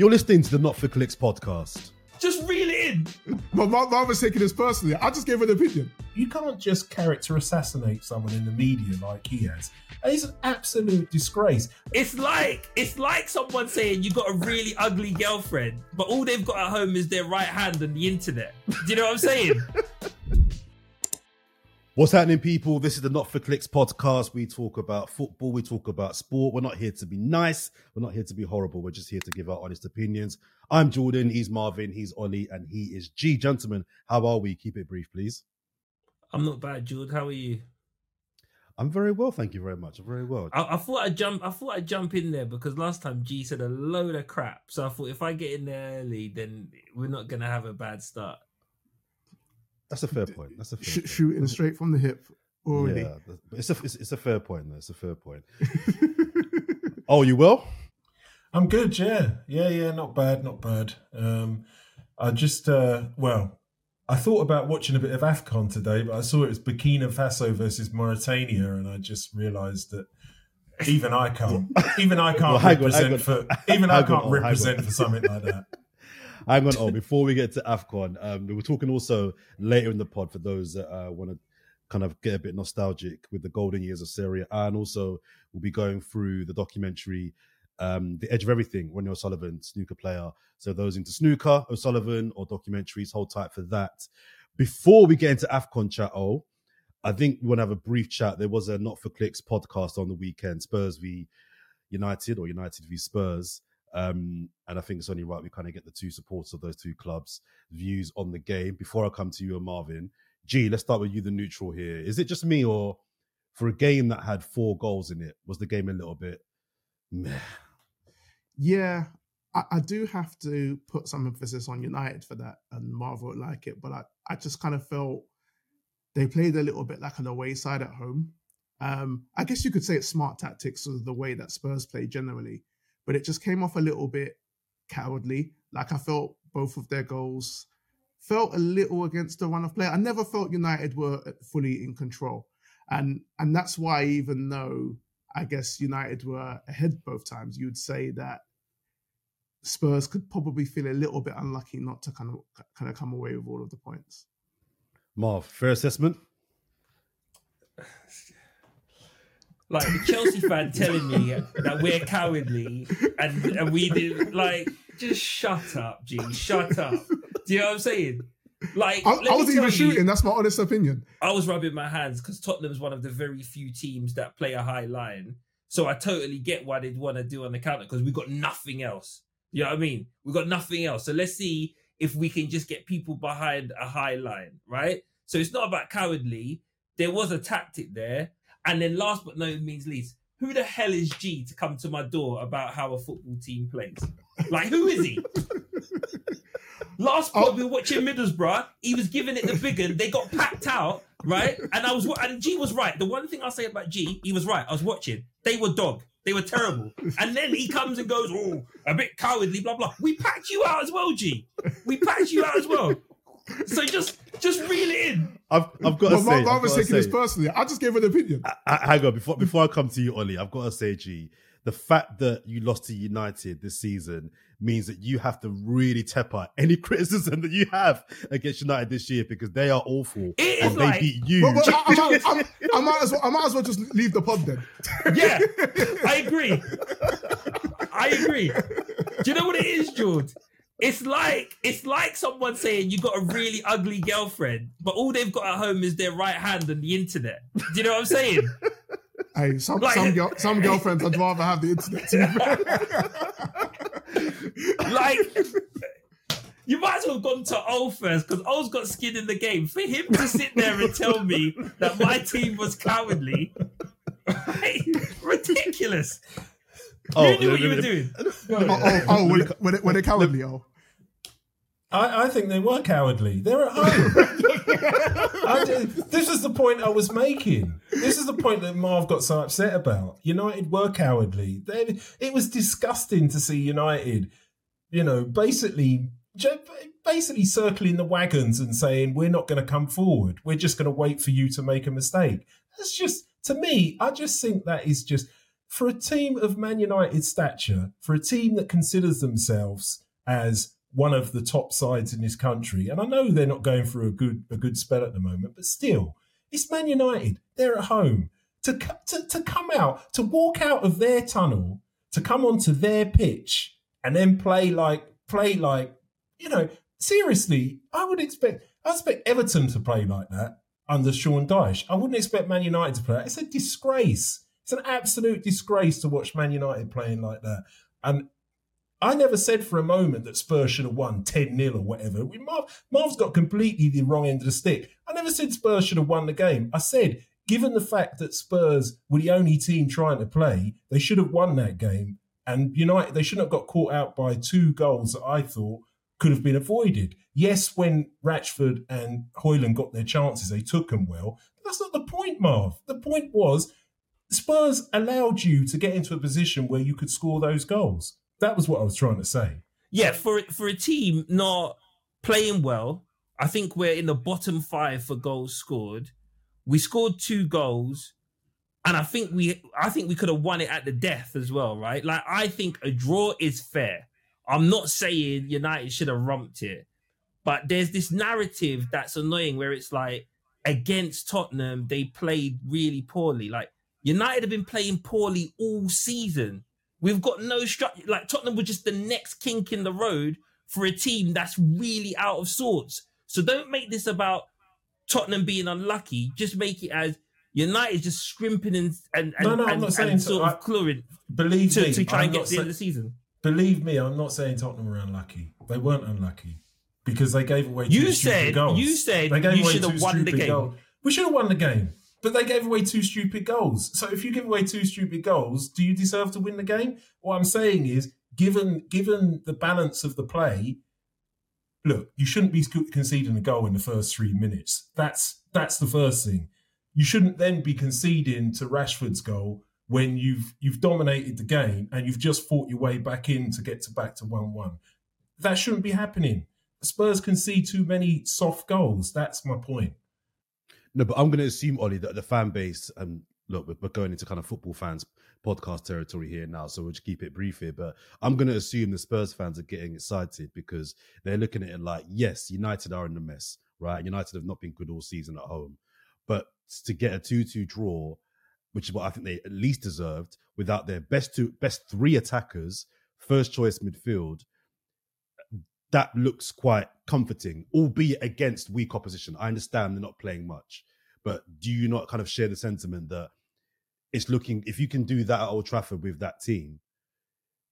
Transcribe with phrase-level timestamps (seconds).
[0.00, 1.90] You're listening to the Not for Clicks podcast.
[2.18, 3.38] Just reel it in.
[3.52, 4.94] My mum was taking this personally.
[4.94, 5.92] I just gave an opinion.
[6.14, 9.70] You can't just character assassinate someone in the media like he has.
[10.02, 11.68] It's an absolute disgrace.
[11.92, 16.46] It's like it's like someone saying you've got a really ugly girlfriend, but all they've
[16.46, 18.54] got at home is their right hand and the internet.
[18.70, 19.60] Do you know what I'm saying?
[22.00, 22.80] What's happening, people?
[22.80, 24.32] This is the Not for Clicks podcast.
[24.32, 26.54] We talk about football, we talk about sport.
[26.54, 28.80] We're not here to be nice, we're not here to be horrible.
[28.80, 30.38] We're just here to give our honest opinions.
[30.70, 33.36] I'm Jordan, he's Marvin, he's Ollie, and he is G.
[33.36, 34.54] Gentlemen, how are we?
[34.54, 35.42] Keep it brief, please.
[36.32, 37.12] I'm not bad, Jude.
[37.12, 37.60] How are you?
[38.78, 39.98] I'm very well, thank you very much.
[39.98, 40.48] I'm very well.
[40.54, 41.44] I, I, thought I'd jump.
[41.44, 44.62] I thought I'd jump in there because last time G said a load of crap.
[44.68, 47.74] So I thought if I get in there early, then we're not gonna have a
[47.74, 48.38] bad start.
[49.90, 50.52] That's a fair point.
[50.56, 51.08] That's a fair Sh- point.
[51.08, 52.26] shooting straight from the hip
[52.66, 53.00] already.
[53.02, 53.14] Yeah,
[53.52, 54.68] it's a it's, it's a fair point.
[54.70, 54.76] Though.
[54.76, 55.42] It's a fair point.
[57.08, 57.64] oh, you will?
[58.52, 59.30] I'm good, yeah.
[59.48, 60.94] Yeah, yeah, not bad, not bad.
[61.16, 61.64] Um,
[62.18, 63.60] I just, uh, well,
[64.08, 67.08] I thought about watching a bit of AFCON today, but I saw it was Burkina
[67.12, 70.06] Faso versus Mauritania, and I just realised that
[70.88, 71.68] even I can't,
[71.98, 73.18] even I can't Well, represent on.
[73.20, 74.30] for, even I Hang can't on.
[74.32, 75.64] represent for something like that.
[76.46, 79.98] Hang on, oh, before we get to AFCON, um, we were talking also later in
[79.98, 81.38] the pod for those that uh, want to
[81.88, 85.20] kind of get a bit nostalgic with the golden years of Serie A, and also
[85.52, 87.34] we'll be going through the documentary
[87.78, 90.30] um, The Edge of Everything, Ronnie O'Sullivan, snooker player.
[90.58, 94.06] So those into snooker, O'Sullivan, or documentaries, hold tight for that.
[94.56, 96.44] Before we get into AFCON chat, oh,
[97.02, 98.38] I think we want to have a brief chat.
[98.38, 101.26] There was a Not for Clicks podcast on the weekend, Spurs v
[101.88, 103.62] United or United v Spurs.
[103.92, 106.60] Um, and I think it's only right we kind of get the two supporters of
[106.60, 107.40] those two clubs'
[107.72, 108.74] views on the game.
[108.74, 110.10] Before I come to you and Marvin,
[110.46, 111.98] G, let's start with you, the neutral here.
[111.98, 112.98] Is it just me, or
[113.52, 116.40] for a game that had four goals in it, was the game a little bit
[117.10, 117.38] meh?
[118.56, 119.04] Yeah,
[119.54, 123.66] I, I do have to put some emphasis on United for that, and Marvel like
[123.66, 123.80] it.
[123.80, 125.24] But I, I just kind of felt
[126.14, 128.32] they played a little bit like an away side at home.
[128.80, 132.06] Um, I guess you could say it's smart tactics of the way that Spurs play
[132.06, 132.62] generally,
[133.10, 134.38] but it just came off a little bit
[134.88, 135.50] cowardly.
[135.72, 137.66] Like I felt both of their goals
[138.20, 139.88] felt a little against the run of play.
[139.88, 142.46] I never felt United were uh, fully in control,
[142.88, 144.94] and and that's why even though
[145.34, 148.42] I guess United were ahead both times, you'd say that
[149.64, 153.12] Spurs could probably feel a little bit unlucky not to kind of kind of come
[153.12, 154.26] away with all of the points.
[155.16, 156.16] Marv, fair assessment?
[159.70, 162.88] Like the Chelsea fan telling me that we're cowardly
[163.18, 166.18] and, and we did like just shut up, G.
[166.32, 167.06] Shut up.
[167.46, 168.20] Do you know what I'm saying?
[168.74, 170.06] Like I, I wasn't even you, shooting.
[170.06, 171.04] That's my honest opinion.
[171.22, 174.52] I was rubbing my hands because Tottenham's one of the very few teams that play
[174.52, 175.36] a high line.
[175.68, 178.28] So I totally get why they'd want to do on the counter because we've got
[178.28, 179.22] nothing else.
[179.52, 180.06] You know what I mean?
[180.24, 181.06] We've got nothing else.
[181.06, 185.02] So let's see if we can just get people behind a high line, right?
[185.26, 186.62] So it's not about cowardly.
[186.98, 188.32] There was a tactic there.
[188.66, 191.88] And then last but no means least, who the hell is G to come to
[191.88, 193.98] my door about how a football team plays?
[194.50, 195.22] Like, who is he?
[196.98, 197.40] Last oh.
[197.44, 197.52] pod Oh.
[197.56, 198.66] we were watching Middlesbrough.
[198.82, 199.96] He was giving it the big one.
[199.96, 201.58] They got packed out, right?
[201.72, 202.98] And I was wa- and G was right.
[202.98, 204.66] The one thing I'll say about G, he was right.
[204.68, 205.24] I was watching.
[205.44, 206.02] They were dog.
[206.26, 206.92] They were terrible.
[207.18, 209.94] And then he comes and goes, oh, a bit cowardly, blah blah.
[210.00, 211.46] We packed you out as well, G.
[211.86, 212.94] We packed you out as well.
[213.66, 215.38] So just just reel it in.
[215.50, 217.48] I've, I've got to But say, Mark I've was taking this personally.
[217.50, 218.42] I just gave an opinion.
[218.44, 220.38] I- I- hang on before before I come to you, Ollie.
[220.38, 221.30] I've got to say, G,
[221.64, 224.30] the fact that you lost to United this season
[224.62, 229.08] means that you have to really temper any criticism that you have against United this
[229.10, 231.42] year because they are awful It is and they like- beat you.
[231.44, 233.20] Well, well, I, I, might, I, I might as well.
[233.24, 234.62] I might as well just leave the pod then.
[235.16, 235.38] Yeah,
[236.06, 236.62] I agree.
[237.92, 238.48] I agree.
[239.24, 240.32] Do you know what it is, George?
[240.80, 245.30] It's like it's like someone saying you got a really ugly girlfriend, but all they've
[245.32, 247.42] got at home is their right hand and the internet.
[247.56, 248.48] Do you know what I'm saying?
[249.36, 252.08] Hey, some Like- some girl, some girlfriends I'd rather have the internet.
[252.08, 253.80] To.
[254.90, 255.18] Like
[256.66, 259.34] you might as well have gone to O first because O's got skin in the
[259.38, 259.66] game.
[259.66, 263.52] For him to sit there and tell me that my team was cowardly,
[264.26, 264.80] right?
[265.22, 266.20] ridiculous.
[267.16, 268.10] Oh, you knew what you were doing.
[268.18, 269.40] oh, oh, oh, when,
[269.74, 270.64] it, when, it, cowardly, oh.
[271.92, 273.40] I, I think they were cowardly.
[273.40, 274.36] They're at home.
[276.10, 277.80] This is the point I was making.
[277.90, 280.18] This is the point that Marv got so upset about.
[280.22, 281.62] United were cowardly.
[281.66, 284.30] They, it was disgusting to see United,
[284.90, 286.10] you know, basically,
[287.04, 290.38] basically circling the wagons and saying we're not going to come forward.
[290.44, 292.46] We're just going to wait for you to make a mistake.
[292.76, 293.96] That's just to me.
[294.00, 295.26] I just think that is just
[295.68, 301.14] for a team of Man United stature, for a team that considers themselves as one
[301.14, 304.12] of the top sides in this country, and I know they're not going through a
[304.12, 306.16] good a good spell at the moment, but still,
[306.50, 307.38] it's Man United.
[307.56, 308.30] They're at home.
[308.64, 308.74] To,
[309.06, 311.80] to, to come out, to walk out of their tunnel,
[312.12, 315.94] to come onto their pitch and then play like play like
[316.38, 320.58] you know seriously i would expect i expect everton to play like that
[320.88, 323.26] under sean dyche i wouldn't expect man united to play that.
[323.26, 327.62] it's a disgrace it's an absolute disgrace to watch man united playing like that
[328.02, 328.28] and
[329.02, 332.24] I never said for a moment that Spurs should have won 10 0 or whatever.
[332.24, 334.90] Marv, Marv's got completely the wrong end of the stick.
[335.08, 336.70] I never said Spurs should have won the game.
[336.74, 340.98] I said, given the fact that Spurs were the only team trying to play, they
[340.98, 342.18] should have won that game.
[342.46, 345.80] And United, they shouldn't have got caught out by two goals that I thought
[346.18, 347.14] could have been avoided.
[347.32, 351.38] Yes, when Rashford and Højlund got their chances, they took them well.
[351.56, 352.74] But that's not the point, Marv.
[352.86, 353.72] The point was
[354.30, 358.16] Spurs allowed you to get into a position where you could score those goals.
[358.40, 359.58] That was what I was trying to say.
[359.90, 361.76] Yeah, for for a team not
[362.22, 363.06] playing well,
[363.38, 366.10] I think we're in the bottom five for goals scored.
[366.66, 368.12] We scored two goals,
[368.84, 371.50] and I think we I think we could have won it at the death as
[371.50, 372.04] well, right?
[372.04, 374.08] Like I think a draw is fair.
[374.46, 376.86] I'm not saying United should have rumped it,
[377.44, 380.26] but there's this narrative that's annoying where it's like
[380.64, 383.48] against Tottenham they played really poorly.
[383.48, 383.70] Like
[384.02, 386.64] United have been playing poorly all season.
[387.00, 388.02] We've got no structure.
[388.06, 390.36] Like Tottenham were just the next kink in the road
[390.66, 393.02] for a team that's really out of sorts.
[393.26, 394.42] So don't make this about
[395.10, 396.30] Tottenham being unlucky.
[396.36, 397.18] Just make it as
[397.52, 400.52] United just scrimping and and, and, No, no, I'm and, not saying and sort I-
[400.52, 401.02] of clawing
[401.34, 403.14] Believe to, me, to try I'm and get not to the end of the season.
[403.42, 405.54] Believe me, I'm not saying Tottenham were unlucky.
[405.68, 406.60] They weren't unlucky
[407.04, 408.78] because they gave away two You said- goals.
[408.78, 410.46] you said they gave you away should have two won the game.
[410.48, 410.74] goals.
[411.02, 413.98] We should have won the game, but they gave away two stupid goals.
[413.98, 416.98] So if you give away two stupid goals, do you deserve to win the game?
[417.20, 420.78] What I'm saying is, given given the balance of the play,
[421.84, 424.88] look, you shouldn't be conceding a goal in the first three minutes.
[424.94, 426.48] That's that's the first thing.
[426.94, 432.06] You shouldn't then be conceding to Rashford's goal when you've you've dominated the game and
[432.06, 434.78] you've just fought your way back in to get to back to one one.
[435.38, 436.46] That shouldn't be happening.
[436.82, 439.12] Spurs concede too many soft goals.
[439.12, 439.94] That's my point.
[440.94, 444.12] No, but I'm going to assume, Ollie, that the fan base, and look, we're- going
[444.12, 445.04] into kind of football fans
[445.44, 447.72] podcast territory here now, so we'll just keep it brief here.
[447.72, 450.94] But I'm going to assume the Spurs fans are getting excited because
[451.24, 454.04] they're looking at it like, yes, United are in the mess, right?
[454.04, 455.78] United have not been good all season at home.
[456.26, 456.46] But
[456.84, 458.16] to get a 2 2 draw,
[458.72, 462.16] which is what I think they at least deserved, without their best two, best three
[462.16, 462.86] attackers,
[463.18, 464.42] first choice midfield,
[465.90, 469.36] that looks quite comforting, albeit against weak opposition.
[469.40, 470.84] I understand they're not playing much,
[471.24, 473.30] but do you not kind of share the sentiment that
[474.12, 476.78] it's looking if you can do that at Old Trafford with that team?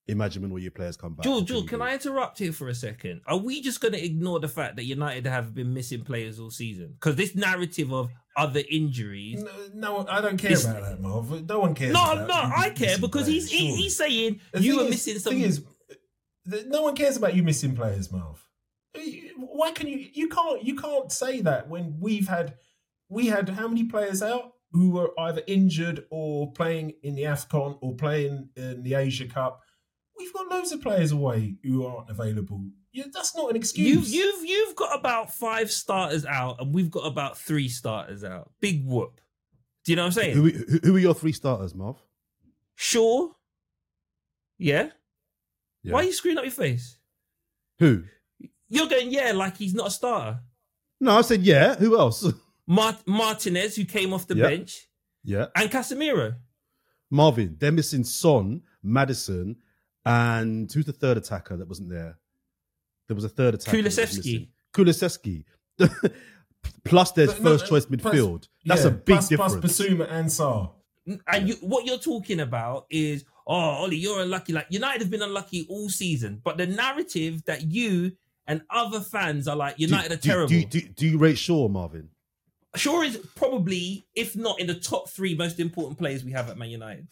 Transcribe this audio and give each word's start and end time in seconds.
Imagine 0.08 0.42
when 0.42 0.50
all 0.50 0.58
your 0.58 0.70
players 0.72 0.96
come 0.96 1.14
back. 1.14 1.22
George, 1.24 1.50
and 1.52 1.68
can. 1.68 1.82
I 1.82 1.92
interrupt 1.94 2.38
here 2.38 2.52
for 2.52 2.68
a 2.68 2.74
second? 2.74 3.20
Are 3.26 3.36
we 3.36 3.60
just 3.60 3.80
going 3.80 3.92
to 3.92 4.04
ignore 4.04 4.40
the 4.40 4.48
fact 4.48 4.76
that 4.76 4.84
United 4.84 5.26
have 5.26 5.54
been 5.54 5.72
missing 5.72 6.02
players 6.02 6.40
all 6.40 6.50
season? 6.50 6.94
Because 6.94 7.14
this 7.14 7.34
narrative 7.36 7.92
of 7.92 8.08
other 8.36 8.62
injuries. 8.70 9.44
No, 9.44 9.50
no 9.74 10.06
I 10.08 10.20
don't 10.20 10.38
care 10.38 10.52
It's- 10.52 10.64
about 10.64 10.82
that, 10.82 11.00
Marv. 11.00 11.46
No 11.48 11.60
one 11.60 11.74
cares. 11.74 11.92
No, 11.92 12.02
about 12.12 12.26
no, 12.26 12.34
you 12.34 12.52
I 12.56 12.70
care 12.70 12.86
missing 12.88 13.00
because 13.02 13.26
he's 13.26 13.48
players, 13.48 13.60
he, 13.60 13.68
surely. 13.68 13.82
he's 13.82 13.96
saying 13.96 14.40
The 14.52 14.62
you 14.62 14.72
thing 14.72 14.80
are 14.80 14.84
is- 14.84 14.90
missing 14.90 15.18
some. 15.20 15.32
Thing 15.34 15.42
is, 15.42 15.64
no 16.66 16.82
one 16.82 16.96
cares 16.96 17.16
about 17.18 17.34
you 17.36 17.42
missing 17.44 17.76
players, 17.76 18.10
Marv. 18.10 18.42
Why 19.36 19.72
can 19.72 19.86
you? 19.86 20.08
You 20.12 20.28
can't. 20.28 20.64
You 20.64 20.74
can't 20.76 21.10
say 21.12 21.40
that 21.42 21.68
when 21.68 21.98
we've 22.00 22.28
had 22.28 22.54
we 23.08 23.26
had 23.26 23.48
how 23.50 23.68
many 23.68 23.84
players 23.84 24.22
out 24.22 24.52
who 24.72 24.90
were 24.90 25.10
either 25.18 25.42
injured 25.46 26.04
or 26.10 26.52
playing 26.52 26.92
in 27.02 27.14
the 27.14 27.22
Afcon 27.22 27.78
or 27.80 27.94
playing 27.94 28.50
in 28.56 28.82
the 28.82 28.94
Asia 28.94 29.26
Cup. 29.26 29.60
We've 30.18 30.32
got 30.32 30.48
loads 30.48 30.72
of 30.72 30.82
players 30.82 31.12
away 31.12 31.56
who 31.62 31.86
aren't 31.86 32.10
available. 32.10 32.64
Yeah, 32.92 33.04
that's 33.12 33.36
not 33.36 33.50
an 33.50 33.56
You've 33.56 33.62
excuse. 33.62 34.12
you've 34.14 34.44
you've 34.44 34.74
got 34.76 34.98
about 34.98 35.32
five 35.32 35.70
starters 35.70 36.26
out, 36.26 36.60
and 36.60 36.74
we've 36.74 36.90
got 36.90 37.06
about 37.06 37.38
three 37.38 37.68
starters 37.68 38.24
out. 38.24 38.50
Big 38.60 38.84
whoop. 38.84 39.20
Do 39.84 39.92
you 39.92 39.96
know 39.96 40.02
what 40.02 40.06
I'm 40.06 40.12
saying? 40.12 40.36
Who, 40.36 40.50
who, 40.50 40.78
who 40.82 40.96
are 40.96 40.98
your 40.98 41.14
three 41.14 41.32
starters, 41.32 41.74
Marv? 41.74 41.96
Sure. 42.74 43.34
Yeah? 44.58 44.90
Yeah. 45.82 45.92
Why 45.92 46.00
are 46.00 46.04
you 46.04 46.12
screwing 46.12 46.36
up 46.36 46.44
your 46.44 46.50
face? 46.50 46.98
Who? 47.78 48.02
You're 48.68 48.88
going 48.88 49.10
yeah, 49.10 49.32
like 49.32 49.56
he's 49.56 49.74
not 49.74 49.88
a 49.88 49.90
starter. 49.90 50.40
No, 51.00 51.16
I 51.18 51.20
said 51.22 51.42
yeah. 51.42 51.74
Who 51.76 51.98
else? 51.98 52.26
Mart- 52.66 53.06
Martinez, 53.06 53.76
who 53.76 53.84
came 53.84 54.12
off 54.12 54.26
the 54.26 54.36
Yeah. 54.36 54.48
bench, 54.48 54.88
yeah, 55.24 55.46
and 55.56 55.70
Casemiro. 55.70 56.34
Marvin. 57.10 57.56
They're 57.58 57.72
missing 57.72 58.04
Son, 58.04 58.60
Maddison, 58.82 59.56
and 60.04 60.70
who's 60.70 60.84
the 60.84 60.92
third 60.92 61.16
attacker 61.16 61.56
that 61.56 61.66
wasn't 61.68 61.88
there? 61.90 62.18
There 63.06 63.14
was 63.14 63.24
a 63.24 63.28
third 63.30 63.54
attacker. 63.54 63.76
that 63.80 63.84
was 63.84 63.96
Kulusevski. 63.96 64.48
Kulusevski. 64.74 65.44
Plus, 66.84 67.12
there's 67.12 67.32
But 67.34 67.42
no, 67.42 67.50
first 67.50 67.66
choice 67.68 67.86
plus- 67.86 68.00
midfield. 68.14 68.48
That's 68.64 68.82
yeah, 68.82 68.88
a 68.88 68.92
big 68.92 69.04
plus, 69.16 69.28
difference. 69.28 69.54
Plus 69.54 69.80
Bissouma 69.80 70.10
and 70.10 70.28
Sarr. 70.28 70.70
And 71.26 71.48
you, 71.48 71.54
what 71.62 71.86
you're 71.86 71.98
talking 71.98 72.40
about 72.40 72.86
is, 72.90 73.24
oh, 73.46 73.54
Ollie, 73.54 73.96
you're 73.96 74.20
unlucky. 74.20 74.52
Like 74.52 74.66
United 74.68 75.00
have 75.00 75.10
been 75.10 75.22
unlucky 75.22 75.66
all 75.70 75.88
season, 75.88 76.40
but 76.44 76.58
the 76.58 76.66
narrative 76.66 77.42
that 77.46 77.62
you 77.62 78.12
and 78.48 78.62
other 78.70 79.00
fans 79.00 79.46
are 79.46 79.54
like 79.54 79.76
Do- 79.76 79.84
United 79.84 80.10
are 80.12 80.16
do, 80.16 80.28
terrible. 80.28 80.48
Do, 80.48 80.64
do, 80.64 80.80
do 80.80 81.06
you 81.06 81.18
rate 81.18 81.38
Shaw, 81.38 81.68
Marvin? 81.68 82.08
Shaw 82.74 83.02
is 83.02 83.16
probably, 83.36 84.06
if 84.14 84.34
not 84.34 84.58
in 84.58 84.66
the 84.66 84.74
top 84.74 85.08
three 85.08 85.34
most 85.34 85.60
important 85.60 85.98
players 85.98 86.24
we 86.24 86.32
have 86.32 86.50
at 86.50 86.58
Man 86.58 86.70
United. 86.70 87.06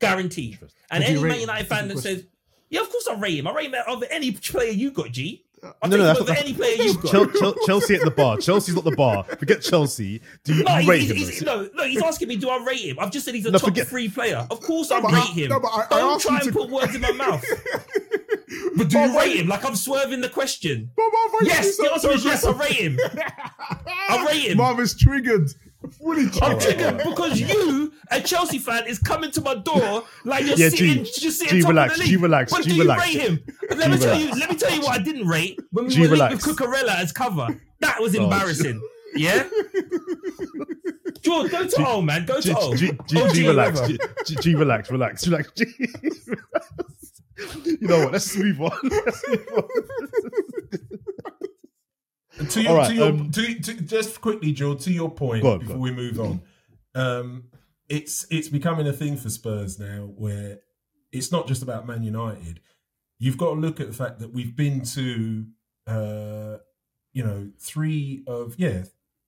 Guaranteed. 0.00 0.58
And 0.90 1.04
Would 1.04 1.10
any 1.10 1.20
Man? 1.22 1.40
United 1.40 1.66
fan 1.68 1.88
that 1.88 1.94
question. 1.94 2.16
says, 2.16 2.26
yeah, 2.70 2.80
of 2.80 2.90
course 2.90 3.06
I 3.08 3.14
rate 3.14 3.38
him. 3.38 3.46
I 3.46 3.54
rate 3.54 3.72
him 3.72 3.82
over 3.86 4.06
any 4.10 4.32
player 4.32 4.70
you 4.70 4.90
got, 4.90 5.10
G. 5.12 5.44
I'll 5.82 5.90
No, 5.90 5.96
no, 5.98 6.04
that's 6.04 6.20
not- 6.20 6.38
any 6.38 6.54
player 6.54 6.76
you've 6.82 7.00
got. 7.02 7.10
Chel- 7.10 7.30
Chel- 7.32 7.54
Chelsea 7.66 7.94
at 7.94 8.02
the 8.02 8.10
bar. 8.10 8.38
Chelsea's 8.38 8.74
not 8.74 8.84
the 8.84 8.92
bar. 8.96 9.24
Forget 9.24 9.60
Chelsea. 9.62 10.20
Do 10.44 10.54
you, 10.54 10.64
No, 10.64 10.78
you 10.78 10.88
rate 10.90 11.00
he's, 11.02 11.10
him? 11.10 11.16
he's, 11.16 11.42
no, 11.42 11.68
no, 11.74 11.84
he's 11.84 12.02
asking 12.02 12.28
me, 12.28 12.36
do 12.36 12.48
I 12.48 12.64
rate 12.64 12.80
him? 12.80 12.98
I've 12.98 13.10
just 13.10 13.24
said 13.26 13.34
he's 13.34 13.44
a 13.46 13.50
No, 13.50 13.58
top 13.58 13.68
forget- 13.68 13.86
three 13.88 14.08
player. 14.08 14.46
Of 14.50 14.60
course 14.60 14.90
No, 14.90 14.96
I 14.96 15.00
rate 15.00 15.14
I- 15.14 15.32
him. 15.32 15.48
no, 15.50 15.56
I- 15.56 15.84
I 15.90 15.98
Don't 15.98 16.14
asked 16.14 16.26
try 16.26 16.36
and 16.38 16.44
to- 16.44 16.52
put 16.52 16.70
words 16.70 16.94
in 16.94 17.00
my 17.02 17.12
mouth. 17.24 17.44
But 18.76 18.88
do 18.88 18.94
But 18.98 19.10
you 19.10 19.18
rate 19.18 19.36
him? 19.36 19.48
Like 19.48 19.64
I'm 19.64 19.76
swerving 19.76 20.20
the 20.22 20.28
question. 20.28 20.90
But 20.96 21.04
Yes, 21.42 21.76
the 21.76 21.92
answer 21.92 22.10
is 22.12 22.24
yes, 22.24 22.44
I 22.44 22.52
rate 22.52 22.72
him. 22.72 22.98
I 24.08 24.26
rate 24.26 24.50
him. 24.50 24.56
Marv 24.56 24.80
is 24.80 24.94
triggered. 24.96 25.50
Fully 25.98 26.24
I'm 26.24 26.42
Alright, 26.42 26.60
triggered 26.60 26.98
because 26.98 27.40
you, 27.40 27.92
a 28.10 28.20
Chelsea 28.20 28.58
fan, 28.58 28.86
is 28.86 28.98
coming 28.98 29.30
to 29.32 29.40
my 29.40 29.54
door 29.56 30.04
like 30.24 30.44
you're 30.46 30.56
Yeah, 30.56 30.68
sitting, 30.68 31.04
G, 31.04 31.12
just 31.20 31.38
sitting 31.38 31.58
G, 31.58 31.62
top 31.62 31.70
relax, 31.70 31.92
of 31.94 31.98
the 32.00 32.04
G, 32.04 32.10
league. 32.12 32.22
relax, 32.22 32.52
But 32.52 32.62
G, 32.64 32.68
do 32.70 32.74
you 32.76 32.82
relax. 32.82 33.02
rate 33.06 33.20
him? 33.22 33.44
Let 33.70 33.70
G, 33.70 33.88
me 33.90 33.98
tell 33.98 34.16
relax. 34.18 34.18
you. 34.34 34.40
Let 34.40 34.50
me 34.50 34.56
tell 34.56 34.70
you 34.72 34.80
what 34.82 35.00
I 35.00 35.02
didn't 35.02 35.26
rate 35.28 35.58
when 35.72 35.86
we 35.86 35.90
G, 35.92 36.00
were 36.06 36.16
linked 36.16 36.46
with. 36.46 36.56
Cucurella 36.56 36.96
as 36.96 37.12
cover. 37.12 37.48
That 37.80 38.00
was 38.00 38.16
Oh, 38.16 38.24
embarrassing. 38.24 38.80
Yeah. 39.16 39.48
George, 41.22 41.50
go 41.50 41.62
to 41.64 41.68
G- 41.68 41.74
O, 41.86 42.00
man. 42.00 42.24
Go 42.26 42.40
G, 42.40 42.50
to 42.50 42.58
O. 42.58 42.74
G, 42.76 42.92
G, 43.08 43.20
OG 43.22 43.32
G, 43.34 43.46
relax, 43.48 43.78
whoever. 43.80 43.92
G, 43.92 43.98
G, 44.26 44.36
G, 44.40 44.54
relax, 44.54 44.90
relax, 44.90 45.26
relax. 45.26 45.50
G, 45.56 45.64
you 47.64 47.78
know 47.88 48.00
what? 48.04 48.12
Let's 48.12 48.36
move 48.36 48.60
on. 48.60 48.70
Let's 48.82 49.28
move 49.28 49.48
on. 49.56 49.62
To 52.48 52.62
your, 52.62 52.70
All 52.72 52.76
right, 52.78 52.88
to 52.88 52.94
your 52.94 53.08
um, 53.08 53.30
to, 53.30 53.60
to, 53.60 53.74
just 53.82 54.20
quickly, 54.20 54.52
Joe, 54.52 54.74
to 54.74 54.92
your 54.92 55.10
point 55.10 55.44
on, 55.44 55.58
before 55.60 55.76
we 55.78 55.90
move 55.92 56.18
on. 56.20 56.40
Um, 56.94 57.44
it's 57.88 58.26
it's 58.30 58.48
becoming 58.48 58.86
a 58.86 58.92
thing 58.92 59.16
for 59.16 59.30
Spurs 59.30 59.78
now, 59.78 60.10
where 60.16 60.58
it's 61.12 61.32
not 61.32 61.46
just 61.46 61.62
about 61.62 61.86
Man 61.86 62.02
United. 62.02 62.60
You've 63.18 63.36
got 63.38 63.54
to 63.54 63.60
look 63.60 63.80
at 63.80 63.86
the 63.88 63.92
fact 63.92 64.18
that 64.20 64.32
we've 64.32 64.56
been 64.56 64.80
to, 64.82 65.44
uh, 65.86 66.56
you 67.12 67.24
know, 67.24 67.50
three 67.60 68.22
of 68.26 68.54
yeah, 68.58 68.84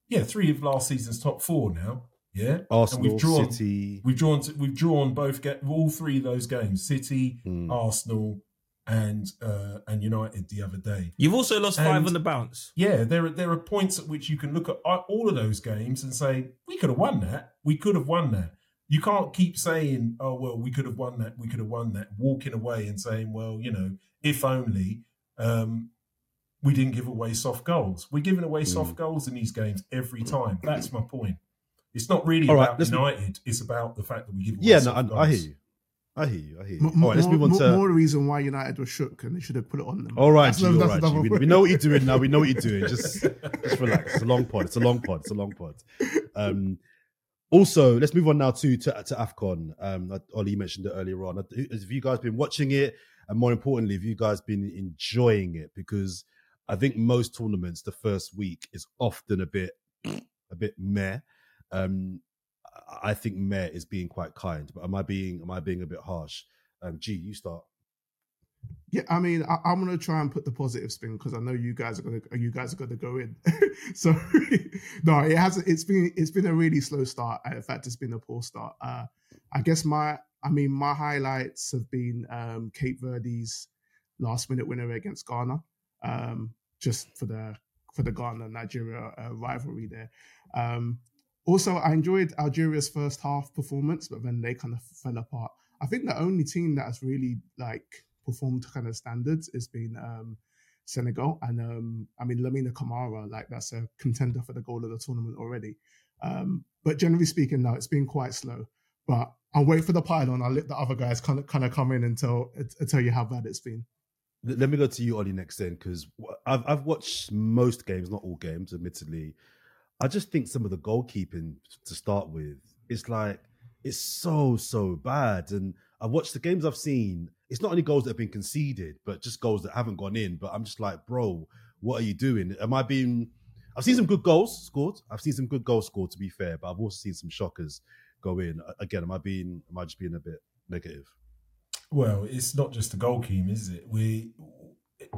yeah, 0.08 0.22
three 0.22 0.50
of 0.50 0.62
last 0.62 0.88
season's 0.88 1.20
top 1.20 1.42
four 1.42 1.72
now. 1.72 2.04
Yeah, 2.34 2.60
Arsenal, 2.70 3.10
we've 3.10 3.20
drawn- 3.20 3.52
City. 3.52 4.00
we've 4.04 4.16
drawn 4.16 4.40
to, 4.40 4.52
we've 4.54 4.74
drawn 4.74 5.12
both 5.12 5.42
get 5.42 5.60
all 5.68 5.90
three 5.90 6.16
of 6.18 6.22
those 6.24 6.46
games: 6.46 6.86
City, 6.86 7.40
Mm. 7.46 7.70
Arsenal, 7.70 8.40
and 8.86 9.30
uh, 9.40 9.78
and 9.86 10.02
United 10.02 10.48
the 10.48 10.62
other 10.62 10.76
day. 10.78 11.12
You've 11.16 11.34
also 11.34 11.60
lost 11.60 11.78
five 11.78 12.06
on 12.06 12.12
the 12.12 12.20
bounce. 12.20 12.72
Yeah, 12.74 13.04
there 13.04 13.26
are 13.26 13.30
there 13.30 13.50
are 13.50 13.56
points 13.58 13.98
at 13.98 14.08
which 14.08 14.28
you 14.28 14.36
can 14.36 14.52
look 14.52 14.68
at 14.68 14.76
all 14.84 15.28
of 15.28 15.34
those 15.34 15.60
games 15.60 16.02
and 16.02 16.14
say 16.14 16.48
we 16.66 16.76
could 16.78 16.90
have 16.90 16.98
won 16.98 17.20
that. 17.20 17.52
We 17.64 17.76
could 17.76 17.94
have 17.94 18.08
won 18.08 18.32
that. 18.32 18.54
You 18.88 19.00
can't 19.00 19.32
keep 19.32 19.56
saying, 19.56 20.16
"Oh 20.20 20.34
well, 20.34 20.58
we 20.58 20.70
could 20.70 20.84
have 20.84 20.96
won 20.98 21.18
that. 21.20 21.38
We 21.38 21.48
could 21.48 21.60
have 21.60 21.68
won 21.68 21.92
that." 21.92 22.08
Walking 22.18 22.52
away 22.52 22.88
and 22.88 23.00
saying, 23.00 23.32
"Well, 23.32 23.58
you 23.60 23.70
know, 23.72 23.92
if 24.22 24.44
only 24.44 25.02
um, 25.38 25.90
we 26.62 26.74
didn't 26.74 26.92
give 26.94 27.06
away 27.06 27.34
soft 27.34 27.64
goals. 27.64 28.08
We're 28.10 28.20
giving 28.20 28.44
away 28.44 28.64
soft 28.64 28.96
goals 28.96 29.28
in 29.28 29.34
these 29.34 29.52
games 29.52 29.84
every 29.92 30.22
time." 30.22 30.58
That's 30.62 30.92
my 30.92 31.00
point. 31.02 31.36
It's 31.94 32.08
not 32.08 32.26
really 32.26 32.48
All 32.48 32.56
right, 32.56 32.64
about 32.68 32.78
let's- 32.78 32.90
United. 32.90 33.38
It's 33.44 33.60
about 33.60 33.96
the 33.96 34.02
fact 34.02 34.26
that 34.26 34.34
we 34.34 34.44
give 34.44 34.54
away 34.54 34.64
Yeah, 34.66 34.78
no, 34.80 34.92
I. 34.92 35.22
I 35.22 35.28
hear 35.28 35.36
you. 35.38 35.54
I 36.14 36.26
hear 36.26 36.38
you. 36.40 36.60
I 36.60 36.64
hear 36.66 36.78
you. 36.78 36.90
M- 36.94 37.02
All 37.02 37.08
right, 37.10 37.16
let's 37.16 37.26
more, 37.26 37.32
move 37.38 37.42
on 37.44 37.50
more, 37.50 37.58
to. 37.60 37.76
more 37.76 37.90
reason 37.90 38.26
why 38.26 38.40
United 38.40 38.78
was 38.78 38.88
shook 38.90 39.22
and 39.24 39.34
they 39.34 39.40
should 39.40 39.56
have 39.56 39.68
put 39.70 39.80
it 39.80 39.86
on 39.86 40.04
them. 40.04 40.18
All 40.18 40.30
right, 40.30 40.54
G, 40.54 40.66
all 40.66 40.72
right, 40.74 41.02
G. 41.02 41.18
We, 41.18 41.28
we 41.30 41.46
know 41.46 41.60
what 41.60 41.70
you're 41.70 41.78
doing 41.78 42.04
now. 42.04 42.18
We 42.18 42.28
know 42.28 42.40
what 42.40 42.48
you're 42.48 42.60
doing. 42.70 42.86
Just, 42.86 43.22
just 43.22 43.80
relax. 43.80 44.14
It's 44.14 44.22
a 44.22 44.26
long 44.26 44.44
pod. 44.44 44.66
It's 44.66 44.76
a 44.76 44.80
long 44.80 45.00
pod. 45.00 45.20
It's 45.20 45.30
a 45.30 45.34
long 45.34 45.52
pod. 45.52 45.74
Um, 46.36 46.78
also, 47.50 47.98
let's 47.98 48.14
move 48.14 48.28
on 48.28 48.38
now 48.38 48.50
to 48.50 48.76
to, 48.76 49.02
to 49.06 49.14
Afcon. 49.14 49.70
Um, 49.80 50.12
Ollie 50.34 50.56
mentioned 50.56 50.86
it 50.86 50.92
earlier 50.94 51.24
on. 51.24 51.36
Have 51.36 51.46
you 51.90 52.00
guys 52.00 52.18
been 52.18 52.36
watching 52.36 52.72
it? 52.72 52.94
And 53.28 53.38
more 53.38 53.52
importantly, 53.52 53.94
have 53.94 54.04
you 54.04 54.14
guys 54.16 54.40
been 54.42 54.70
enjoying 54.76 55.54
it? 55.56 55.70
Because 55.74 56.24
I 56.68 56.76
think 56.76 56.96
most 56.96 57.34
tournaments, 57.36 57.80
the 57.82 57.92
first 57.92 58.36
week 58.36 58.68
is 58.74 58.86
often 58.98 59.40
a 59.40 59.46
bit, 59.46 59.70
a 60.04 60.56
bit 60.58 60.74
meh. 60.78 61.18
Um, 61.70 62.20
I- 63.02 63.14
think 63.14 63.36
meh 63.36 63.66
is 63.68 63.84
being 63.84 64.08
quite 64.08 64.34
kind, 64.34 64.70
but 64.74 64.84
am 64.84 64.94
I 64.94 65.02
being 65.02 65.40
am 65.42 65.50
I 65.50 65.60
being 65.60 65.82
a 65.82 65.86
bit 65.86 66.00
harsh? 66.00 66.42
Um, 66.82 66.98
G, 66.98 67.14
you 67.14 67.34
start. 67.34 67.62
Yeah, 68.90 69.02
I 69.08 69.18
mean, 69.20 69.42
I, 69.44 69.56
I'm 69.64 69.84
gonna 69.84 69.96
try 69.96 70.20
and 70.20 70.30
put 70.30 70.44
the 70.44 70.52
positive 70.52 70.92
spin 70.92 71.16
because 71.16 71.34
I 71.34 71.38
know 71.38 71.52
you 71.52 71.74
guys 71.74 71.98
are 71.98 72.02
gonna 72.02 72.20
you 72.36 72.50
guys 72.50 72.72
are 72.72 72.76
gonna 72.76 72.96
go 72.96 73.18
in. 73.18 73.34
so 73.94 74.12
no, 75.04 75.20
it 75.20 75.36
hasn't. 75.36 75.66
It's 75.66 75.84
been 75.84 76.12
it's 76.16 76.30
been 76.30 76.46
a 76.46 76.54
really 76.54 76.80
slow 76.80 77.04
start. 77.04 77.40
In 77.46 77.62
fact, 77.62 77.86
it's 77.86 77.96
been 77.96 78.12
a 78.12 78.18
poor 78.18 78.42
start. 78.42 78.74
Uh, 78.80 79.06
I 79.52 79.62
guess 79.62 79.84
my 79.84 80.18
I 80.44 80.50
mean 80.50 80.70
my 80.70 80.94
highlights 80.94 81.72
have 81.72 81.90
been 81.90 82.26
um, 82.30 82.70
Cape 82.74 83.00
Verde's 83.00 83.68
last 84.18 84.50
minute 84.50 84.66
winner 84.66 84.90
against 84.92 85.26
Ghana, 85.26 85.62
um, 86.04 86.50
just 86.80 87.16
for 87.16 87.26
the 87.26 87.56
for 87.94 88.02
the 88.02 88.12
Ghana 88.12 88.48
Nigeria 88.48 89.12
uh, 89.18 89.34
rivalry 89.34 89.86
there. 89.86 90.10
Um, 90.54 90.98
also, 91.44 91.76
I 91.76 91.92
enjoyed 91.92 92.32
Algeria's 92.38 92.88
first 92.88 93.20
half 93.20 93.52
performance, 93.54 94.08
but 94.08 94.22
then 94.22 94.40
they 94.40 94.54
kind 94.54 94.74
of 94.74 94.82
fell 94.82 95.18
apart. 95.18 95.50
I 95.80 95.86
think 95.86 96.06
the 96.06 96.20
only 96.20 96.44
team 96.44 96.76
that 96.76 96.86
has 96.86 97.02
really 97.02 97.36
like 97.58 98.04
performed 98.24 98.62
to 98.62 98.70
kind 98.70 98.86
of 98.86 98.96
standards 98.96 99.50
has 99.52 99.66
been 99.66 99.96
um, 99.96 100.36
Senegal, 100.84 101.38
and 101.42 101.60
um, 101.60 102.08
I 102.20 102.24
mean 102.24 102.38
Lamine 102.38 102.72
Camara, 102.74 103.26
like 103.26 103.48
that's 103.48 103.72
a 103.72 103.88
contender 103.98 104.42
for 104.42 104.52
the 104.52 104.60
goal 104.60 104.84
of 104.84 104.90
the 104.90 104.98
tournament 104.98 105.36
already. 105.38 105.76
Um, 106.22 106.64
but 106.84 106.98
generally 106.98 107.24
speaking, 107.24 107.62
no, 107.62 107.74
it's 107.74 107.88
been 107.88 108.06
quite 108.06 108.34
slow. 108.34 108.68
But 109.08 109.32
I'll 109.54 109.66
wait 109.66 109.84
for 109.84 109.92
the 109.92 110.02
pylon. 110.02 110.42
I'll 110.42 110.52
let 110.52 110.68
the 110.68 110.76
other 110.76 110.94
guys 110.94 111.20
kind 111.20 111.40
of 111.40 111.46
kind 111.46 111.64
of 111.64 111.72
come 111.72 111.90
in 111.90 112.04
and 112.04 112.16
tell 112.16 112.52
uh, 112.58 112.84
tell 112.86 113.00
you 113.00 113.10
how 113.10 113.24
bad 113.24 113.46
it's 113.46 113.60
been. 113.60 113.84
Let 114.44 114.58
let 114.58 114.70
me 114.70 114.76
go 114.76 114.86
to 114.86 115.02
you, 115.02 115.18
Ollie, 115.18 115.32
next 115.32 115.56
then, 115.56 115.74
because 115.74 116.06
I've 116.46 116.62
I've 116.66 116.84
watched 116.84 117.32
most 117.32 117.86
games, 117.86 118.10
not 118.10 118.22
all 118.22 118.36
games, 118.36 118.72
admittedly. 118.72 119.34
I 120.02 120.08
just 120.08 120.32
think 120.32 120.48
some 120.48 120.64
of 120.64 120.70
the 120.70 120.78
goalkeeping 120.78 121.54
to 121.84 121.94
start 121.94 122.28
with, 122.28 122.58
it's 122.88 123.08
like 123.08 123.40
it's 123.84 123.98
so 123.98 124.56
so 124.56 124.96
bad. 124.96 125.52
And 125.52 125.74
I've 126.00 126.10
watched 126.10 126.32
the 126.32 126.40
games 126.40 126.64
I've 126.64 126.76
seen. 126.76 127.30
It's 127.48 127.62
not 127.62 127.70
only 127.70 127.82
goals 127.82 128.04
that 128.04 128.10
have 128.10 128.16
been 128.16 128.28
conceded, 128.28 128.96
but 129.04 129.22
just 129.22 129.40
goals 129.40 129.62
that 129.62 129.72
haven't 129.72 129.96
gone 129.96 130.16
in. 130.16 130.36
But 130.36 130.52
I'm 130.52 130.64
just 130.64 130.80
like, 130.80 131.06
bro, 131.06 131.46
what 131.80 132.00
are 132.00 132.04
you 132.04 132.14
doing? 132.14 132.56
Am 132.60 132.74
I 132.74 132.82
being? 132.82 133.28
I've 133.76 133.84
seen 133.84 133.96
some 133.96 134.06
good 134.06 134.22
goals 134.22 134.66
scored. 134.66 134.96
I've 135.10 135.20
seen 135.20 135.32
some 135.32 135.46
good 135.46 135.64
goals 135.64 135.86
scored, 135.86 136.10
to 136.10 136.18
be 136.18 136.28
fair, 136.28 136.58
but 136.58 136.70
I've 136.70 136.80
also 136.80 136.96
seen 136.96 137.14
some 137.14 137.30
shockers 137.30 137.80
go 138.20 138.38
in. 138.40 138.60
Again, 138.80 139.02
am 139.02 139.12
I 139.12 139.18
being? 139.18 139.62
Am 139.70 139.78
I 139.78 139.84
just 139.84 139.98
being 139.98 140.14
a 140.14 140.20
bit 140.20 140.42
negative? 140.68 141.06
Well, 141.90 142.26
it's 142.28 142.54
not 142.54 142.72
just 142.72 142.90
the 142.90 142.96
goalkeeping, 142.96 143.50
is 143.50 143.68
it? 143.68 143.84
We 143.88 144.32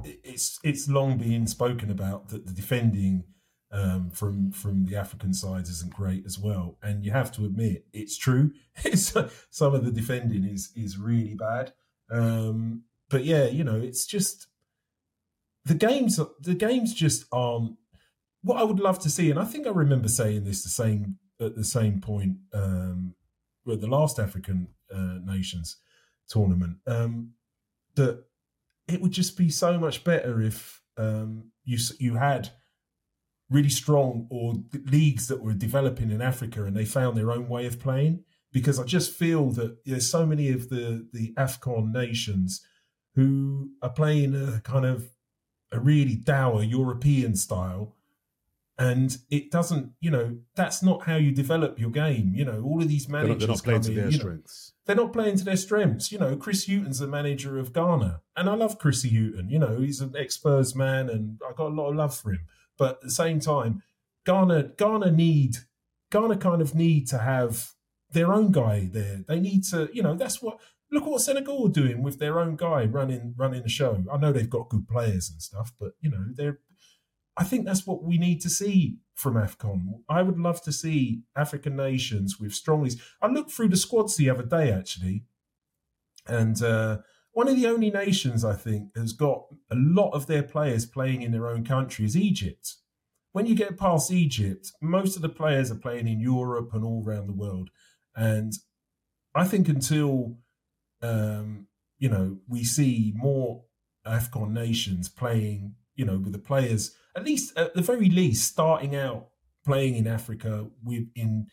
it's 0.05 0.59
it's 0.63 0.89
long 0.89 1.19
been 1.19 1.47
spoken 1.47 1.91
about 1.91 2.29
that 2.29 2.47
the 2.47 2.53
defending 2.53 3.25
um, 3.75 4.09
from 4.11 4.53
from 4.53 4.87
the 4.87 4.97
African 4.97 5.35
sides 5.35 5.69
isn't 5.69 5.93
great 5.93 6.25
as 6.25 6.39
well, 6.39 6.79
and 6.83 7.05
you 7.05 7.11
have 7.11 7.33
to 7.33 7.45
admit 7.45 7.85
it's 7.93 8.17
true. 8.17 8.53
It's, 8.85 9.15
some 9.51 9.75
of 9.75 9.85
the 9.85 9.91
defending 9.91 10.45
is 10.45 10.71
is 10.77 10.97
really 10.99 11.35
bad, 11.35 11.73
um, 12.11 12.83
but 13.11 13.25
yeah, 13.25 13.47
you 13.47 13.65
know, 13.65 13.81
it's 13.81 14.07
just 14.07 14.47
the 15.65 15.75
games. 15.75 16.21
The 16.41 16.55
games 16.55 16.95
just 16.95 17.27
aren't 17.33 17.77
what 18.43 18.61
I 18.61 18.65
would 18.65 18.81
love 18.81 18.99
to 19.01 19.11
see, 19.11 19.31
and 19.31 19.39
I 19.39 19.45
think 19.45 19.67
I 19.67 19.71
remember 19.71 20.09
saying 20.09 20.45
this 20.45 20.63
the 20.63 20.69
same 20.69 21.19
at 21.41 21.57
the 21.57 21.65
same 21.65 22.01
point 22.01 22.37
um, 22.53 23.15
with 23.65 23.81
the 23.81 23.89
last 23.89 24.19
African 24.21 24.69
uh, 24.95 25.19
nations 25.25 25.79
tournament 26.29 26.77
um, 26.87 27.33
that 27.97 28.25
it 28.87 29.01
would 29.01 29.13
just 29.13 29.37
be 29.37 29.51
so 29.51 29.79
much 29.79 30.05
better 30.05 30.41
if 30.41 30.81
um, 30.97 31.51
you 31.65 31.79
you 31.99 32.15
had 32.15 32.51
really 33.51 33.69
strong 33.69 34.27
or 34.31 34.55
leagues 34.87 35.29
that 35.29 35.43
were 35.43 35.53
developing 35.53 36.11
in 36.11 36.23
Africa 36.23 36.65
and 36.65 36.77
they 36.77 36.85
found 36.85 37.17
their 37.17 37.31
own 37.31 37.49
way 37.49 37.67
of 37.67 37.81
playing. 37.81 38.25
Because 38.53 38.79
I 38.79 38.85
just 38.85 39.13
feel 39.13 39.51
that 39.51 39.85
there's 39.85 40.09
so 40.09 40.25
many 40.25 40.51
of 40.51 40.69
the 40.69 41.09
the 41.13 41.33
Afcon 41.37 41.93
nations 41.93 42.65
who 43.17 43.71
are 43.83 43.91
playing 43.91 44.35
a 44.37 44.61
kind 44.61 44.87
of 44.87 45.11
a 45.73 45.81
really 45.81 46.15
dour 46.15 46.63
European 46.63 47.35
style. 47.35 47.97
And 48.77 49.17
it 49.31 49.53
doesn't, 49.53 49.93
you 50.01 50.11
know, 50.11 50.39
that's 50.57 50.83
not 50.83 51.03
how 51.03 51.17
you 51.17 51.31
develop 51.31 51.79
your 51.79 51.91
game. 51.91 52.33
You 52.35 52.45
know, 52.45 52.63
all 52.65 52.83
of 52.83 52.89
these 52.89 53.07
They're 53.07 53.23
managers 53.23 53.49
not, 53.49 53.63
they're 53.65 53.75
not 53.75 53.83
playing 53.83 53.83
to 53.83 53.91
their 53.93 54.11
you 54.11 54.19
know, 54.19 54.25
strengths. 54.25 54.73
they're 54.85 54.97
not 54.97 55.13
playing 55.13 55.37
to 55.37 55.45
their 55.45 55.57
strengths. 55.57 56.11
You 56.11 56.19
know, 56.19 56.37
Chris 56.37 56.67
Hughton's 56.69 56.99
the 56.99 57.07
manager 57.07 57.59
of 57.59 57.73
Ghana, 57.73 58.23
and 58.37 58.49
I 58.49 58.55
love 58.55 58.79
Chris 58.79 59.05
Hughton. 59.05 59.49
You 59.49 59.61
know, 59.61 59.79
he's 59.79 60.01
an 60.01 60.15
ex-Spurs 60.17 60.75
man, 60.75 61.09
and 61.09 61.41
I 61.49 61.53
got 61.53 61.71
a 61.71 61.75
lot 61.75 61.91
of 61.91 61.97
love 61.97 62.17
for 62.17 62.31
him. 62.33 62.47
But 62.79 62.97
at 62.97 63.01
the 63.03 63.11
same 63.11 63.41
time, 63.41 63.83
Ghana, 64.27 64.73
Ghana 64.77 65.11
need, 65.11 65.57
Ghana 66.11 66.37
kind 66.39 66.63
of 66.63 66.75
need 66.75 67.07
to 67.09 67.19
have 67.19 67.73
their 68.11 68.33
own 68.33 68.53
guy 68.53 68.89
there. 68.93 69.25
They 69.27 69.41
need 69.41 69.65
to, 69.65 69.89
you 69.93 70.03
know, 70.03 70.15
that's 70.15 70.43
what. 70.43 70.59
Look 70.93 71.07
what 71.07 71.23
Senegal 71.23 71.67
are 71.67 71.73
doing 71.73 72.05
with 72.05 72.21
their 72.21 72.39
own 72.39 72.55
guy 72.55 72.85
running 72.85 73.35
running 73.37 73.63
the 73.65 73.69
show. 73.69 74.05
I 74.13 74.17
know 74.17 74.31
they've 74.31 74.49
got 74.49 74.69
good 74.69 74.87
players 74.87 75.29
and 75.29 75.43
stuff, 75.43 75.73
but 75.81 75.93
you 76.01 76.09
know, 76.09 76.27
they're. 76.35 76.61
I 77.37 77.43
think 77.43 77.65
that's 77.65 77.85
what 77.85 78.05
we 78.05 78.17
need 78.17 78.41
to 78.43 78.51
see 78.51 78.99
from 79.17 79.35
AFCON. 79.35 80.03
I 80.09 80.23
would 80.23 80.39
love 80.39 80.63
to 80.63 80.73
see 80.73 81.23
African 81.35 81.75
nations 81.75 82.39
with 82.39 82.55
strong 82.55 82.83
leads. 82.83 83.01
I 83.21 83.27
looked 83.27 83.51
through 83.51 83.71
the 83.71 83.77
squads 83.77 84.17
the 84.17 84.31
other 84.31 84.45
day, 84.45 84.71
actually, 84.71 85.25
and 86.29 86.63
uh, 86.63 86.99
one 87.35 87.49
of 87.49 87.57
the 87.57 87.67
only 87.67 87.91
nations 87.91 88.45
I 88.45 88.55
think 88.55 88.97
has 88.97 89.13
got 89.13 89.45
a 89.71 89.75
lot 89.75 90.13
of 90.13 90.27
their 90.27 90.43
players 90.43 90.87
playing 90.87 91.23
in 91.23 91.33
their 91.33 91.49
own 91.49 91.65
country 91.65 92.05
is 92.05 92.17
Egypt. 92.17 92.77
When 93.33 93.47
you 93.47 93.57
get 93.57 93.77
past 93.77 94.13
Egypt, 94.13 94.71
most 94.81 95.17
of 95.17 95.23
the 95.23 95.29
players 95.29 95.71
are 95.71 95.77
playing 95.77 96.07
in 96.07 96.21
Europe 96.21 96.71
and 96.73 96.85
all 96.85 97.03
around 97.05 97.27
the 97.27 97.33
world. 97.33 97.71
And 98.15 98.53
I 99.35 99.45
think 99.45 99.69
until 99.69 100.39
um, 101.03 101.67
you 101.99 102.09
know 102.09 102.39
we 102.49 102.63
see 102.63 103.13
more 103.17 103.65
AFCON 104.07 104.53
nations 104.53 105.09
playing, 105.09 105.75
you 105.97 106.05
know, 106.05 106.19
with 106.19 106.33
the 106.33 106.39
players 106.39 106.95
at 107.17 107.25
least 107.25 107.57
at 107.59 107.75
the 107.75 107.83
very 107.83 108.09
least 108.09 108.49
starting 108.49 108.95
out 108.95 109.29
playing 109.65 109.97
in 109.97 110.07
Africa 110.07 110.69
with 110.85 111.09
in 111.17 111.49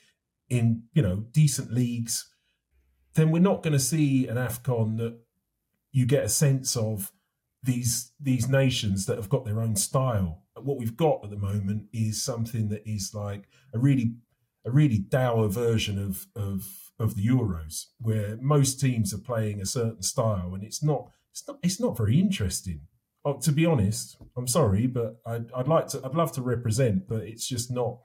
in 0.47 0.83
you 0.93 1.01
know 1.01 1.25
decent 1.31 1.73
leagues, 1.73 2.29
then 3.15 3.31
we're 3.31 3.41
not 3.41 3.63
going 3.63 3.73
to 3.73 3.79
see 3.79 4.27
an 4.27 4.37
Afcon 4.37 4.97
that 4.97 5.17
you 5.91 6.05
get 6.05 6.23
a 6.23 6.29
sense 6.29 6.75
of 6.75 7.11
these 7.63 8.11
these 8.19 8.47
nations 8.47 9.05
that 9.05 9.17
have 9.17 9.29
got 9.29 9.45
their 9.45 9.61
own 9.61 9.75
style. 9.75 10.43
What 10.59 10.77
we've 10.77 10.97
got 10.97 11.23
at 11.23 11.29
the 11.29 11.37
moment 11.37 11.87
is 11.93 12.21
something 12.23 12.69
that 12.69 12.83
is 12.85 13.13
like 13.13 13.47
a 13.73 13.79
really 13.79 14.15
a 14.65 14.71
really 14.71 14.99
dour 14.99 15.47
version 15.47 15.99
of 15.99 16.27
of 16.35 16.67
of 16.99 17.15
the 17.15 17.27
Euros, 17.27 17.85
where 17.99 18.37
most 18.41 18.79
teams 18.79 19.13
are 19.13 19.17
playing 19.19 19.59
a 19.59 19.65
certain 19.65 20.03
style, 20.03 20.53
and 20.53 20.63
it's 20.63 20.83
not 20.83 21.09
it's 21.31 21.47
not 21.47 21.57
it's 21.63 21.79
not 21.79 21.97
very 21.97 22.19
interesting. 22.19 22.81
Oh, 23.23 23.37
to 23.39 23.51
be 23.51 23.67
honest, 23.67 24.17
I'm 24.35 24.47
sorry, 24.47 24.87
but 24.87 25.21
I'd, 25.27 25.51
I'd 25.55 25.67
like 25.67 25.87
to 25.89 26.01
I'd 26.03 26.15
love 26.15 26.31
to 26.33 26.41
represent, 26.41 27.07
but 27.07 27.23
it's 27.23 27.47
just 27.47 27.71
not 27.71 27.99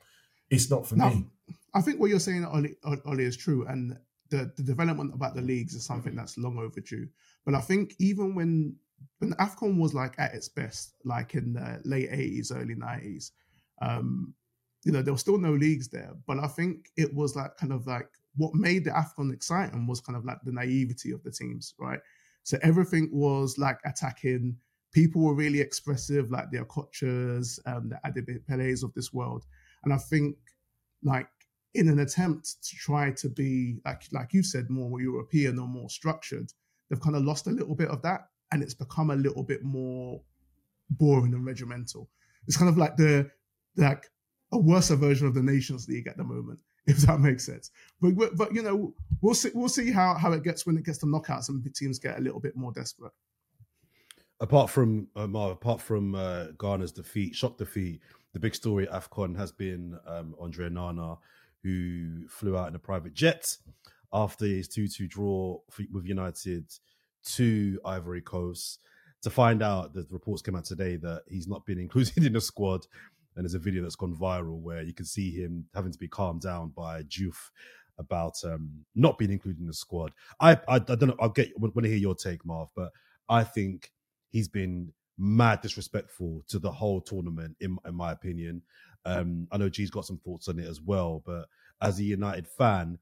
it's 0.51 0.71
not 0.71 0.87
for 0.87 0.97
No, 0.97 1.09
me. 1.11 1.27
I 1.75 1.81
think 1.81 2.01
what 2.01 2.11
you're 2.11 2.21
saying, 2.21 2.45
Ollie, 2.45 2.77
Ollie, 3.05 3.25
is 3.25 3.37
true, 3.37 3.67
and 3.67 3.99
the, 4.31 4.53
the 4.57 4.63
development 4.63 5.15
about 5.15 5.35
the 5.35 5.43
leagues 5.43 5.75
is 5.75 5.85
something 5.85 6.15
that's 6.15 6.39
long 6.39 6.59
overdue. 6.59 7.09
But 7.45 7.55
I 7.55 7.61
think 7.61 7.95
even 7.99 8.35
when 8.35 8.77
when 9.19 9.33
Afcon 9.35 9.79
was 9.79 9.95
like 9.95 10.15
at 10.19 10.35
its 10.35 10.49
best, 10.49 10.95
like 11.05 11.35
in 11.35 11.53
the 11.53 11.81
late 11.85 12.11
'80s, 12.11 12.55
early 12.55 12.75
'90s, 12.75 13.31
um, 13.83 14.35
you 14.85 14.93
know, 14.93 15.03
there 15.03 15.15
were 15.15 15.19
still 15.19 15.39
no 15.39 15.53
leagues 15.53 15.89
there. 15.89 16.13
But 16.27 16.39
I 16.39 16.47
think 16.47 16.91
it 16.97 17.13
was 17.15 17.37
like 17.37 17.57
kind 17.57 17.73
of 17.73 17.87
like 17.87 18.09
what 18.37 18.55
made 18.55 18.85
the 18.85 18.91
Afcon 18.91 19.33
exciting 19.33 19.87
was 19.87 20.01
kind 20.01 20.17
of 20.17 20.25
like 20.25 20.39
the 20.45 20.53
naivety 20.53 21.11
of 21.11 21.23
the 21.23 21.31
teams, 21.31 21.75
right? 21.79 22.01
So 22.43 22.59
everything 22.63 23.09
was 23.13 23.59
like 23.59 23.81
attacking. 23.85 24.57
People 24.93 25.23
were 25.23 25.35
really 25.35 25.61
expressive, 25.61 26.31
like 26.31 26.51
the 26.51 26.59
Okochas, 26.59 27.59
um, 27.67 27.89
the 27.89 27.99
Abedi 28.05 28.41
Pelés 28.49 28.85
of 28.85 28.95
this 28.95 29.13
world. 29.13 29.45
And 29.85 29.93
I 29.93 29.99
think, 29.99 30.37
like, 31.03 31.29
in 31.77 31.89
an 31.89 32.01
attempt 32.01 32.63
to 32.63 32.77
try 32.77 33.11
to 33.13 33.29
be 33.29 33.79
like, 33.85 34.03
like 34.13 34.33
you 34.33 34.43
said, 34.43 34.71
more 34.71 35.01
European 35.01 35.59
or 35.59 35.69
more 35.69 35.89
structured, 35.89 36.53
they've 36.89 37.01
kind 37.01 37.17
of 37.17 37.25
lost 37.25 37.47
a 37.47 37.51
little 37.51 37.75
bit 37.75 37.89
of 37.89 38.03
that, 38.03 38.29
and 38.53 38.63
it's 38.63 38.75
become 38.75 39.11
a 39.11 39.17
little 39.17 39.43
bit 39.43 39.63
more 39.63 40.21
boring 40.91 41.35
and 41.35 41.45
regimental. 41.45 42.09
It's 42.47 42.57
kind 42.57 42.69
of 42.69 42.79
like 42.79 42.97
the 42.97 43.31
like 43.77 44.11
a 44.53 44.59
worse 44.59 44.91
version 44.91 45.27
of 45.27 45.35
the 45.35 45.43
Nations 45.43 45.89
League 45.89 46.07
at 46.07 46.17
the 46.17 46.25
moment, 46.25 46.61
if 46.87 46.99
that 46.99 47.21
makes 47.21 47.45
sense. 47.45 47.71
But 48.01 48.37
but, 48.37 48.55
you 48.55 48.63
know, 48.63 48.95
we'll 49.21 49.35
see 49.35 49.51
we'll 49.55 49.69
see 49.69 49.91
how 49.91 50.15
how 50.15 50.33
it 50.33 50.45
gets 50.45 50.67
when 50.67 50.77
it 50.77 50.85
gets 50.85 50.99
to 50.99 51.07
knockouts 51.07 51.49
and 51.49 51.75
teams 51.75 51.99
get 51.99 52.19
a 52.19 52.23
little 52.23 52.41
bit 52.41 52.57
more 52.57 52.73
desperate. 52.73 53.13
apart 54.41 54.71
from 54.71 55.09
Marv, 55.17 55.53
apart 55.53 55.81
from 55.81 56.15
uh, 56.15 56.47
Ghana's 56.59 56.93
defeat, 56.93 57.35
shock 57.35 57.57
defeat, 57.57 58.01
the 58.33 58.41
big 58.41 58.55
story 58.55 58.87
at 58.89 58.93
AFCON 58.93 59.37
has 59.37 59.51
been 59.51 59.99
um, 60.07 60.35
Andre 60.39 60.69
Onana, 60.69 61.19
who 61.63 62.29
flew 62.29 62.57
out 62.57 62.69
in 62.69 62.75
a 62.75 62.79
private 62.79 63.15
jet 63.15 63.57
after 64.13 64.47
his 64.47 64.69
2 64.69 64.89
2 64.89 65.07
draw 65.09 65.59
with 65.93 66.07
United 66.07 66.65
to 67.25 67.79
Ivory 67.85 68.23
Coast. 68.23 68.81
To 69.23 69.31
find 69.31 69.63
out 69.63 69.93
that 69.95 70.09
the 70.09 70.15
reports 70.15 70.43
came 70.43 70.55
out 70.55 70.67
today 70.67 70.97
that 70.97 71.23
he's 71.29 71.49
not 71.49 71.67
been 71.67 71.79
included 71.87 72.25
in 72.25 72.33
the 72.33 72.41
squad. 72.41 72.87
And 73.35 73.45
there's 73.45 73.55
a 73.55 73.59
video 73.59 73.83
that's 73.83 73.97
gone 73.97 74.15
viral 74.15 74.61
where 74.61 74.83
you 74.83 74.95
can 74.95 75.05
see 75.05 75.31
him 75.31 75.67
having 75.75 75.93
to 75.93 75.99
be 75.99 76.09
calmed 76.09 76.43
down 76.43 76.73
by 76.77 77.03
Juve 77.03 77.51
about 77.99 78.35
um, 78.45 78.71
not 78.95 79.19
being 79.19 79.33
included 79.33 79.61
in 79.61 79.67
the 79.67 79.75
squad. 79.75 80.13
I, 80.41 80.53
I 80.69 80.77
I 80.77 80.79
don't 80.79 81.09
know. 81.09 81.17
I'll 81.21 81.29
get 81.29 81.59
want 81.59 81.75
to 81.75 81.89
hear 81.89 81.99
your 81.99 82.15
take, 82.15 82.45
Marv, 82.45 82.69
but 82.77 82.93
I 83.29 83.45
think 83.45 83.91
he's 84.31 84.49
been 84.49 84.93
mad 85.19 85.61
disrespectful 85.61 86.43
to 86.49 86.59
the 86.59 86.71
whole 86.71 87.01
tournament, 87.01 87.57
in, 87.61 87.79
in 87.87 87.95
my 87.95 88.13
opinion. 88.13 88.63
Um, 89.07 89.47
I 89.53 89.57
know 89.57 89.69
G's 89.69 89.91
got 89.91 90.05
some 90.05 90.19
thoughts 90.19 90.49
on 90.49 90.59
it 90.59 90.67
as 90.67 90.81
well, 90.81 91.23
but 91.25 91.47
as 91.81 91.99
a 92.01 92.05
United 92.05 92.47
fan, 92.47 92.99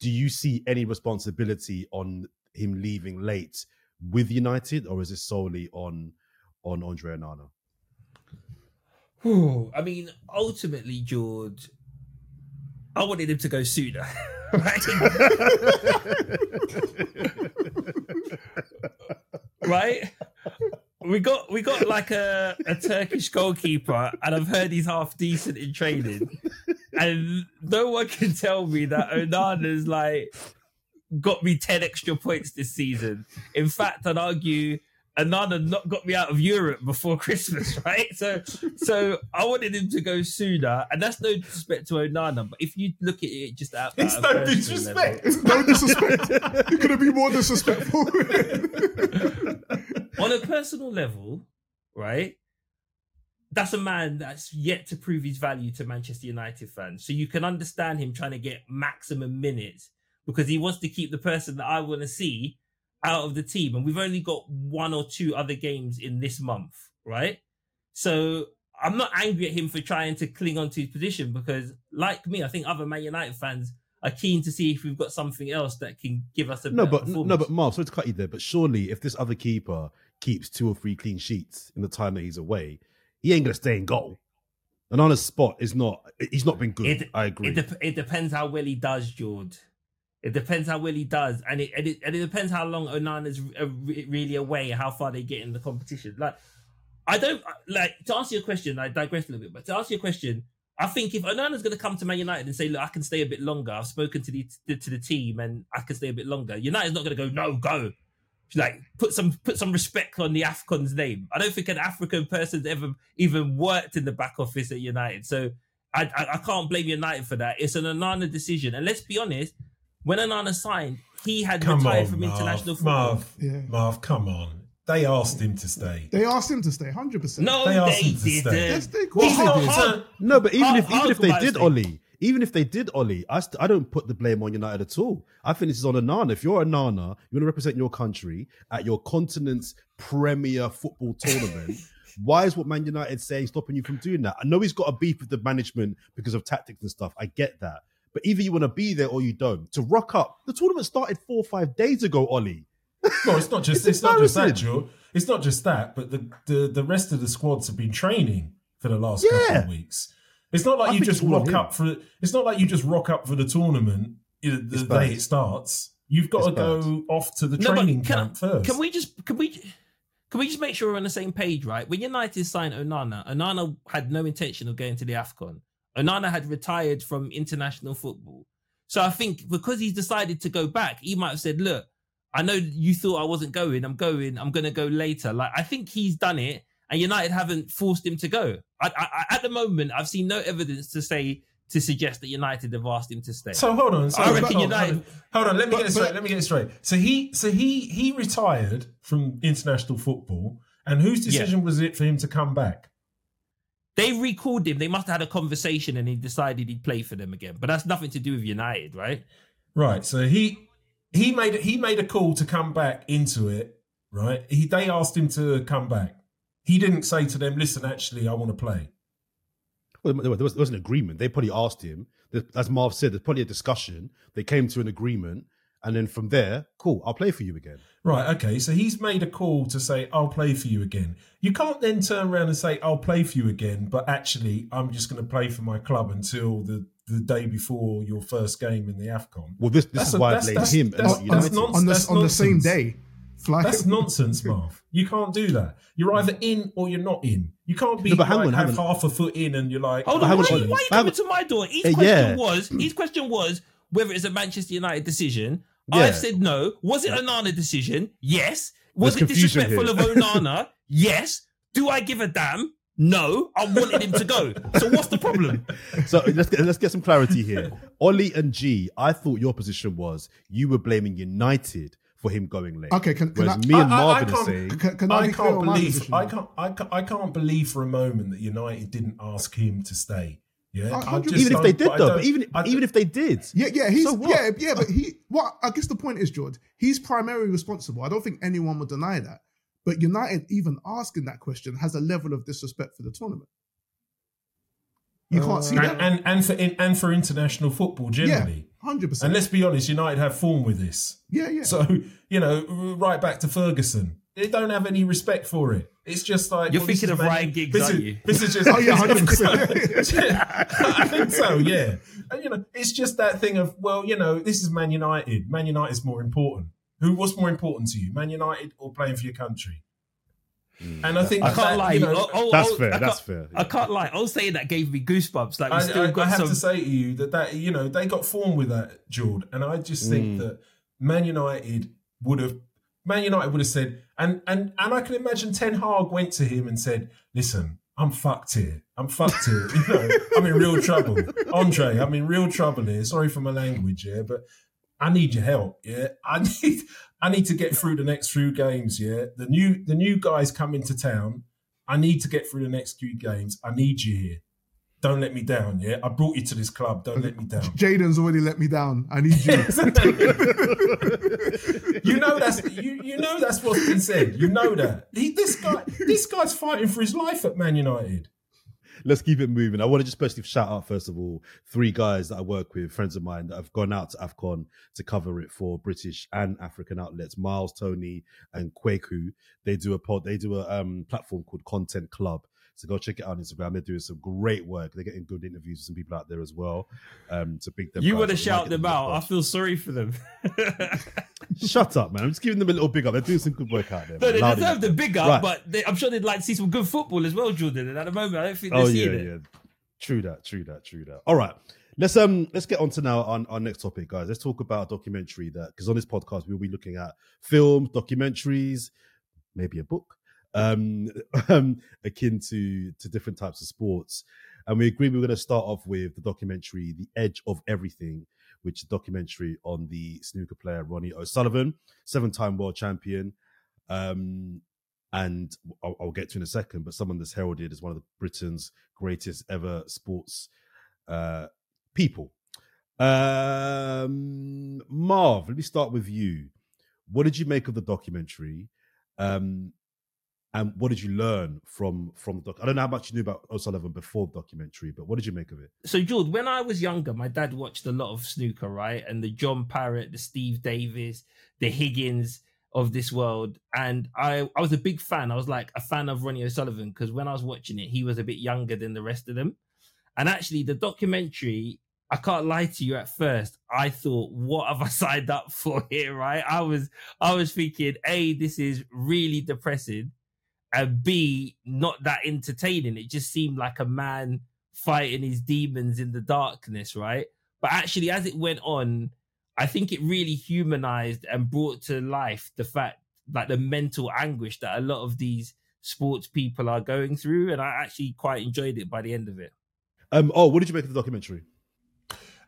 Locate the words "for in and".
296.44-296.98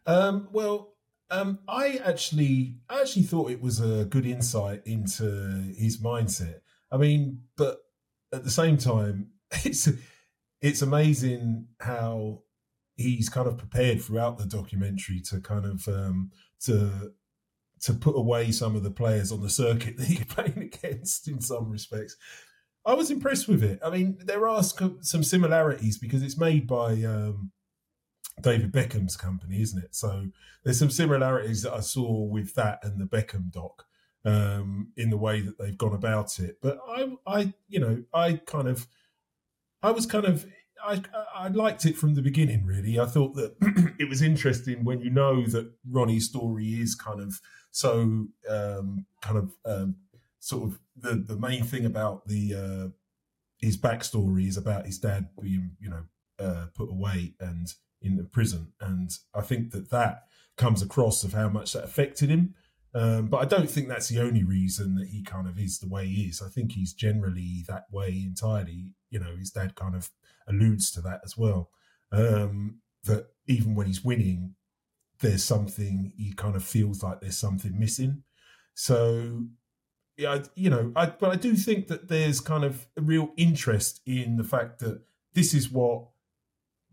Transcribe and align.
Um, 0.06 0.48
well, 0.50 0.94
um, 1.30 1.58
I 1.68 2.00
actually, 2.04 2.76
I 2.88 3.00
actually 3.00 3.22
thought 3.22 3.50
it 3.50 3.60
was 3.60 3.80
a 3.80 4.06
good 4.06 4.26
insight 4.26 4.82
into 4.86 5.72
his 5.76 5.98
mindset. 5.98 6.60
I 6.90 6.96
mean, 6.96 7.42
but 7.56 7.83
at 8.34 8.44
the 8.44 8.50
same 8.50 8.76
time, 8.76 9.28
it's 9.64 9.88
it's 10.60 10.82
amazing 10.82 11.66
how 11.80 12.42
he's 12.96 13.28
kind 13.28 13.48
of 13.48 13.58
prepared 13.58 14.00
throughout 14.00 14.38
the 14.38 14.46
documentary 14.46 15.20
to 15.20 15.40
kind 15.40 15.64
of 15.64 15.86
um, 15.88 16.30
to 16.60 17.12
to 17.82 17.92
put 17.92 18.16
away 18.16 18.50
some 18.50 18.74
of 18.74 18.82
the 18.82 18.90
players 18.90 19.30
on 19.30 19.42
the 19.42 19.50
circuit 19.50 19.96
that 19.98 20.06
he's 20.06 20.24
playing 20.24 20.58
against 20.58 21.28
in 21.28 21.40
some 21.40 21.70
respects. 21.70 22.16
I 22.86 22.94
was 22.94 23.10
impressed 23.10 23.48
with 23.48 23.62
it. 23.62 23.78
I 23.82 23.90
mean, 23.90 24.18
there 24.20 24.46
are 24.46 24.62
some 24.62 25.00
similarities 25.02 25.96
because 25.96 26.22
it's 26.22 26.36
made 26.36 26.66
by 26.66 27.02
um, 27.02 27.50
David 28.42 28.72
Beckham's 28.72 29.16
company, 29.16 29.62
isn't 29.62 29.82
it? 29.82 29.94
So 29.94 30.26
there's 30.62 30.78
some 30.78 30.90
similarities 30.90 31.62
that 31.62 31.72
I 31.72 31.80
saw 31.80 32.24
with 32.24 32.54
that 32.54 32.80
and 32.82 33.00
the 33.00 33.06
Beckham 33.06 33.50
doc 33.50 33.86
um, 34.24 34.92
in 34.96 35.10
the 35.10 35.16
way 35.16 35.40
that 35.40 35.58
they've 35.58 35.76
gone 35.76 35.94
about 35.94 36.38
it. 36.38 36.58
But 36.62 36.78
I, 36.88 37.12
I, 37.26 37.54
you 37.68 37.80
know, 37.80 38.02
I 38.12 38.40
kind 38.46 38.68
of, 38.68 38.86
I 39.82 39.90
was 39.90 40.06
kind 40.06 40.24
of 40.24 40.46
I, 40.84 41.02
I 41.34 41.48
liked 41.48 41.86
it 41.86 41.96
from 41.96 42.14
the 42.14 42.22
beginning. 42.22 42.64
Really, 42.64 42.98
I 42.98 43.06
thought 43.06 43.34
that 43.34 43.56
it 43.98 44.08
was 44.08 44.22
interesting 44.22 44.84
when 44.84 45.00
you 45.00 45.10
know 45.10 45.46
that 45.46 45.72
Ronnie's 45.88 46.28
story 46.28 46.68
is 46.68 46.94
kind 46.94 47.20
of 47.20 47.40
so 47.70 48.26
um, 48.48 49.06
kind 49.20 49.38
of 49.38 49.52
um, 49.64 49.96
sort 50.40 50.64
of 50.64 50.78
the 50.96 51.14
the 51.16 51.36
main 51.36 51.64
thing 51.64 51.84
about 51.86 52.26
the 52.26 52.54
uh, 52.54 52.88
his 53.58 53.76
backstory 53.76 54.46
is 54.46 54.56
about 54.56 54.86
his 54.86 54.98
dad 54.98 55.28
being 55.40 55.72
you 55.80 55.90
know 55.90 56.04
uh, 56.38 56.66
put 56.74 56.90
away 56.90 57.34
and 57.40 57.68
in 58.02 58.16
the 58.16 58.24
prison, 58.24 58.72
and 58.80 59.10
I 59.34 59.40
think 59.40 59.70
that 59.72 59.90
that 59.90 60.24
comes 60.56 60.82
across 60.82 61.24
of 61.24 61.32
how 61.32 61.48
much 61.48 61.72
that 61.72 61.84
affected 61.84 62.28
him. 62.28 62.54
Um, 62.94 63.26
but 63.26 63.38
I 63.38 63.44
don't 63.44 63.68
think 63.68 63.88
that's 63.88 64.08
the 64.08 64.20
only 64.20 64.44
reason 64.44 64.94
that 64.96 65.08
he 65.08 65.22
kind 65.22 65.48
of 65.48 65.58
is 65.58 65.80
the 65.80 65.88
way 65.88 66.06
he 66.06 66.22
is. 66.22 66.40
I 66.40 66.48
think 66.48 66.72
he's 66.72 66.92
generally 66.92 67.64
that 67.66 67.84
way 67.90 68.22
entirely. 68.24 68.92
You 69.10 69.18
know, 69.18 69.34
his 69.36 69.50
dad 69.50 69.74
kind 69.74 69.96
of 69.96 70.10
alludes 70.48 70.92
to 70.92 71.00
that 71.02 71.20
as 71.24 71.36
well. 71.36 71.70
Um, 72.12 72.80
that 73.04 73.26
even 73.46 73.74
when 73.74 73.88
he's 73.88 74.04
winning, 74.04 74.54
there's 75.20 75.42
something 75.42 76.12
he 76.16 76.32
kind 76.32 76.54
of 76.54 76.64
feels 76.64 77.02
like 77.02 77.20
there's 77.20 77.38
something 77.38 77.78
missing. 77.78 78.22
So, 78.74 79.44
yeah, 80.16 80.44
you 80.54 80.70
know, 80.70 80.92
I, 80.94 81.06
but 81.06 81.32
I 81.32 81.36
do 81.36 81.54
think 81.54 81.88
that 81.88 82.08
there's 82.08 82.40
kind 82.40 82.62
of 82.62 82.86
a 82.96 83.02
real 83.02 83.32
interest 83.36 84.00
in 84.06 84.36
the 84.36 84.44
fact 84.44 84.78
that 84.80 85.02
this 85.34 85.52
is 85.52 85.70
what 85.70 86.08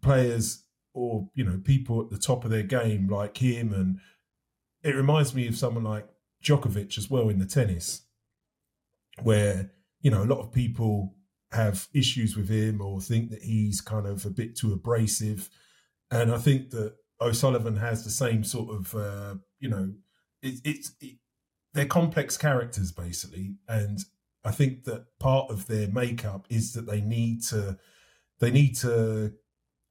players 0.01 0.63
or 0.93 1.29
you 1.35 1.43
know 1.43 1.61
people 1.63 2.01
at 2.01 2.09
the 2.09 2.17
top 2.17 2.43
of 2.43 2.51
their 2.51 2.63
game 2.63 3.07
like 3.07 3.37
him 3.37 3.71
and 3.71 3.99
it 4.83 4.95
reminds 4.95 5.33
me 5.33 5.47
of 5.47 5.57
someone 5.57 5.83
like 5.83 6.07
Djokovic 6.43 6.97
as 6.97 7.09
well 7.09 7.29
in 7.29 7.39
the 7.39 7.45
tennis, 7.45 8.03
where 9.21 9.71
you 10.01 10.11
know 10.11 10.23
a 10.23 10.25
lot 10.25 10.39
of 10.39 10.51
people 10.51 11.15
have 11.51 11.87
issues 11.93 12.35
with 12.35 12.49
him 12.49 12.81
or 12.81 13.01
think 13.01 13.29
that 13.29 13.43
he's 13.43 13.81
kind 13.81 14.07
of 14.07 14.25
a 14.25 14.29
bit 14.29 14.55
too 14.55 14.73
abrasive, 14.73 15.49
and 16.09 16.31
I 16.31 16.37
think 16.37 16.71
that 16.71 16.95
O'Sullivan 17.19 17.77
has 17.77 18.03
the 18.03 18.09
same 18.09 18.43
sort 18.43 18.75
of 18.75 18.95
uh, 18.95 19.35
you 19.59 19.69
know 19.69 19.93
it, 20.41 20.61
it's 20.63 20.93
it, 20.99 21.17
they're 21.73 21.85
complex 21.85 22.37
characters 22.37 22.91
basically, 22.91 23.55
and 23.67 23.99
I 24.43 24.51
think 24.51 24.85
that 24.85 25.05
part 25.19 25.51
of 25.51 25.67
their 25.67 25.87
makeup 25.87 26.47
is 26.49 26.73
that 26.73 26.87
they 26.87 27.01
need 27.01 27.43
to 27.45 27.77
they 28.39 28.51
need 28.51 28.75
to 28.77 29.33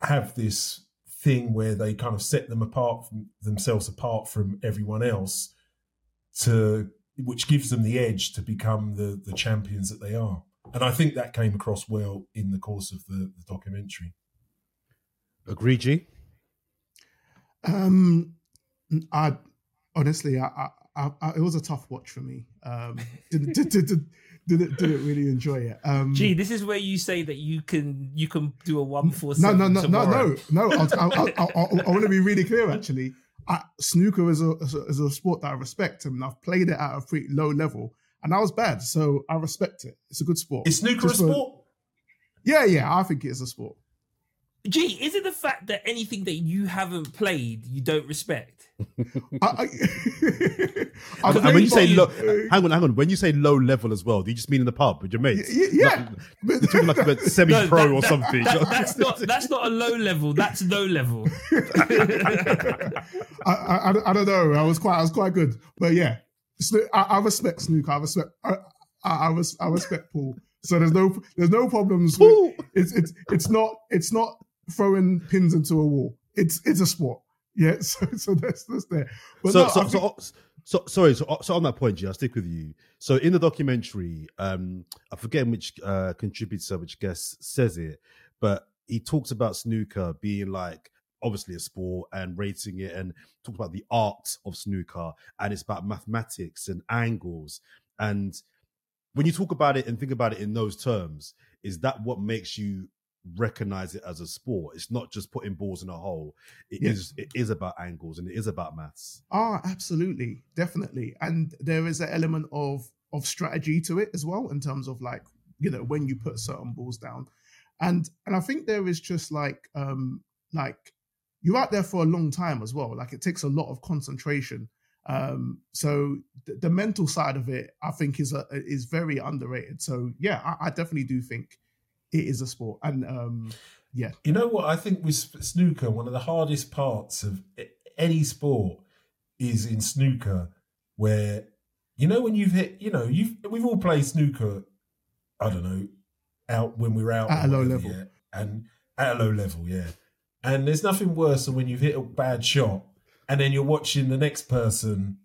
have 0.03 0.35
this 0.35 0.85
thing 1.23 1.53
where 1.53 1.75
they 1.75 1.93
kind 1.95 2.15
of 2.15 2.23
set 2.23 2.49
them 2.49 2.63
apart 2.63 3.07
from 3.07 3.27
themselves 3.43 3.89
apart 3.89 4.29
from 4.29 4.59
everyone 4.63 5.03
else 5.03 5.55
to 6.35 6.89
which 7.19 7.47
gives 7.47 7.69
them 7.69 7.83
the 7.83 7.99
edge 7.99 8.33
to 8.33 8.41
become 8.41 8.95
the 8.95 9.21
the 9.25 9.33
champions 9.33 9.91
that 9.91 10.01
they 10.01 10.15
are. 10.15 10.43
And 10.73 10.83
i 10.83 10.91
think 10.91 11.15
that 11.15 11.35
came 11.35 11.55
across 11.55 11.89
well 11.89 12.27
in 12.35 12.51
the 12.51 12.59
course 12.59 12.93
of 12.93 13.05
the, 13.07 13.33
the 13.37 13.45
documentary. 13.47 14.15
Agree 15.47 15.77
g? 15.77 16.07
Um 17.65 18.35
i 19.13 19.37
honestly 19.95 20.39
I, 20.39 20.69
I, 20.97 21.11
I, 21.21 21.31
it 21.37 21.41
was 21.41 21.55
a 21.55 21.61
tough 21.61 21.87
watch 21.91 22.11
for 22.11 22.21
me. 22.21 22.47
Um 22.63 22.99
did, 23.31 23.53
did, 23.53 23.69
did, 23.69 24.07
didn't 24.57 24.79
didn't 24.79 25.07
really 25.07 25.29
enjoy 25.29 25.59
it. 25.61 25.79
Um, 25.85 26.15
Gee, 26.15 26.35
this 26.35 26.51
is 26.51 26.65
where 26.65 26.77
you 26.77 26.99
say 26.99 27.23
that 27.23 27.37
you 27.37 27.63
can 27.63 28.11
you 28.15 28.29
can 28.29 28.53
do 28.65 28.79
a 28.79 28.83
one 28.83 29.11
four. 29.11 29.35
No, 29.39 29.53
no, 29.53 29.69
no, 29.69 29.83
no, 29.83 30.05
no, 30.05 30.37
no. 30.51 30.73
I, 30.73 30.85
I, 30.85 31.07
I, 31.39 31.47
I 31.55 31.91
want 31.91 32.03
to 32.03 32.09
be 32.09 32.21
really 32.21 32.45
clear. 32.45 32.71
Actually, 32.71 33.13
snooker 33.81 34.31
is 34.31 34.41
a, 34.43 34.53
is 34.89 35.01
a 35.01 35.11
sport 35.11 35.43
that 35.43 35.49
I 35.49 35.53
respect, 35.55 36.05
and 36.05 36.23
I've 36.23 36.41
played 36.43 36.69
it 36.69 36.79
at 36.79 36.97
a 36.97 37.01
pretty 37.01 37.27
low 37.31 37.51
level, 37.51 37.95
and 38.23 38.35
I 38.35 38.39
was 38.39 38.53
bad, 38.53 38.83
so 38.83 39.23
I 39.29 39.37
respect 39.37 39.85
it. 39.85 39.97
It's 40.11 40.21
a 40.21 40.25
good 40.25 40.39
sport. 40.39 40.67
Is 40.67 40.79
snooker 40.79 41.03
Just 41.03 41.15
a 41.15 41.19
sport? 41.19 41.53
For, 41.53 41.65
yeah, 42.45 42.65
yeah, 42.65 42.95
I 42.95 43.03
think 43.03 43.25
it 43.25 43.29
is 43.29 43.41
a 43.41 43.47
sport. 43.47 43.77
Gee, 44.69 44.99
is 45.01 45.15
it 45.15 45.25
the 45.25 45.33
fact 45.33 45.69
that 45.69 45.83
anything 45.87 46.25
that 46.25 46.35
you 46.35 46.67
haven't 46.67 47.15
played 47.15 47.65
you 47.67 47.81
don't 47.81 48.07
respect? 48.07 48.69
I, 49.43 49.69
I, 51.23 51.31
and 51.31 51.45
when 51.45 51.63
you 51.63 51.69
say 51.69 51.87
low, 51.89 52.05
uh, 52.05 52.49
hang 52.51 52.65
on, 52.65 52.71
hang 52.71 52.83
on. 52.83 52.95
When 52.95 53.09
you 53.09 53.17
say 53.17 53.33
low 53.33 53.55
level 53.55 53.93
as 53.93 54.05
well, 54.05 54.23
do 54.23 54.31
you 54.31 54.35
just 54.35 54.51
mean 54.51 54.61
in 54.61 54.67
the 54.67 54.73
pub 54.73 55.01
with 55.03 55.13
your 55.13 55.21
mates? 55.21 55.51
Yeah, 55.55 56.09
like, 56.45 56.61
talking 56.63 56.87
like 56.87 56.99
a 56.99 57.19
semi-pro 57.29 57.87
no, 57.87 57.95
or 57.95 58.03
something. 58.03 58.45
That, 58.45 58.69
that's 58.71 58.99
not 58.99 59.19
that's 59.21 59.49
not 59.49 59.67
a 59.67 59.71
low 59.71 59.97
level. 59.97 60.35
That's 60.35 60.63
low 60.63 60.85
level. 60.85 61.27
I, 63.47 63.53
I, 63.53 63.95
I, 64.07 64.13
don't 64.13 64.27
know. 64.27 64.53
I 64.53 64.63
was 64.63 64.79
quite 64.79 64.99
I 64.99 65.03
was 65.03 65.11
quite 65.11 65.33
good, 65.33 65.55
but 65.79 65.95
yeah, 65.95 66.19
I, 66.93 67.03
I 67.03 67.19
respect 67.21 67.63
snooker. 67.63 67.93
I 67.93 67.97
respect 67.99 68.29
I, 68.45 68.57
I, 69.05 69.35
I 69.61 69.69
respect 69.69 70.13
Paul. 70.13 70.37
So 70.63 70.79
there's 70.79 70.93
no 70.93 71.17
there's 71.37 71.51
no 71.51 71.69
problems. 71.69 72.19
With, 72.19 72.55
it's 72.75 72.93
it's 72.95 73.13
it's 73.31 73.49
not 73.49 73.75
it's 73.89 74.13
not 74.13 74.37
throwing 74.71 75.21
pins 75.21 75.55
into 75.55 75.75
a 75.81 75.87
wall. 75.87 76.17
It's 76.35 76.61
it's 76.65 76.81
a 76.81 76.87
sport. 76.87 77.21
Yeah, 77.57 77.77
so 77.81 78.07
so 78.17 78.35
that's 78.35 78.65
that's 78.65 78.87
there. 78.87 79.11
But 79.43 79.53
so, 79.53 79.63
no, 79.63 79.69
so, 79.69 79.81
think... 79.81 79.93
so, 79.93 80.17
so, 80.65 80.85
sorry. 80.87 81.15
So, 81.15 81.39
so 81.43 81.55
on 81.55 81.63
that 81.65 81.77
point, 81.77 81.97
G, 81.97 82.07
I'll 82.07 82.15
stick 82.15 82.35
with 82.35 82.47
you. 82.47 82.75
So 82.99 83.17
in 83.17 83.33
the 83.33 83.39
documentary, 83.39 84.27
um, 84.39 84.85
I 85.13 85.17
forget 85.17 85.47
which 85.47 85.75
uh, 85.85 86.15
contributor, 86.15 86.79
which 86.79 87.01
guest 87.01 87.43
says 87.43 87.79
it, 87.79 88.01
but 88.41 88.69
he 88.87 89.01
talks 89.01 89.31
about 89.31 89.57
snooker 89.57 90.15
being 90.21 90.49
like 90.49 90.91
obviously 91.23 91.55
a 91.55 91.59
sport 91.59 92.09
and 92.13 92.39
rating 92.39 92.81
it, 92.81 92.93
and 92.93 93.13
talks 93.45 93.57
about 93.57 93.73
the 93.73 93.85
art 93.91 94.37
of 94.47 94.57
snooker, 94.57 95.13
and 95.39 95.53
it's 95.53 95.63
about 95.63 95.87
mathematics 95.87 96.69
and 96.69 96.83
angles. 96.91 97.61
And 97.99 98.41
when 99.15 99.27
you 99.27 99.33
talk 99.33 99.53
about 99.53 99.77
it 99.77 99.87
and 99.87 99.99
think 99.99 100.13
about 100.13 100.33
it 100.33 100.39
in 100.39 100.55
those 100.55 100.83
terms, 100.83 101.35
is 101.63 101.79
that 101.81 102.03
what 102.03 102.21
makes 102.21 102.57
you 102.57 102.89
recognize 103.37 103.95
it 103.95 104.03
as 104.07 104.21
a 104.21 104.27
sport. 104.27 104.77
It's 104.77 104.91
not 104.91 105.11
just 105.11 105.31
putting 105.33 105.55
balls 105.55 105.83
in 105.83 105.89
a 105.89 105.97
hole. 105.97 106.35
It 106.71 106.83
yeah. 106.83 106.91
is. 106.91 107.15
It 107.17 107.29
is 107.35 107.51
about 107.51 107.75
angles 107.79 108.19
and 108.19 108.29
it 108.29 108.37
is 108.37 108.47
about 108.47 108.77
maths. 108.77 109.23
Ah, 109.31 109.61
absolutely, 109.65 110.43
definitely. 110.55 111.15
And 111.21 111.55
there 111.61 111.87
is 111.87 112.01
an 112.01 112.09
element 112.11 112.47
of 112.53 112.91
of 113.13 113.27
strategy 113.27 113.81
to 113.81 113.99
it 113.99 114.11
as 114.15 114.25
well 114.25 114.49
in 114.51 114.61
terms 114.61 114.87
of 114.87 115.03
like 115.03 115.23
you 115.59 115.71
know 115.71 115.83
when 115.83 116.07
you 116.07 116.17
put 116.17 116.39
certain 116.39 116.73
balls 116.73 116.99
down, 116.99 117.27
and 117.81 118.09
and 118.27 118.37
I 118.37 118.41
think 118.41 118.67
there 118.67 118.87
is 118.89 119.01
just 119.01 119.33
like 119.33 119.69
um 119.75 120.23
like 120.53 120.93
you're 121.43 121.57
out 121.57 121.71
there 121.71 121.83
for 121.83 122.03
a 122.03 122.07
long 122.07 122.31
time 122.31 122.63
as 122.63 122.75
well. 122.75 122.97
Like 122.97 123.13
it 123.13 123.23
takes 123.23 123.43
a 123.43 123.49
lot 123.49 123.71
of 123.71 123.81
concentration. 123.83 124.69
Um, 125.07 125.61
so 125.73 126.19
th- 126.47 126.61
the 126.61 126.69
mental 126.69 127.07
side 127.07 127.37
of 127.37 127.49
it, 127.49 127.71
I 127.83 127.91
think, 127.91 128.21
is 128.21 128.33
a, 128.33 128.45
is 128.53 128.85
very 128.85 129.17
underrated. 129.17 129.81
So 129.81 130.13
yeah, 130.19 130.41
I, 130.45 130.67
I 130.67 130.69
definitely 130.69 131.05
do 131.05 131.23
think 131.23 131.59
it 132.13 132.25
is 132.25 132.41
a 132.41 132.47
sport. 132.47 132.79
And 132.83 133.05
um, 133.05 133.53
yeah, 133.93 134.13
you 134.25 134.33
know 134.33 134.49
what? 134.49 134.67
I 134.67 134.77
think 134.77 135.05
with 135.05 135.15
snooker, 135.15 135.91
one 135.91 136.07
of 136.07 136.13
the 136.13 136.21
hardest 136.21 136.71
parts 136.71 137.23
of 137.23 137.43
any 137.99 138.25
sport 138.25 138.81
is 139.39 139.67
in 139.67 139.81
snooker, 139.81 140.51
where 140.97 141.45
you 141.97 142.07
know 142.07 142.21
when 142.21 142.35
you've 142.35 142.53
hit, 142.53 142.77
you 142.81 142.91
know, 142.91 143.05
you've 143.05 143.37
we've 143.49 143.65
all 143.65 143.79
played 143.79 144.05
snooker. 144.05 144.65
I 145.41 145.49
don't 145.49 145.63
know, 145.63 145.89
out 146.49 146.79
when 146.79 146.95
we're 146.95 147.13
out 147.13 147.31
at 147.31 147.47
a 147.47 147.49
low 147.49 147.63
level, 147.63 147.91
yeah, 147.91 148.05
and 148.33 148.67
at 148.99 149.17
a 149.17 149.25
low 149.25 149.31
level, 149.31 149.67
yeah. 149.67 149.87
And 150.43 150.67
there's 150.67 150.83
nothing 150.83 151.15
worse 151.15 151.47
than 151.47 151.55
when 151.55 151.69
you've 151.69 151.81
hit 151.81 151.97
a 151.97 152.01
bad 152.01 152.45
shot, 152.45 152.85
and 153.29 153.41
then 153.41 153.53
you're 153.53 153.63
watching 153.63 154.09
the 154.09 154.17
next 154.17 154.49
person 154.49 155.19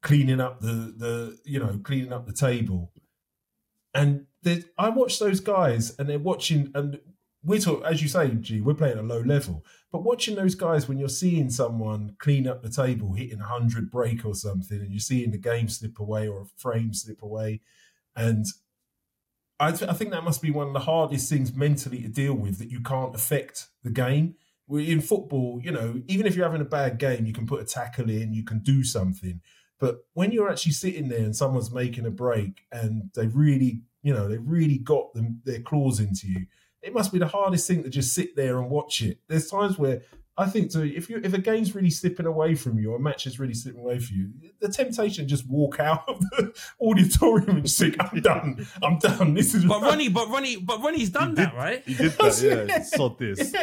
cleaning 0.00 0.40
up 0.40 0.60
the 0.60 0.94
the 0.96 1.38
you 1.44 1.58
know 1.58 1.80
cleaning 1.82 2.12
up 2.12 2.26
the 2.26 2.32
table, 2.32 2.92
and 3.94 4.26
I 4.78 4.88
watch 4.88 5.18
those 5.18 5.40
guys 5.40 5.96
and 5.98 6.08
they're 6.08 6.18
watching 6.18 6.70
and 6.74 6.98
we're 7.44 7.58
talking, 7.58 7.84
as 7.84 8.00
you 8.00 8.08
say, 8.08 8.28
G, 8.28 8.60
we're 8.60 8.74
playing 8.74 8.98
a 8.98 9.02
low 9.02 9.20
level. 9.20 9.64
But 9.90 10.04
watching 10.04 10.36
those 10.36 10.54
guys 10.54 10.88
when 10.88 10.98
you're 10.98 11.08
seeing 11.08 11.50
someone 11.50 12.16
clean 12.18 12.46
up 12.46 12.62
the 12.62 12.70
table, 12.70 13.14
hitting 13.14 13.40
a 13.40 13.44
hundred 13.44 13.90
break 13.90 14.24
or 14.24 14.34
something, 14.34 14.78
and 14.78 14.90
you're 14.90 15.00
seeing 15.00 15.32
the 15.32 15.38
game 15.38 15.68
slip 15.68 15.98
away 15.98 16.28
or 16.28 16.42
a 16.42 16.46
frame 16.56 16.94
slip 16.94 17.20
away, 17.22 17.60
and 18.14 18.46
I, 19.58 19.72
th- 19.72 19.90
I 19.90 19.94
think 19.94 20.10
that 20.10 20.24
must 20.24 20.42
be 20.42 20.50
one 20.50 20.68
of 20.68 20.72
the 20.72 20.80
hardest 20.80 21.28
things 21.28 21.54
mentally 21.54 22.02
to 22.02 22.08
deal 22.08 22.34
with 22.34 22.58
that 22.58 22.70
you 22.70 22.80
can't 22.80 23.14
affect 23.14 23.68
the 23.82 23.90
game. 23.90 24.36
In 24.70 25.00
football, 25.00 25.60
you 25.62 25.70
know, 25.70 26.00
even 26.08 26.26
if 26.26 26.34
you're 26.34 26.46
having 26.46 26.62
a 26.62 26.64
bad 26.64 26.98
game, 26.98 27.26
you 27.26 27.32
can 27.32 27.46
put 27.46 27.60
a 27.60 27.64
tackle 27.64 28.08
in, 28.08 28.32
you 28.32 28.44
can 28.44 28.60
do 28.60 28.82
something. 28.82 29.40
But 29.82 30.06
when 30.14 30.30
you're 30.30 30.48
actually 30.48 30.74
sitting 30.74 31.08
there 31.08 31.24
and 31.24 31.34
someone's 31.34 31.72
making 31.72 32.06
a 32.06 32.10
break 32.10 32.66
and 32.70 33.10
they 33.16 33.26
really, 33.26 33.80
you 34.04 34.14
know, 34.14 34.28
they 34.28 34.38
really 34.38 34.78
got 34.78 35.12
them 35.12 35.40
their 35.44 35.58
claws 35.58 35.98
into 35.98 36.28
you, 36.28 36.46
it 36.82 36.94
must 36.94 37.12
be 37.12 37.18
the 37.18 37.26
hardest 37.26 37.66
thing 37.66 37.82
to 37.82 37.90
just 37.90 38.14
sit 38.14 38.36
there 38.36 38.58
and 38.60 38.70
watch 38.70 39.02
it. 39.02 39.18
There's 39.26 39.50
times 39.50 39.78
where 39.78 40.02
I 40.38 40.48
think 40.48 40.70
to 40.72 40.82
if 40.82 41.10
you 41.10 41.20
if 41.22 41.34
a 41.34 41.38
game's 41.38 41.74
really 41.74 41.90
slipping 41.90 42.24
away 42.24 42.54
from 42.54 42.78
you 42.78 42.92
or 42.92 42.96
a 42.96 43.00
match 43.00 43.26
is 43.26 43.38
really 43.38 43.52
slipping 43.52 43.82
away 43.82 43.98
from 43.98 44.16
you, 44.16 44.50
the 44.60 44.68
temptation 44.68 45.24
to 45.24 45.28
just 45.28 45.46
walk 45.46 45.78
out 45.78 46.08
of 46.08 46.20
the 46.20 46.54
auditorium 46.80 47.56
and 47.56 47.64
just 47.64 47.78
think, 47.78 47.96
I'm 48.00 48.20
done. 48.20 48.66
I'm 48.82 48.98
done. 48.98 49.34
This 49.34 49.54
is 49.54 49.66
But 49.66 49.82
Ronnie, 49.82 50.08
but 50.08 50.30
Ronnie, 50.30 50.56
but 50.56 50.82
Ronnie's 50.82 51.10
done 51.10 51.34
that, 51.34 51.54
right? 51.54 51.82
He 51.84 51.94
did 51.94 52.12
that, 52.12 52.66
yeah. 52.68 52.82
Sod 52.82 53.18
this. 53.18 53.54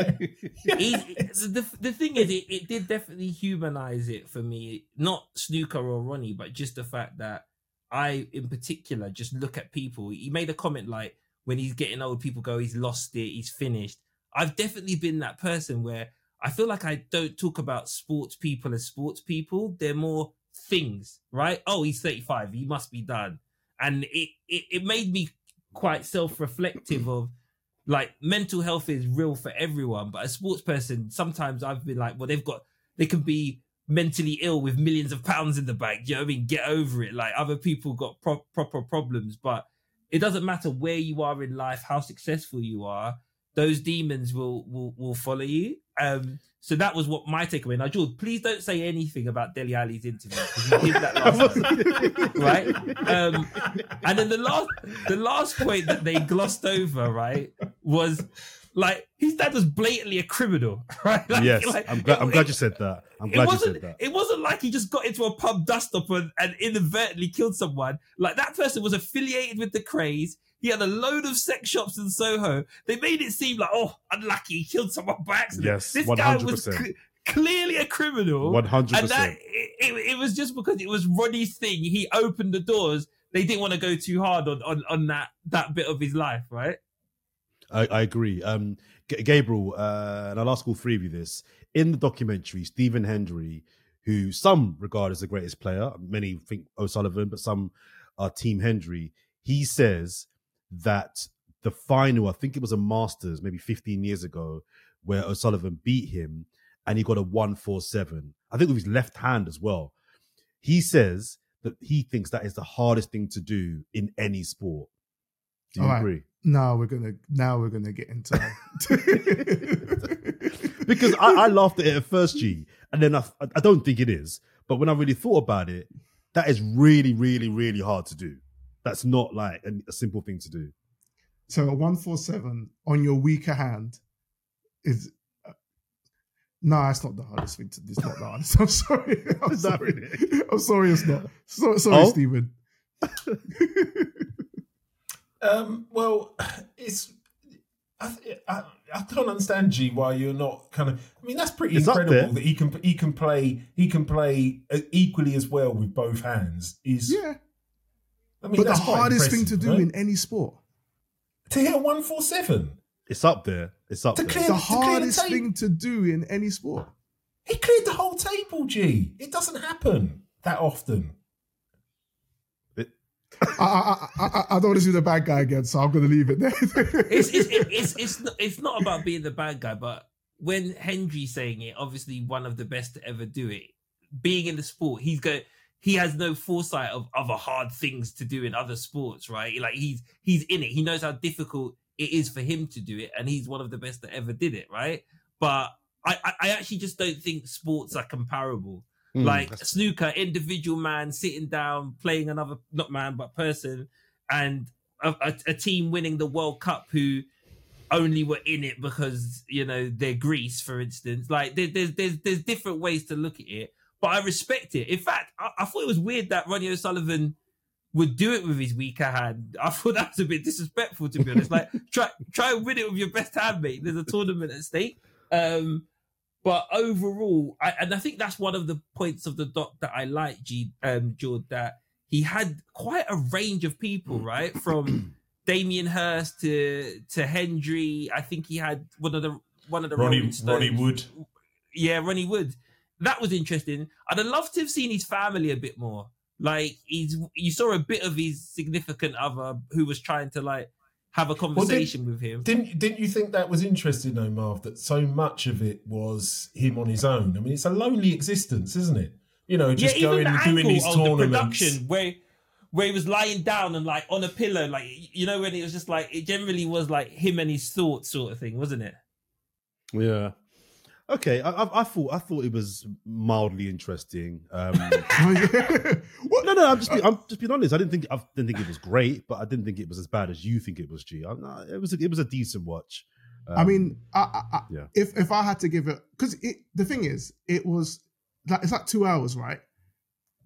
He, 0.77 0.91
the, 0.91 1.65
the 1.79 1.91
thing 1.91 2.17
is, 2.17 2.29
it, 2.29 2.45
it 2.49 2.67
did 2.67 2.88
definitely 2.88 3.29
humanize 3.29 4.10
it 4.10 4.29
for 4.29 4.43
me. 4.43 4.86
Not 4.95 5.25
snooker 5.36 5.79
or 5.79 6.03
Ronnie, 6.03 6.34
but 6.34 6.53
just 6.53 6.75
the 6.75 6.84
fact 6.84 7.17
that 7.17 7.45
I, 7.91 8.27
in 8.32 8.47
particular, 8.47 9.10
just 9.10 9.34
look 9.34 9.58
at 9.58 9.71
people. 9.71 10.10
He 10.10 10.29
made 10.29 10.49
a 10.49 10.53
comment 10.53 10.88
like, 10.88 11.15
when 11.45 11.58
he's 11.58 11.73
getting 11.73 12.01
old, 12.01 12.19
people 12.19 12.43
go, 12.43 12.60
he's 12.60 12.75
lost 12.75 13.15
it, 13.15 13.29
he's 13.29 13.49
finished. 13.49 13.97
I've 14.36 14.55
definitely 14.55 14.95
been 14.95 15.19
that 15.19 15.39
person 15.39 15.82
where 15.82 16.10
I 16.41 16.49
feel 16.49 16.67
like 16.67 16.86
I 16.86 17.04
don't 17.12 17.38
talk 17.38 17.58
about 17.58 17.89
sports 17.89 18.36
people 18.36 18.73
as 18.73 18.86
sports 18.86 19.21
people. 19.21 19.75
They're 19.80 19.93
more 19.93 20.34
things, 20.67 21.19
right? 21.32 21.62
Oh, 21.67 21.84
he's 21.84 22.02
35, 22.02 22.54
he 22.54 22.65
must 22.65 22.91
be 22.91 23.02
done. 23.02 23.39
And 23.80 24.06
it, 24.06 24.30
it, 24.47 24.63
it 24.71 24.84
made 24.84 25.12
me 25.12 25.30
quite 25.73 26.06
self 26.06 26.39
reflective 26.39 27.08
of 27.08 27.30
like 27.88 28.12
mental 28.21 28.62
health 28.62 28.88
is 28.89 29.08
real 29.08 29.36
for 29.36 29.52
everyone, 29.58 30.12
but 30.12 30.25
a 30.25 30.30
sports 30.30 30.62
person, 30.62 31.10
sometimes 31.10 31.63
I've 31.63 31.86
been 31.86 31.97
like, 31.97 32.19
well, 32.19 32.28
they've 32.28 32.43
got, 32.43 32.62
they 32.97 33.06
can 33.06 33.21
be 33.21 33.62
mentally 33.88 34.38
ill 34.41 34.62
with 34.62 34.78
millions 34.78 35.12
of 35.12 35.23
pounds 35.23 35.58
in 35.58 35.65
the 35.65 35.73
bank. 35.73 36.02
You 36.06 36.15
know 36.15 36.21
what 36.21 36.25
I 36.25 36.28
mean? 36.28 36.45
Get 36.45 36.67
over 36.67 37.04
it. 37.04 37.13
Like 37.13 37.34
other 37.36 37.56
people 37.56 37.93
got 37.93 38.21
pro- 38.21 38.45
proper 38.54 38.84
problems, 38.84 39.38
but 39.38 39.65
it 40.12 40.19
doesn't 40.19 40.45
matter 40.45 40.69
where 40.69 40.97
you 40.97 41.21
are 41.23 41.41
in 41.43 41.56
life, 41.56 41.84
how 41.88 41.99
successful 41.99 42.62
you 42.62 42.84
are, 42.86 43.15
those 43.60 43.82
demons 43.82 44.34
will 44.34 44.63
will 44.69 44.93
will 44.98 45.13
follow 45.13 45.41
you. 45.41 45.76
Um, 46.00 46.39
so 46.62 46.76
that 46.76 46.95
was 46.95 47.08
what 47.08 47.28
my 47.28 47.45
takeaway. 47.45 47.78
Now, 47.78 47.89
George, 47.89 48.17
please 48.17 48.41
don't 48.41 48.63
say 48.63 48.84
anything 48.84 49.28
about 49.28 49.54
Dele 49.54 49.76
Alli's 49.76 50.06
interview 50.06 50.39
because 50.56 50.72
you 50.72 50.93
did 50.93 51.02
that 51.02 51.15
last 51.15 51.62
time, 51.62 52.32
right? 52.36 53.10
Um, 53.10 53.48
and 54.04 54.17
then 54.17 54.30
the 54.30 54.38
last 54.38 54.67
the 55.10 55.17
last 55.17 55.58
point 55.58 55.88
that 55.88 56.06
they 56.06 56.19
glossed 56.19 56.65
over, 56.65 57.12
right, 57.12 57.52
was 57.84 58.26
like 58.76 59.10
his 59.17 59.36
dad 59.36 59.54
was 59.54 59.65
blatantly 59.65 60.19
a 60.19 60.24
criminal, 60.24 60.84
right? 61.06 61.30
Like, 61.30 61.43
yes, 61.43 61.65
like, 61.65 61.89
I'm 61.89 62.02
glad. 62.02 62.19
I'm 62.19 62.30
glad 62.30 62.48
you 62.48 62.54
said 62.54 62.78
that. 62.80 63.04
I'm 63.19 63.30
glad 63.30 63.52
you 63.52 63.58
said 63.58 63.82
that. 63.82 63.98
It 64.00 64.13
wasn't 64.13 64.39
like 64.41 64.62
he 64.62 64.72
just 64.72 64.89
got 64.89 65.06
into 65.06 65.26
a 65.26 65.36
pub 65.36 65.65
dust 65.65 65.93
up 65.95 66.10
and, 66.10 66.32
and 66.39 66.56
inadvertently 66.62 67.28
killed 67.28 67.56
someone. 67.56 68.00
Like 68.17 68.38
that 68.38 68.56
person 68.56 68.82
was 68.82 68.93
affiliated 68.93 69.58
with 69.58 69.74
the 69.74 69.82
Krays. 69.82 70.38
He 70.60 70.69
had 70.69 70.82
a 70.82 70.88
load 70.88 71.26
of 71.26 71.38
sex 71.38 71.69
shops 71.69 71.98
in 71.98 72.10
Soho. 72.10 72.65
They 72.86 73.00
made 73.00 73.22
it 73.22 73.32
seem 73.32 73.58
like, 73.58 73.69
oh, 73.74 73.95
unlucky, 74.12 74.60
he 74.60 74.65
killed 74.65 74.91
someone 74.91 75.24
by 75.26 75.38
accident. 75.38 75.65
Yes, 75.65 75.93
this 75.93 76.06
guy 76.06 76.36
was 76.36 76.67
100%. 76.67 76.74
cl- 76.74 76.93
clearly 77.26 77.78
a 77.78 77.86
criminal. 77.86 78.52
One 78.52 78.65
hundred 78.65 79.00
and 79.00 79.10
that 79.10 79.30
percent. 79.30 79.39
it, 79.41 80.12
it, 80.12 80.17
was 80.17 80.36
just 80.36 80.56
because 80.56 80.82
it 80.82 80.89
was 80.89 81.06
Ronnie's 81.06 81.58
thing. 81.58 81.80
He 81.80 82.08
opened 82.13 82.54
the 82.54 82.60
doors. 82.60 83.08
They 83.32 83.43
didn't 83.43 83.62
want 83.62 83.74
to 83.74 83.80
go 83.80 83.95
too 83.95 84.22
hard 84.22 84.48
on, 84.48 84.62
on, 84.63 84.84
on 84.89 85.08
that 85.08 85.30
that 85.48 85.76
bit 85.76 85.88
of 85.88 86.00
his 86.00 86.13
life, 86.13 86.43
right? 86.50 86.78
I, 87.72 87.88
I 87.88 88.02
agree. 88.02 88.41
Um, 88.41 88.78
G- 89.08 89.22
Gabriel, 89.24 89.76
uh, 89.78 90.30
and 90.32 90.39
I'll 90.39 90.50
ask 90.50 90.67
all 90.67 90.76
three 90.76 90.95
of 90.95 91.04
you 91.04 91.10
this. 91.10 91.43
In 91.76 91.91
the 91.91 91.98
documentary, 91.98 92.63
Stephen 92.63 93.04
Hendry, 93.04 93.63
who 94.06 94.32
some 94.32 94.76
regard 94.80 95.12
as 95.12 95.19
the 95.19 95.28
greatest 95.28 95.60
player, 95.60 95.91
many 96.00 96.36
think 96.36 96.65
O'Sullivan, 96.78 97.30
but 97.30 97.39
some 97.39 97.72
are 98.17 98.30
Team 98.30 98.60
Hendry, 98.60 99.13
he 99.43 99.63
says 99.63 100.28
that 100.71 101.27
the 101.63 101.71
final, 101.71 102.27
I 102.27 102.32
think 102.34 102.55
it 102.55 102.62
was 102.62 102.71
a 102.71 102.77
Masters, 102.77 103.41
maybe 103.41 103.58
15 103.58 104.03
years 104.03 104.23
ago, 104.23 104.62
where 105.03 105.23
O'Sullivan 105.23 105.79
beat 105.84 106.10
him 106.10 106.45
and 106.86 106.97
he 106.97 107.03
got 107.03 107.17
a 107.17 107.21
147. 107.21 108.34
I 108.51 108.58
think 108.58 108.67
with 108.69 108.77
his 108.77 108.88
left 108.88 109.17
hand 109.17 109.47
as 109.47 109.60
well. 109.60 109.93
He 110.62 110.82
says 110.82 111.38
that 111.63 111.75
he 111.79 112.03
thinks 112.03 112.29
that 112.29 112.45
is 112.45 112.53
the 112.53 112.63
hardest 112.63 113.12
thing 113.12 113.27
to 113.29 113.41
do 113.41 113.84
in 113.93 114.12
any 114.17 114.43
sport. 114.43 114.89
Do 115.73 115.82
you 115.82 115.86
All 115.86 115.93
right. 115.93 115.99
agree? 115.99 116.23
now 116.43 116.75
we're 116.75 116.86
gonna 116.86 117.12
now 117.29 117.60
we're 117.60 117.69
gonna 117.69 117.91
get 117.91 118.08
into 118.08 118.34
because 120.88 121.13
I, 121.19 121.34
I 121.34 121.47
laughed 121.47 121.79
at 121.79 121.88
it 121.88 121.97
at 121.97 122.05
first, 122.05 122.38
G, 122.38 122.65
and 122.91 123.01
then 123.01 123.15
I, 123.15 123.23
I 123.55 123.60
don't 123.60 123.84
think 123.84 123.99
it 123.99 124.10
is. 124.10 124.39
But 124.67 124.77
when 124.77 124.89
I 124.89 124.93
really 124.93 125.13
thought 125.13 125.43
about 125.43 125.69
it, 125.69 125.88
that 126.34 126.47
is 126.47 126.62
really, 126.62 127.13
really, 127.13 127.49
really 127.49 127.82
hard 127.82 128.05
to 128.08 128.15
do. 128.15 128.38
That's 128.83 129.03
not 129.05 129.33
like 129.33 129.61
a, 129.65 129.71
a 129.87 129.91
simple 129.91 130.21
thing 130.21 130.39
to 130.39 130.49
do. 130.49 130.71
so 131.47 131.67
a 131.69 131.73
one 131.73 131.95
four 131.95 132.17
seven 132.17 132.69
on 132.87 133.03
your 133.03 133.15
weaker 133.15 133.53
hand 133.53 133.99
is 134.83 135.11
uh, 135.47 135.51
no, 136.61 136.87
it's 136.89 137.03
not 137.03 137.15
the 137.15 137.23
hardest 137.23 137.57
thing 137.57 137.69
to 137.69 137.81
do. 137.81 137.91
It's 137.91 137.99
not 138.01 138.17
the 138.17 138.25
hardest. 138.25 138.59
I'm 138.59 138.67
sorry. 138.67 139.23
I'm 139.43 139.55
sorry. 139.57 140.09
I'm 140.51 140.59
sorry. 140.59 140.91
It's 140.91 141.05
not. 141.07 141.23
So, 141.45 141.77
sorry, 141.77 142.03
Oh? 142.03 142.09
Stephen. 142.09 142.51
Um, 145.41 145.85
well, 145.89 146.35
it's. 146.77 147.13
I, 148.01 148.13
I 148.47 148.63
I 148.93 149.01
can't 149.03 149.29
understand 149.29 149.71
G 149.71 149.89
why 149.89 150.13
you're 150.13 150.33
not 150.33 150.69
kind 150.71 150.89
of. 150.89 151.13
I 151.21 151.25
mean, 151.25 151.37
that's 151.37 151.51
pretty 151.51 151.77
It's 151.77 151.87
incredible 151.87 152.13
there. 152.13 152.27
that 152.29 152.43
he 152.43 152.53
can 152.53 152.77
he 152.83 152.93
can 152.93 153.13
play 153.13 153.61
he 153.75 153.87
can 153.87 154.03
play 154.03 154.61
uh, 154.69 154.79
equally 154.91 155.35
as 155.35 155.47
well 155.47 155.73
with 155.73 155.93
both 155.93 156.21
hands. 156.21 156.79
Is 156.83 157.09
Yeah, 157.13 157.35
I 158.43 158.47
mean, 158.47 158.58
but 158.58 158.63
the 158.63 158.69
that's 158.69 158.84
quite 158.84 158.97
hardest 158.97 159.30
thing 159.32 159.45
to 159.45 159.58
do 159.58 159.71
right? 159.71 159.80
in 159.82 159.93
any 159.95 160.15
sport. 160.15 160.56
to 161.49 161.60
hit 161.60 161.82
one 161.82 162.02
four 162.04 162.21
seven. 162.21 162.71
It's 163.08 163.25
up 163.25 163.43
there. 163.43 163.73
It's 163.89 164.06
up 164.06 164.15
To 164.17 164.23
there. 164.23 164.32
clear- 164.32 164.47
The 164.47 164.54
to 164.54 164.60
clear 164.65 164.78
the 164.80 164.86
hardest 164.91 165.28
thing 165.28 165.54
to 165.54 165.67
do 165.69 166.04
in 166.06 166.23
any 166.25 166.49
sport. 166.52 166.88
He 167.45 167.56
cleared 167.58 167.86
the 167.86 167.93
whole 167.93 168.15
table. 168.15 168.65
G. 168.65 169.13
It 169.19 169.32
doesn't 169.32 169.60
happen 169.62 170.23
that 170.43 170.60
often. 170.60 171.12
I, 173.41 173.45
I, 173.60 174.08
I, 174.17 174.25
I, 174.25 174.43
I 174.49 174.60
don't 174.60 174.69
want 174.71 174.80
to 174.80 174.84
see 174.86 174.91
the 174.91 175.02
bad 175.02 175.23
guy 175.25 175.41
again, 175.41 175.63
so 175.63 175.80
I'm 175.80 175.91
going 175.91 176.04
to 176.04 176.10
leave 176.13 176.30
it 176.30 176.39
there. 176.39 176.52
it's 177.12 177.30
it's 177.30 177.47
it's 177.52 177.95
it's 177.97 178.19
not, 178.19 178.36
it's 178.39 178.60
not 178.60 178.82
about 178.82 179.06
being 179.06 179.21
the 179.21 179.32
bad 179.32 179.60
guy, 179.60 179.75
but 179.75 180.10
when 180.38 180.71
Hendry's 180.75 181.34
saying 181.34 181.62
it, 181.62 181.75
obviously 181.78 182.23
one 182.25 182.45
of 182.45 182.58
the 182.58 182.65
best 182.65 182.95
to 182.95 183.04
ever 183.08 183.25
do 183.25 183.49
it. 183.49 183.63
Being 184.21 184.47
in 184.47 184.56
the 184.56 184.63
sport, 184.63 185.02
he's 185.04 185.19
go 185.19 185.39
he 185.81 185.95
has 185.95 186.15
no 186.15 186.35
foresight 186.35 186.91
of 186.91 187.07
other 187.15 187.35
hard 187.35 187.71
things 187.71 188.13
to 188.15 188.25
do 188.25 188.43
in 188.43 188.53
other 188.53 188.75
sports, 188.75 189.29
right? 189.29 189.59
Like 189.59 189.75
he's 189.75 190.03
he's 190.23 190.43
in 190.43 190.61
it. 190.63 190.67
He 190.71 190.83
knows 190.83 191.01
how 191.01 191.13
difficult 191.13 191.75
it 191.97 192.11
is 192.11 192.29
for 192.29 192.41
him 192.41 192.67
to 192.67 192.79
do 192.81 192.97
it, 192.97 193.11
and 193.17 193.27
he's 193.29 193.47
one 193.47 193.61
of 193.61 193.69
the 193.71 193.77
best 193.77 194.01
that 194.01 194.13
ever 194.13 194.33
did 194.33 194.53
it, 194.53 194.67
right? 194.71 195.03
But 195.39 195.69
I 196.05 196.17
I, 196.41 196.49
actually 196.49 196.77
just 196.77 196.97
don't 196.97 197.17
think 197.21 197.47
sports 197.47 197.95
are 197.95 198.05
comparable 198.05 198.83
Mm, 199.15 199.25
like 199.25 199.49
that's- 199.49 199.71
snooker, 199.71 200.13
individual 200.15 200.77
man 200.77 201.11
sitting 201.11 201.47
down 201.47 201.95
playing 201.99 202.29
another 202.29 202.57
not 202.71 202.91
man 202.91 203.15
but 203.15 203.33
person, 203.35 203.87
and 204.29 204.67
a, 205.01 205.15
a, 205.21 205.33
a 205.47 205.53
team 205.55 205.89
winning 205.89 206.17
the 206.19 206.27
World 206.27 206.59
Cup 206.61 206.85
who 206.91 207.21
only 207.89 208.23
were 208.23 208.39
in 208.45 208.63
it 208.63 208.79
because 208.79 209.43
you 209.49 209.65
know 209.65 209.89
they're 209.91 210.13
Greece, 210.13 210.61
for 210.61 210.79
instance. 210.79 211.27
Like 211.27 211.55
there, 211.55 211.65
there's 211.67 211.93
there's 211.93 212.19
there's 212.19 212.43
different 212.43 212.79
ways 212.81 213.05
to 213.05 213.15
look 213.15 213.39
at 213.39 213.47
it, 213.47 213.73
but 214.02 214.08
I 214.08 214.24
respect 214.24 214.76
it. 214.76 214.88
In 214.88 215.00
fact, 215.00 215.32
I, 215.39 215.50
I 215.60 215.66
thought 215.66 215.84
it 215.84 215.88
was 215.88 216.00
weird 216.00 216.30
that 216.30 216.47
Ronnie 216.47 216.70
O'Sullivan 216.70 217.36
would 217.93 218.16
do 218.16 218.34
it 218.34 218.45
with 218.45 218.60
his 218.60 218.74
weaker 218.74 219.06
hand. 219.06 219.58
I 219.62 219.70
thought 219.70 219.95
that 219.95 220.10
was 220.10 220.20
a 220.20 220.26
bit 220.26 220.43
disrespectful 220.43 221.10
to 221.10 221.24
be 221.24 221.32
honest. 221.32 221.52
Like 221.52 221.70
try 221.91 222.10
try 222.32 222.54
and 222.54 222.66
win 222.66 222.78
it 222.78 222.89
with 222.89 223.00
your 223.00 223.12
best 223.12 223.36
hand, 223.36 223.62
mate. 223.62 223.84
There's 223.84 223.95
a 223.95 224.04
tournament 224.04 224.52
at 224.52 224.64
stake. 224.64 225.00
Um, 225.32 225.86
but 226.43 226.68
overall, 226.72 227.58
I, 227.62 227.74
and 227.82 227.93
I 227.93 227.97
think 227.97 228.18
that's 228.18 228.39
one 228.39 228.56
of 228.56 228.66
the 228.66 228.82
points 228.95 229.26
of 229.26 229.36
the 229.36 229.45
doc 229.45 229.74
that 229.82 229.91
I 229.93 230.06
like, 230.06 230.41
G, 230.41 230.72
um, 230.82 231.16
Jord, 231.18 231.43
that 231.50 231.80
he 232.08 232.22
had 232.22 232.62
quite 232.74 233.06
a 233.10 233.18
range 233.32 233.66
of 233.66 233.78
people, 233.78 234.20
right? 234.20 234.58
From 234.58 235.16
Damien 235.45 235.86
Hirst 235.86 236.39
to 236.41 237.02
to 237.14 237.28
Hendry. 237.28 238.10
I 238.16 238.22
think 238.22 238.47
he 238.47 238.58
had 238.58 238.86
one 239.00 239.16
of 239.16 239.22
the 239.22 239.39
one 239.68 239.84
of 239.84 239.89
the 239.89 239.97
Ronnie 239.97 240.32
Ronnie 240.43 240.72
Wood. 240.72 241.04
Yeah, 241.76 241.97
Ronnie 242.00 242.26
Wood. 242.26 242.56
That 243.02 243.22
was 243.22 243.32
interesting. 243.32 243.88
I'd 244.10 244.18
have 244.18 244.28
loved 244.28 244.54
to 244.56 244.62
have 244.62 244.70
seen 244.70 244.91
his 244.91 245.06
family 245.06 245.52
a 245.52 245.58
bit 245.58 245.78
more. 245.78 246.10
Like 246.39 246.78
he's 246.86 247.18
you 247.36 247.52
saw 247.52 247.74
a 247.74 247.80
bit 247.80 248.04
of 248.04 248.16
his 248.16 248.47
significant 248.50 249.16
other 249.16 249.60
who 249.72 249.86
was 249.86 250.00
trying 250.00 250.30
to 250.32 250.41
like 250.41 250.70
have 251.12 251.30
a 251.30 251.36
conversation 251.36 252.06
with 252.06 252.22
him. 252.22 252.43
Didn't 252.43 252.80
didn't 252.80 253.00
you 253.00 253.08
think 253.08 253.32
that 253.32 253.50
was 253.50 253.64
interesting, 253.64 254.14
though, 254.14 254.30
Marv? 254.30 254.62
That 254.62 254.78
so 254.78 255.02
much 255.02 255.47
of 255.47 255.62
it 255.62 255.82
was 255.86 256.50
him 256.54 256.78
on 256.78 256.88
his 256.88 257.04
own. 257.04 257.36
I 257.36 257.41
mean, 257.41 257.54
it's 257.54 257.66
a 257.66 257.70
lonely 257.70 258.14
existence, 258.14 258.76
isn't 258.76 258.97
it? 258.97 259.14
You 259.47 259.58
know, 259.58 259.74
just 259.76 259.97
yeah, 259.97 260.04
going 260.04 260.22
even 260.22 260.34
and 260.34 260.43
doing 260.43 260.58
angle 260.60 260.74
his 260.74 260.84
the 260.84 260.89
tournaments. 260.91 261.26
production 261.26 261.88
where 261.88 262.14
where 262.72 262.86
he 262.86 262.93
was 262.93 263.08
lying 263.08 263.41
down 263.41 263.76
and 263.76 263.86
like 263.86 264.06
on 264.10 264.24
a 264.24 264.30
pillow, 264.30 264.68
like 264.68 264.86
you 264.88 265.26
know, 265.26 265.41
when 265.41 265.54
it 265.56 265.64
was 265.64 265.74
just 265.74 265.89
like 265.89 266.08
it 266.12 266.26
generally 266.26 266.66
was 266.66 266.89
like 266.89 267.10
him 267.10 267.39
and 267.39 267.50
his 267.50 267.72
thoughts, 267.72 268.12
sort 268.12 268.32
of 268.32 268.39
thing, 268.39 268.58
wasn't 268.58 268.84
it? 268.84 268.93
Yeah. 269.91 270.32
Okay, 271.10 271.41
I, 271.41 271.49
I, 271.51 271.82
I 271.82 271.84
thought 271.84 272.14
I 272.14 272.20
thought 272.20 272.45
it 272.45 272.51
was 272.51 272.86
mildly 273.05 273.68
interesting. 273.70 274.41
Um, 274.51 274.74
what? 276.28 276.45
no, 276.45 276.53
no, 276.53 276.68
I'm 276.68 276.78
just 276.80 276.91
being, 276.91 277.03
I'm 277.05 277.18
just 277.28 277.39
being 277.39 277.51
honest. 277.51 277.74
I 277.74 277.78
didn't 277.78 277.91
think 277.91 278.05
I 278.12 278.22
didn't 278.36 278.47
think 278.47 278.60
it 278.60 278.68
was 278.68 278.78
great, 278.78 279.28
but 279.28 279.39
I 279.39 279.45
didn't 279.45 279.66
think 279.66 279.80
it 279.80 279.89
was 279.89 279.97
as 279.97 280.07
bad 280.07 280.30
as 280.30 280.45
you 280.45 280.60
think 280.60 280.80
it 280.80 280.89
was. 280.89 281.03
G, 281.03 281.22
not, 281.22 281.68
it 281.70 281.80
was 281.82 281.93
a, 281.93 281.97
it 281.99 282.10
was 282.10 282.20
a 282.20 282.26
decent 282.26 282.66
watch. 282.66 283.05
I 283.47 283.62
Um, 283.62 283.68
mean, 283.68 283.97
I, 284.14 284.20
I, 284.20 284.41
I, 284.57 284.62
yeah. 284.70 284.86
if 284.93 285.18
if 285.18 285.32
I 285.32 285.41
had 285.41 285.60
to 285.62 285.68
give 285.70 285.88
it, 285.88 285.99
because 286.12 286.36
it, 286.43 286.57
the 286.76 286.86
thing 286.86 287.05
is, 287.05 287.34
it 287.47 287.66
was 287.66 287.99
like 288.47 288.62
it's 288.64 288.72
like 288.72 288.86
two 288.86 289.05
hours, 289.07 289.36
right? 289.36 289.60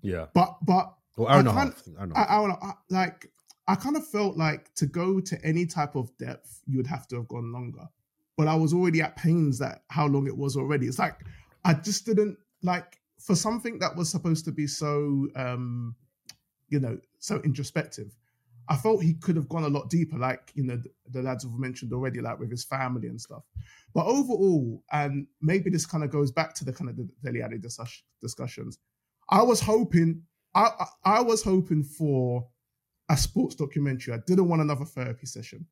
yeah, 0.02 0.26
But 0.34 0.58
but 0.66 0.94
or 1.18 1.30
hour 1.30 1.40
and 1.40 1.48
a 1.48 1.52
I 1.52 1.54
half. 1.56 1.68
I 1.68 1.72
think, 1.72 1.98
hour 1.98 2.04
and 2.04 2.14
a 2.14 2.18
I, 2.18 2.20
half. 2.22 2.30
I, 2.30 2.40
wanna- 2.40 2.58
I 2.62 2.72
like 2.90 3.32
I 3.68 3.76
kind 3.76 3.98
of 3.98 4.08
felt 4.08 4.38
like 4.38 4.74
to 4.76 4.86
go 4.86 5.20
to 5.20 5.46
any 5.46 5.66
type 5.66 5.96
of 5.96 6.16
depth, 6.18 6.62
you 6.66 6.78
would 6.78 6.88
have 6.88 7.08
to 7.10 7.18
have 7.18 7.28
gone 7.28 7.52
longer. 7.52 7.88
But 8.38 8.48
I 8.48 8.56
was 8.56 8.74
already 8.74 9.02
at 9.02 9.16
pains 9.16 9.60
that 9.60 9.84
how 9.90 10.08
long 10.08 10.28
it 10.28 10.38
was 10.38 10.58
already. 10.58 10.88
It's 10.88 11.00
like 11.00 11.20
I 11.66 11.74
just 11.74 12.06
didn't 12.06 12.38
like 12.62 13.00
for 13.20 13.36
something 13.36 13.80
that 13.80 13.96
was 13.96 14.10
supposed 14.10 14.46
to 14.46 14.52
be 14.52 14.68
so 14.68 15.28
um 15.36 15.96
you 16.70 16.80
know 16.80 16.98
so 17.20 17.42
introspective. 17.44 18.16
I 18.70 18.78
felt 18.78 19.04
he 19.04 19.16
could 19.16 19.36
have 19.36 19.50
gone 19.50 19.66
a 19.66 19.70
lot 19.70 19.90
deeper, 19.90 20.18
like 20.18 20.52
you 20.56 20.64
know 20.64 20.78
the, 20.78 20.90
the 21.12 21.22
lads 21.22 21.44
have 21.44 21.54
mentioned 21.54 21.94
already, 21.94 22.22
like 22.22 22.40
with 22.40 22.50
his 22.50 22.64
family 22.64 23.08
and 23.08 23.20
stuff. 23.20 23.44
But 23.94 24.06
overall, 24.06 24.84
and 24.92 25.28
maybe 25.42 25.70
this 25.70 25.86
kind 25.86 26.04
of 26.04 26.12
goes 26.12 26.32
back 26.32 26.54
to 26.56 26.66
the 26.66 26.74
kind 26.74 26.90
of 26.90 26.96
the 26.96 27.08
Dele 27.24 27.44
Alli 27.44 27.60
discussions. 28.22 28.80
I 29.30 29.42
was 29.44 29.60
hoping, 29.60 30.24
I, 30.56 30.70
I 30.80 31.18
I 31.18 31.22
was 31.22 31.44
hoping 31.44 31.84
for 31.84 32.48
a 33.10 33.18
sports 33.18 33.56
documentary. 33.56 34.14
I 34.14 34.20
didn't 34.26 34.48
want 34.48 34.62
another 34.62 34.86
therapy 34.86 35.26
session, 35.26 35.66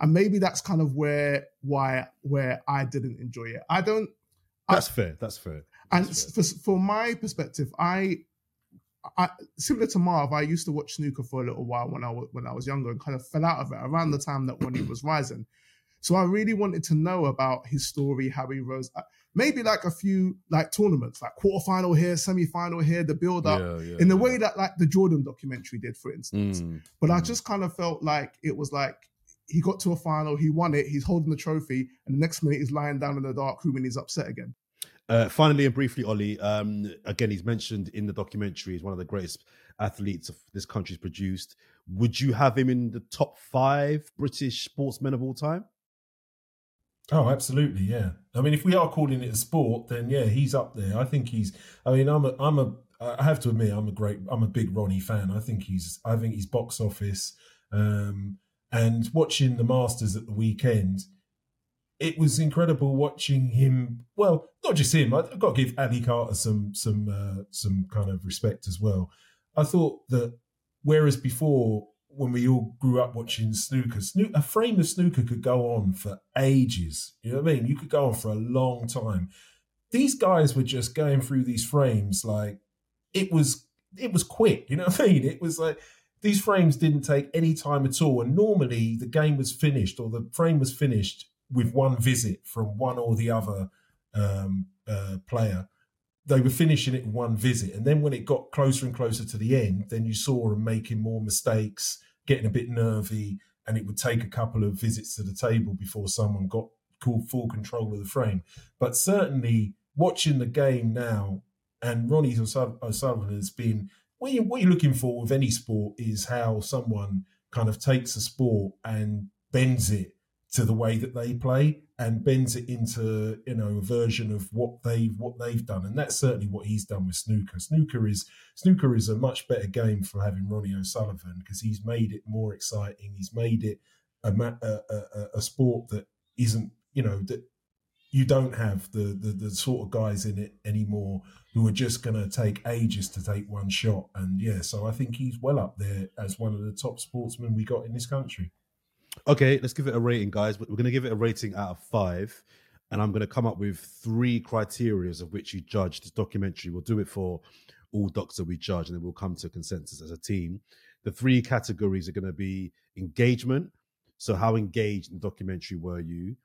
and 0.00 0.12
maybe 0.12 0.38
that's 0.38 0.60
kind 0.60 0.80
of 0.80 0.94
where 0.94 1.46
why 1.62 2.06
where 2.22 2.62
I 2.68 2.84
didn't 2.84 3.18
enjoy 3.20 3.44
it. 3.46 3.62
I 3.70 3.80
don't, 3.80 4.10
That's 4.68 4.88
fair. 4.88 5.16
That's 5.20 5.38
fair. 5.38 5.64
and 5.92 6.06
That's 6.06 6.32
for, 6.32 6.42
for 6.62 6.78
my 6.78 7.14
perspective, 7.14 7.72
I, 7.78 8.18
I 9.16 9.28
similar 9.58 9.86
to 9.88 9.98
Marv, 9.98 10.32
I 10.32 10.42
used 10.42 10.66
to 10.66 10.72
watch 10.72 10.94
snooker 10.94 11.22
for 11.22 11.42
a 11.42 11.46
little 11.46 11.64
while 11.64 11.88
when 11.88 12.04
I 12.04 12.10
was 12.10 12.28
when 12.32 12.46
I 12.46 12.52
was 12.52 12.66
younger 12.66 12.90
and 12.90 13.00
kind 13.00 13.14
of 13.14 13.26
fell 13.26 13.44
out 13.44 13.60
of 13.60 13.72
it 13.72 13.78
around 13.80 14.10
the 14.10 14.18
time 14.18 14.46
that 14.46 14.60
when 14.60 14.74
he 14.74 14.82
was 14.82 15.02
rising. 15.04 15.46
So 16.00 16.14
I 16.14 16.24
really 16.24 16.54
wanted 16.54 16.84
to 16.84 16.94
know 16.94 17.26
about 17.26 17.66
his 17.66 17.88
story, 17.88 18.28
how 18.28 18.46
he 18.48 18.60
rose. 18.60 18.90
Maybe 19.34 19.62
like 19.62 19.84
a 19.84 19.90
few 19.90 20.36
like 20.50 20.70
tournaments, 20.72 21.20
like 21.20 21.32
quarterfinal 21.42 21.98
here, 21.98 22.16
semi-final 22.16 22.80
here, 22.80 23.02
the 23.04 23.14
build 23.14 23.46
up 23.46 23.60
Yeah, 23.60 23.80
yeah, 23.84 23.96
in 23.98 24.08
the 24.08 24.16
yeah. 24.16 24.22
way 24.22 24.38
that 24.38 24.56
like 24.56 24.76
the 24.78 24.86
Jordan 24.86 25.22
documentary 25.24 25.78
did, 25.78 25.96
for 25.96 26.12
instance. 26.12 26.62
Mm, 26.62 26.80
But 27.00 27.10
I 27.10 27.20
mm. 27.20 27.24
just 27.24 27.44
kind 27.44 27.62
of 27.64 27.74
felt 27.74 28.02
like 28.02 28.34
it 28.42 28.56
was 28.56 28.72
like 28.72 28.96
he 29.48 29.60
got 29.60 29.80
to 29.80 29.92
a 29.92 29.96
final, 29.96 30.36
he 30.36 30.50
won 30.50 30.74
it, 30.74 30.86
he's 30.86 31.04
holding 31.04 31.30
the 31.30 31.36
trophy, 31.36 31.88
and 32.06 32.14
the 32.14 32.20
next 32.20 32.42
minute 32.42 32.58
he's 32.58 32.72
lying 32.72 32.98
down 32.98 33.16
in 33.16 33.22
the 33.22 33.32
dark 33.32 33.64
room 33.64 33.76
and 33.76 33.84
he's 33.84 33.96
upset 33.96 34.28
again. 34.28 34.54
Uh, 35.08 35.28
finally 35.28 35.66
and 35.66 35.74
briefly, 35.74 36.02
Ollie. 36.02 36.38
Um, 36.40 36.92
again, 37.04 37.30
he's 37.30 37.44
mentioned 37.44 37.90
in 37.90 38.06
the 38.06 38.12
documentary. 38.12 38.72
He's 38.72 38.82
one 38.82 38.92
of 38.92 38.98
the 38.98 39.04
greatest 39.04 39.44
athletes 39.78 40.28
of 40.28 40.36
this 40.52 40.66
country's 40.66 40.98
produced. 40.98 41.54
Would 41.88 42.20
you 42.20 42.32
have 42.32 42.58
him 42.58 42.68
in 42.68 42.90
the 42.90 43.00
top 43.12 43.38
five 43.38 44.10
British 44.18 44.64
sportsmen 44.64 45.14
of 45.14 45.22
all 45.22 45.34
time? 45.34 45.64
Oh, 47.12 47.30
absolutely, 47.30 47.82
yeah. 47.82 48.10
I 48.34 48.40
mean, 48.40 48.52
if 48.52 48.64
we 48.64 48.74
are 48.74 48.90
calling 48.90 49.22
it 49.22 49.32
a 49.32 49.36
sport, 49.36 49.86
then 49.86 50.10
yeah, 50.10 50.24
he's 50.24 50.56
up 50.56 50.74
there. 50.74 50.98
I 50.98 51.04
think 51.04 51.28
he's. 51.28 51.56
I 51.84 51.92
mean, 51.92 52.08
I'm 52.08 52.24
a, 52.24 52.34
I'm 52.40 52.58
a. 52.58 52.72
I 53.00 53.22
have 53.22 53.38
to 53.40 53.50
admit, 53.50 53.72
I'm 53.72 53.86
a 53.86 53.92
great, 53.92 54.18
I'm 54.28 54.42
a 54.42 54.48
big 54.48 54.76
Ronnie 54.76 54.98
fan. 54.98 55.30
I 55.30 55.38
think 55.38 55.62
he's, 55.62 56.00
I 56.04 56.16
think 56.16 56.34
he's 56.34 56.46
box 56.46 56.80
office. 56.80 57.36
Um, 57.70 58.38
and 58.76 59.08
watching 59.12 59.56
the 59.56 59.64
Masters 59.64 60.16
at 60.16 60.26
the 60.26 60.32
weekend, 60.32 61.00
it 61.98 62.18
was 62.18 62.38
incredible 62.38 62.94
watching 62.96 63.42
him. 63.50 64.04
Well, 64.16 64.50
not 64.64 64.74
just 64.76 64.94
him. 64.94 65.14
I- 65.14 65.20
I've 65.32 65.38
got 65.38 65.54
to 65.54 65.64
give 65.64 65.74
Ali 65.78 66.00
Carter 66.00 66.34
some, 66.34 66.74
some, 66.74 67.08
uh, 67.08 67.42
some 67.50 67.86
kind 67.90 68.10
of 68.10 68.24
respect 68.24 68.68
as 68.68 68.78
well. 68.80 69.10
I 69.56 69.64
thought 69.64 70.00
that 70.10 70.34
whereas 70.82 71.16
before 71.16 71.88
when 72.08 72.32
we 72.32 72.48
all 72.48 72.76
grew 72.80 73.00
up 73.00 73.14
watching 73.14 73.52
snooker, 73.52 74.00
snoo- 74.00 74.34
a 74.34 74.42
frame 74.42 74.78
of 74.80 74.86
snooker 74.88 75.22
could 75.22 75.42
go 75.42 75.74
on 75.74 75.92
for 75.92 76.20
ages. 76.36 77.14
You 77.22 77.32
know 77.32 77.42
what 77.42 77.50
I 77.50 77.54
mean? 77.54 77.66
You 77.66 77.76
could 77.76 77.90
go 77.90 78.06
on 78.08 78.14
for 78.14 78.28
a 78.28 78.34
long 78.34 78.86
time. 78.86 79.28
These 79.90 80.14
guys 80.16 80.54
were 80.56 80.62
just 80.62 80.94
going 80.94 81.20
through 81.20 81.44
these 81.44 81.64
frames 81.64 82.24
like 82.24 82.58
it 83.14 83.32
was 83.32 83.66
it 83.96 84.12
was 84.12 84.24
quick. 84.24 84.68
You 84.68 84.76
know 84.76 84.84
what 84.84 85.00
I 85.00 85.06
mean? 85.06 85.24
It 85.24 85.40
was 85.40 85.58
like 85.58 85.78
these 86.22 86.40
frames 86.40 86.76
didn't 86.76 87.02
take 87.02 87.28
any 87.34 87.54
time 87.54 87.84
at 87.84 88.00
all. 88.02 88.22
And 88.22 88.34
normally 88.34 88.96
the 88.96 89.06
game 89.06 89.36
was 89.36 89.52
finished 89.52 90.00
or 90.00 90.10
the 90.10 90.28
frame 90.32 90.58
was 90.58 90.72
finished 90.72 91.30
with 91.50 91.72
one 91.72 91.96
visit 91.96 92.40
from 92.44 92.78
one 92.78 92.98
or 92.98 93.14
the 93.14 93.30
other 93.30 93.70
um, 94.14 94.66
uh, 94.88 95.18
player 95.28 95.68
they 96.26 96.40
were 96.40 96.50
finishing 96.50 96.94
it 96.94 97.04
in 97.04 97.12
one 97.12 97.36
visit. 97.36 97.72
And 97.72 97.84
then 97.84 98.02
when 98.02 98.12
it 98.12 98.24
got 98.24 98.50
closer 98.50 98.84
and 98.84 98.94
closer 98.94 99.24
to 99.24 99.38
the 99.38 99.56
end, 99.56 99.86
then 99.90 100.04
you 100.04 100.12
saw 100.12 100.50
them 100.50 100.64
making 100.64 101.00
more 101.00 101.20
mistakes, 101.20 102.02
getting 102.26 102.46
a 102.46 102.50
bit 102.50 102.68
nervy, 102.68 103.38
and 103.66 103.78
it 103.78 103.86
would 103.86 103.96
take 103.96 104.24
a 104.24 104.28
couple 104.28 104.64
of 104.64 104.74
visits 104.74 105.14
to 105.16 105.22
the 105.22 105.34
table 105.34 105.74
before 105.74 106.08
someone 106.08 106.48
got 106.48 106.66
cool, 107.00 107.24
full 107.30 107.48
control 107.48 107.92
of 107.92 108.00
the 108.00 108.04
frame. 108.04 108.42
But 108.80 108.96
certainly 108.96 109.74
watching 109.94 110.38
the 110.38 110.46
game 110.46 110.92
now, 110.92 111.42
and 111.80 112.10
Ronnie 112.10 112.36
O'Sullivan 112.36 113.34
has 113.34 113.50
been 113.50 113.90
what, 114.18 114.32
you, 114.32 114.42
what 114.42 114.60
you're 114.60 114.70
looking 114.70 114.94
for 114.94 115.22
with 115.22 115.32
any 115.32 115.50
sport 115.50 115.94
is 115.98 116.26
how 116.26 116.60
someone 116.60 117.24
kind 117.50 117.68
of 117.68 117.78
takes 117.78 118.16
a 118.16 118.20
sport 118.20 118.72
and 118.84 119.28
bends 119.52 119.90
it 119.90 120.14
to 120.52 120.64
the 120.64 120.74
way 120.74 120.96
that 120.96 121.14
they 121.14 121.34
play 121.34 121.82
and 121.98 122.24
bends 122.24 122.56
it 122.56 122.68
into 122.68 123.38
you 123.46 123.54
know 123.54 123.78
a 123.78 123.80
version 123.80 124.30
of 124.30 124.52
what 124.52 124.82
they've 124.82 125.14
what 125.18 125.38
they've 125.38 125.64
done. 125.64 125.86
And 125.86 125.96
that's 125.98 126.16
certainly 126.16 126.46
what 126.46 126.66
he's 126.66 126.84
done 126.84 127.06
with 127.06 127.16
snooker. 127.16 127.58
Snooker 127.58 128.06
is 128.06 128.26
snooker 128.54 128.94
is 128.94 129.08
a 129.08 129.16
much 129.16 129.48
better 129.48 129.66
game 129.66 130.02
for 130.02 130.22
having 130.22 130.48
ronnie 130.48 130.74
o'sullivan 130.74 131.36
because 131.38 131.60
he's 131.60 131.84
made 131.84 132.12
it 132.12 132.22
more 132.26 132.54
exciting. 132.54 133.14
He's 133.16 133.34
made 133.34 133.64
it 133.64 133.80
a, 134.24 134.30
a, 134.30 134.80
a, 134.90 135.26
a 135.34 135.42
sport 135.42 135.88
that 135.88 136.06
isn't 136.36 136.70
you 136.92 137.02
know 137.02 137.20
that 137.24 137.42
you 138.10 138.24
don't 138.24 138.54
have 138.54 138.90
the, 138.92 139.18
the 139.20 139.32
the 139.32 139.50
sort 139.50 139.86
of 139.86 139.90
guys 139.90 140.24
in 140.26 140.38
it 140.38 140.54
anymore 140.64 141.22
who 141.52 141.66
are 141.66 141.72
just 141.72 142.02
going 142.02 142.14
to 142.14 142.28
take 142.28 142.60
ages 142.66 143.08
to 143.08 143.24
take 143.24 143.48
one 143.48 143.68
shot 143.68 144.06
and 144.14 144.40
yeah 144.40 144.60
so 144.60 144.86
i 144.86 144.90
think 144.90 145.16
he's 145.16 145.38
well 145.40 145.58
up 145.58 145.76
there 145.76 146.08
as 146.18 146.38
one 146.38 146.54
of 146.54 146.60
the 146.60 146.72
top 146.72 147.00
sportsmen 147.00 147.54
we 147.54 147.64
got 147.64 147.84
in 147.84 147.92
this 147.92 148.06
country 148.06 148.52
Okay, 149.26 149.58
let's 149.60 149.72
give 149.72 149.86
it 149.86 149.94
a 149.94 149.98
rating, 149.98 150.30
guys. 150.30 150.60
We're 150.60 150.66
going 150.66 150.84
to 150.84 150.90
give 150.90 151.04
it 151.04 151.12
a 151.12 151.16
rating 151.16 151.54
out 151.54 151.70
of 151.70 151.78
five, 151.80 152.42
and 152.90 153.00
I'm 153.00 153.10
going 153.10 153.22
to 153.22 153.26
come 153.26 153.46
up 153.46 153.58
with 153.58 153.78
three 153.78 154.40
criterias 154.40 155.22
of 155.22 155.32
which 155.32 155.52
you 155.52 155.60
judge 155.62 156.00
this 156.00 156.10
documentary. 156.10 156.70
We'll 156.70 156.82
do 156.82 157.00
it 157.00 157.08
for 157.08 157.40
all 157.92 158.08
docs 158.08 158.36
that 158.36 158.44
we 158.44 158.56
judge, 158.56 158.88
and 158.88 158.96
then 158.96 159.02
we'll 159.02 159.12
come 159.12 159.34
to 159.36 159.46
a 159.46 159.50
consensus 159.50 160.00
as 160.00 160.10
a 160.10 160.18
team. 160.18 160.60
The 161.04 161.10
three 161.10 161.40
categories 161.42 162.08
are 162.08 162.12
going 162.12 162.26
to 162.26 162.32
be 162.32 162.72
engagement. 162.96 163.70
So, 164.18 164.34
how 164.34 164.56
engaged 164.56 165.10
in 165.10 165.18
the 165.18 165.28
documentary 165.28 165.78
were 165.78 166.00
you? 166.00 166.36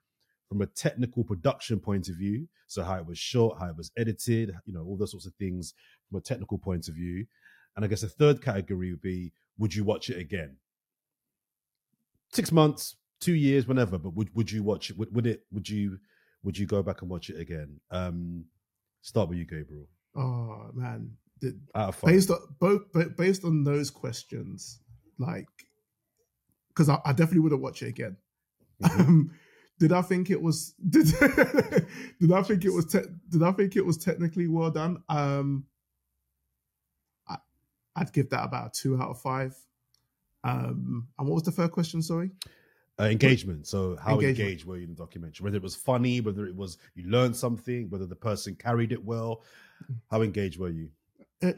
From 0.52 0.60
a 0.60 0.66
technical 0.66 1.24
production 1.24 1.80
point 1.80 2.10
of 2.10 2.16
view, 2.16 2.46
so 2.66 2.82
how 2.82 2.96
it 2.96 3.06
was 3.06 3.18
shot, 3.18 3.56
how 3.58 3.68
it 3.68 3.76
was 3.76 3.90
edited, 3.96 4.52
you 4.66 4.74
know, 4.74 4.84
all 4.84 4.98
those 4.98 5.12
sorts 5.12 5.24
of 5.26 5.34
things 5.36 5.72
from 6.08 6.18
a 6.18 6.20
technical 6.20 6.58
point 6.58 6.88
of 6.88 6.94
view. 6.94 7.24
And 7.74 7.84
I 7.84 7.88
guess 7.88 8.02
the 8.02 8.08
third 8.08 8.42
category 8.42 8.90
would 8.90 9.00
be, 9.00 9.32
would 9.56 9.74
you 9.74 9.82
watch 9.82 10.10
it 10.10 10.18
again? 10.18 10.56
six 12.32 12.50
months, 12.50 12.96
two 13.20 13.34
years, 13.34 13.66
whenever. 13.66 13.98
But 13.98 14.14
would 14.14 14.34
would 14.34 14.50
you 14.50 14.62
watch 14.62 14.90
it? 14.90 14.98
Would, 14.98 15.14
would 15.14 15.26
it? 15.26 15.44
Would 15.52 15.68
you 15.68 15.98
would 16.42 16.58
you 16.58 16.66
go 16.66 16.82
back 16.82 17.02
and 17.02 17.10
watch 17.10 17.30
it 17.30 17.38
again? 17.40 17.80
Um, 17.90 18.44
start 19.02 19.28
with 19.28 19.38
you, 19.38 19.44
Gabriel. 19.44 19.86
Oh 20.16 20.70
man, 20.74 21.12
the, 21.40 21.58
Out 21.74 21.90
of 21.90 22.00
based 22.02 22.30
on 22.30 22.38
both 22.58 22.82
based 23.16 23.44
on 23.44 23.64
those 23.64 23.90
questions, 23.90 24.80
like, 25.18 25.48
because 26.68 26.88
I, 26.88 26.98
I 27.04 27.12
definitely 27.12 27.40
wouldn't 27.40 27.62
watch 27.62 27.82
it 27.82 27.88
again. 27.88 28.16
Mhm. 28.82 29.00
Um, 29.00 29.30
did 29.82 29.92
I 29.92 30.00
think 30.00 30.30
it 30.30 30.40
was? 30.40 30.74
Did, 30.90 31.06
did 32.20 32.30
I 32.32 32.42
think 32.44 32.64
it 32.64 32.72
was? 32.72 32.86
Te- 32.86 33.10
did 33.30 33.42
I 33.42 33.50
think 33.50 33.74
it 33.74 33.84
was 33.84 33.96
technically 33.96 34.46
well 34.46 34.70
done? 34.70 35.02
Um, 35.08 35.64
I, 37.28 37.38
I'd 37.96 38.12
give 38.12 38.30
that 38.30 38.44
about 38.44 38.68
a 38.68 38.70
two 38.80 38.96
out 39.02 39.10
of 39.10 39.20
five. 39.20 39.56
Um, 40.44 41.08
and 41.18 41.26
what 41.26 41.34
was 41.34 41.42
the 41.42 41.50
third 41.50 41.72
question? 41.72 42.00
Sorry. 42.00 42.30
Uh, 43.00 43.06
engagement. 43.06 43.66
So 43.66 43.96
how 43.96 44.12
Engagement. 44.14 44.38
engaged 44.38 44.66
were 44.66 44.76
you 44.76 44.84
in 44.84 44.90
the 44.90 44.94
documentary? 44.94 45.42
Whether 45.42 45.56
it 45.56 45.64
was 45.64 45.74
funny, 45.74 46.20
whether 46.20 46.46
it 46.46 46.54
was 46.54 46.78
you 46.94 47.10
learned 47.10 47.34
something, 47.34 47.90
whether 47.90 48.06
the 48.06 48.14
person 48.14 48.54
carried 48.54 48.92
it 48.92 49.04
well. 49.04 49.42
How 50.12 50.22
engaged 50.22 50.60
were 50.60 50.68
you? 50.68 50.90
Uh, 51.42 51.54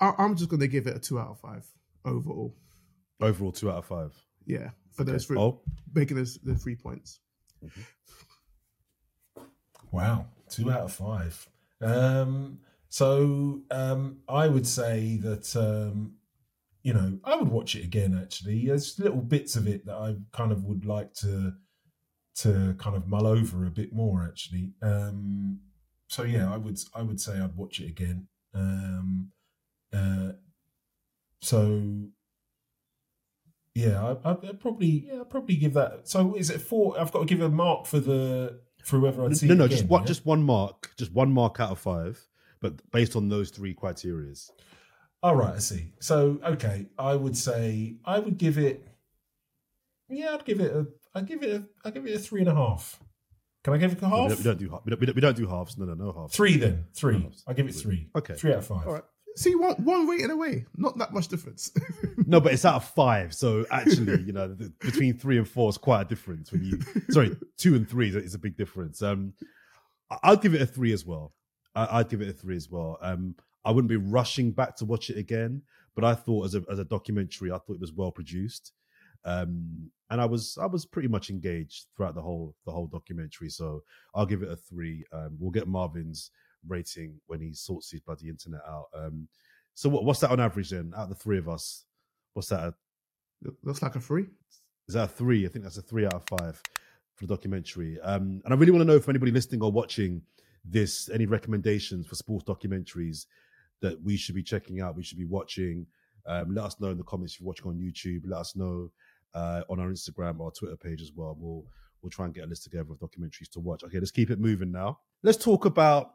I, 0.00 0.12
I'm 0.16 0.36
just 0.36 0.48
going 0.48 0.60
to 0.60 0.68
give 0.68 0.86
it 0.86 0.94
a 0.94 1.00
two 1.00 1.18
out 1.18 1.30
of 1.30 1.40
five 1.40 1.66
overall. 2.04 2.54
Overall, 3.20 3.50
two 3.50 3.68
out 3.68 3.78
of 3.78 3.86
five. 3.86 4.14
Yeah, 4.46 4.70
for 4.90 5.04
those 5.04 5.26
three, 5.26 5.38
Oh, 5.38 5.60
making 5.94 6.16
those 6.16 6.38
the 6.38 6.54
three 6.54 6.76
points. 6.76 7.20
Wow, 9.90 10.26
two 10.48 10.70
out 10.70 10.80
of 10.80 10.92
five. 10.92 11.48
Um, 11.80 12.60
so 12.88 13.62
um, 13.70 14.18
I 14.28 14.48
would 14.48 14.66
say 14.66 15.16
that 15.18 15.54
um, 15.56 16.14
you 16.82 16.94
know 16.94 17.18
I 17.24 17.36
would 17.36 17.48
watch 17.48 17.74
it 17.74 17.84
again. 17.84 18.18
Actually, 18.20 18.66
there's 18.66 18.98
little 18.98 19.20
bits 19.20 19.56
of 19.56 19.66
it 19.66 19.84
that 19.86 19.94
I 19.96 20.16
kind 20.32 20.52
of 20.52 20.64
would 20.64 20.84
like 20.84 21.12
to 21.14 21.54
to 22.34 22.74
kind 22.78 22.96
of 22.96 23.08
mull 23.08 23.26
over 23.26 23.66
a 23.66 23.70
bit 23.70 23.92
more. 23.92 24.24
Actually, 24.24 24.72
um, 24.82 25.60
so 26.08 26.22
yeah, 26.22 26.52
I 26.52 26.56
would 26.56 26.78
I 26.94 27.02
would 27.02 27.20
say 27.20 27.38
I'd 27.38 27.56
watch 27.56 27.80
it 27.80 27.88
again. 27.88 28.28
Um, 28.54 29.32
uh, 29.92 30.32
so 31.40 31.82
yeah, 33.74 34.14
I, 34.24 34.30
I'd 34.30 34.44
I'd 34.44 34.60
probably 34.60 35.06
yeah, 35.08 35.20
I'd 35.20 35.30
probably 35.30 35.56
give 35.56 35.74
that. 35.74 36.08
So 36.08 36.34
is 36.34 36.50
it 36.50 36.60
four? 36.60 36.98
I've 37.00 37.12
got 37.12 37.20
to 37.20 37.24
give 37.26 37.40
a 37.40 37.48
mark 37.48 37.86
for 37.86 38.00
the 38.00 38.60
for 38.84 38.98
whoever 38.98 39.24
I'd 39.24 39.36
see. 39.36 39.46
no, 39.46 39.54
no, 39.54 39.64
it 39.64 39.70
just 39.70 39.84
one, 39.86 40.02
yeah? 40.02 40.06
just 40.06 40.26
one 40.26 40.42
mark, 40.42 40.92
just 40.96 41.12
one 41.12 41.32
mark 41.32 41.60
out 41.60 41.70
of 41.70 41.78
five, 41.78 42.20
but 42.60 42.90
based 42.90 43.16
on 43.16 43.28
those 43.28 43.50
three 43.50 43.74
criterias. 43.74 44.50
All 45.22 45.36
right, 45.36 45.54
I 45.54 45.58
see. 45.58 45.92
So, 46.00 46.40
okay, 46.44 46.86
I 46.98 47.14
would 47.14 47.36
say 47.36 47.94
I 48.04 48.18
would 48.18 48.38
give 48.38 48.58
it. 48.58 48.86
Yeah, 50.08 50.34
I'd 50.34 50.44
give 50.44 50.60
it 50.60 50.74
a. 50.74 50.86
I'd 51.14 51.26
give 51.26 51.42
it 51.44 51.50
a. 51.54 51.64
I'd 51.84 51.94
give 51.94 52.06
it 52.06 52.14
a 52.14 52.18
three 52.18 52.40
and 52.40 52.48
a 52.48 52.54
half. 52.54 52.98
Can 53.62 53.74
I 53.74 53.76
give 53.78 53.92
it 53.92 54.02
a 54.02 54.06
We 54.06 54.10
half? 54.10 54.28
don't, 54.28 54.38
we 54.38 54.44
don't 54.44 54.58
do 54.58 54.70
half. 54.70 54.80
We 54.84 54.90
don't, 54.90 55.00
we 55.00 55.06
don't, 55.06 55.14
we 55.14 55.20
don't 55.20 55.36
do 55.36 55.46
halves. 55.46 55.78
No, 55.78 55.84
no, 55.84 55.94
no 55.94 56.12
halves. 56.12 56.34
Three 56.34 56.56
then. 56.56 56.86
Three. 56.94 57.20
halves. 57.22 57.44
I 57.46 57.52
give 57.52 57.68
it 57.68 57.72
three. 57.76 58.08
Okay. 58.16 58.34
Three 58.34 58.50
out 58.50 58.58
of 58.58 58.66
five. 58.66 58.86
All 58.86 58.94
right. 58.94 59.04
See, 59.36 59.54
one 59.54 59.74
one 59.76 60.06
rating 60.06 60.30
away, 60.30 60.66
not 60.76 60.98
that 60.98 61.12
much 61.12 61.28
difference. 61.28 61.70
No, 62.24 62.40
but 62.40 62.52
it's 62.52 62.64
out 62.64 62.76
of 62.76 62.84
five. 62.84 63.34
So 63.34 63.66
actually, 63.70 64.22
you 64.22 64.32
know, 64.32 64.48
the, 64.54 64.72
between 64.80 65.18
three 65.18 65.38
and 65.38 65.46
four 65.46 65.68
is 65.68 65.76
quite 65.76 66.02
a 66.02 66.04
difference. 66.04 66.52
When 66.52 66.64
you, 66.64 66.78
sorry, 67.10 67.36
two 67.58 67.74
and 67.74 67.86
three 67.86 68.08
is 68.08 68.34
a, 68.34 68.38
big 68.38 68.56
difference. 68.56 69.02
Um, 69.02 69.34
I- 70.10 70.18
I'd 70.22 70.40
give 70.40 70.54
it 70.54 70.62
a 70.62 70.66
three 70.66 70.92
as 70.92 71.04
well. 71.04 71.32
I, 71.74 71.98
I'd 71.98 72.08
give 72.08 72.20
it 72.22 72.28
a 72.28 72.32
three 72.32 72.56
as 72.56 72.70
well. 72.70 72.96
Um, 73.02 73.34
I 73.64 73.70
wouldn't 73.72 73.88
be 73.90 73.96
rushing 73.96 74.52
back 74.52 74.76
to 74.76 74.84
watch 74.84 75.10
it 75.10 75.18
again, 75.18 75.62
but 75.94 76.04
I 76.04 76.14
thought 76.14 76.46
as 76.46 76.54
a 76.54 76.62
as 76.70 76.78
a 76.78 76.84
documentary, 76.84 77.50
I 77.50 77.58
thought 77.58 77.74
it 77.74 77.80
was 77.80 77.92
well 77.92 78.12
produced, 78.12 78.72
um, 79.24 79.90
and 80.08 80.20
I 80.20 80.24
was 80.24 80.56
I 80.62 80.66
was 80.66 80.86
pretty 80.86 81.08
much 81.08 81.28
engaged 81.28 81.86
throughout 81.96 82.14
the 82.14 82.22
whole 82.22 82.54
the 82.66 82.72
whole 82.72 82.86
documentary. 82.86 83.50
So 83.50 83.82
I'll 84.14 84.26
give 84.26 84.42
it 84.42 84.50
a 84.50 84.56
three. 84.56 85.04
Um, 85.12 85.36
we'll 85.38 85.50
get 85.50 85.68
Marvin's 85.68 86.30
rating 86.66 87.20
when 87.26 87.40
he 87.40 87.52
sorts 87.52 87.90
his 87.90 88.00
bloody 88.00 88.28
internet 88.28 88.60
out. 88.68 88.86
Um, 88.94 89.28
so 89.74 89.88
what, 89.88 90.04
what's 90.04 90.20
that 90.20 90.30
on 90.30 90.40
average 90.40 90.70
then? 90.70 90.92
Out 90.96 91.04
of 91.04 91.08
the 91.10 91.14
three 91.14 91.38
of 91.38 91.48
us, 91.48 91.84
what's 92.34 92.48
that? 92.48 92.60
A, 92.60 92.74
Looks 93.64 93.82
like 93.82 93.96
a 93.96 94.00
three. 94.00 94.26
is 94.88 94.94
that 94.94 95.04
a 95.04 95.08
three? 95.08 95.44
I 95.44 95.48
think 95.48 95.64
that's 95.64 95.78
a 95.78 95.82
three 95.82 96.04
out 96.06 96.14
of 96.14 96.24
five 96.28 96.60
for 97.14 97.26
the 97.26 97.34
documentary. 97.34 97.98
Um, 98.00 98.40
and 98.44 98.54
I 98.54 98.56
really 98.56 98.70
want 98.70 98.82
to 98.82 98.86
know 98.86 98.96
if 98.96 99.08
anybody 99.08 99.32
listening 99.32 99.62
or 99.62 99.72
watching 99.72 100.22
this, 100.64 101.08
any 101.10 101.26
recommendations 101.26 102.06
for 102.06 102.14
sports 102.14 102.44
documentaries 102.44 103.26
that 103.80 104.00
we 104.00 104.16
should 104.16 104.36
be 104.36 104.42
checking 104.44 104.80
out, 104.80 104.96
we 104.96 105.02
should 105.02 105.18
be 105.18 105.24
watching. 105.24 105.86
Um, 106.24 106.54
let 106.54 106.66
us 106.66 106.80
know 106.80 106.90
in 106.90 106.98
the 106.98 107.02
comments 107.04 107.34
if 107.34 107.40
you're 107.40 107.48
watching 107.48 107.66
on 107.66 107.78
YouTube. 107.78 108.22
Let 108.26 108.40
us 108.40 108.54
know 108.54 108.90
uh, 109.34 109.62
on 109.68 109.80
our 109.80 109.88
Instagram 109.88 110.38
or 110.38 110.46
our 110.46 110.52
Twitter 110.52 110.76
page 110.76 111.02
as 111.02 111.10
well. 111.12 111.36
We'll 111.38 111.64
we'll 112.00 112.10
try 112.10 112.26
and 112.26 112.34
get 112.34 112.44
a 112.44 112.46
list 112.46 112.64
together 112.64 112.92
of 112.92 112.98
documentaries 112.98 113.50
to 113.52 113.60
watch. 113.60 113.82
Okay, 113.84 113.98
let's 113.98 114.10
keep 114.12 114.30
it 114.30 114.38
moving 114.38 114.70
now. 114.70 115.00
Let's 115.24 115.42
talk 115.42 115.64
about 115.64 116.12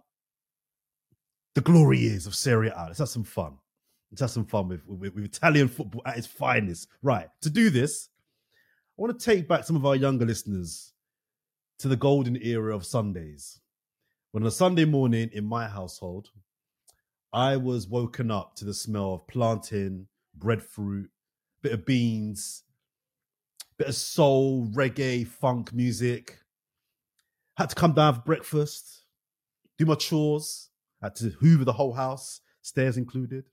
the 1.57 1.61
glory 1.61 1.97
years 1.97 2.27
of 2.27 2.35
Serie 2.35 2.69
A. 2.69 2.85
Let's 2.85 2.99
have 2.99 3.09
some 3.09 3.23
fun. 3.23 3.57
Let's 4.11 4.21
have 4.21 4.29
some 4.29 4.45
fun 4.45 4.67
with, 4.67 4.85
with, 4.85 5.15
with 5.15 5.25
Italian 5.25 5.67
football 5.67 6.03
at 6.05 6.15
its 6.15 6.27
finest. 6.27 6.87
Right. 7.01 7.29
To 7.41 7.49
do 7.49 7.71
this, 7.71 8.09
I 8.95 9.01
want 9.01 9.19
to 9.19 9.25
take 9.25 9.47
back 9.47 9.63
some 9.63 9.75
of 9.75 9.83
our 9.83 9.95
younger 9.95 10.23
listeners 10.23 10.93
to 11.79 11.87
the 11.87 11.95
golden 11.95 12.37
era 12.43 12.75
of 12.75 12.85
Sundays. 12.85 13.59
When 14.31 14.43
on 14.43 14.47
a 14.47 14.51
Sunday 14.51 14.85
morning 14.85 15.31
in 15.33 15.45
my 15.45 15.67
household, 15.67 16.29
I 17.33 17.57
was 17.57 17.87
woken 17.87 18.29
up 18.29 18.55
to 18.57 18.65
the 18.65 18.73
smell 18.75 19.15
of 19.15 19.25
plantain, 19.25 20.07
breadfruit, 20.35 21.09
bit 21.63 21.71
of 21.71 21.87
beans, 21.87 22.65
bit 23.79 23.87
of 23.87 23.95
soul, 23.95 24.67
reggae, 24.67 25.25
funk 25.25 25.73
music. 25.73 26.37
Had 27.55 27.69
to 27.69 27.75
come 27.75 27.93
down 27.93 28.13
for 28.13 28.21
breakfast, 28.21 29.05
do 29.79 29.87
my 29.87 29.95
chores, 29.95 30.69
had 31.01 31.15
to 31.15 31.29
hoover 31.29 31.65
the 31.65 31.73
whole 31.73 31.93
house, 31.93 32.41
stairs 32.61 32.97
included. 32.97 33.45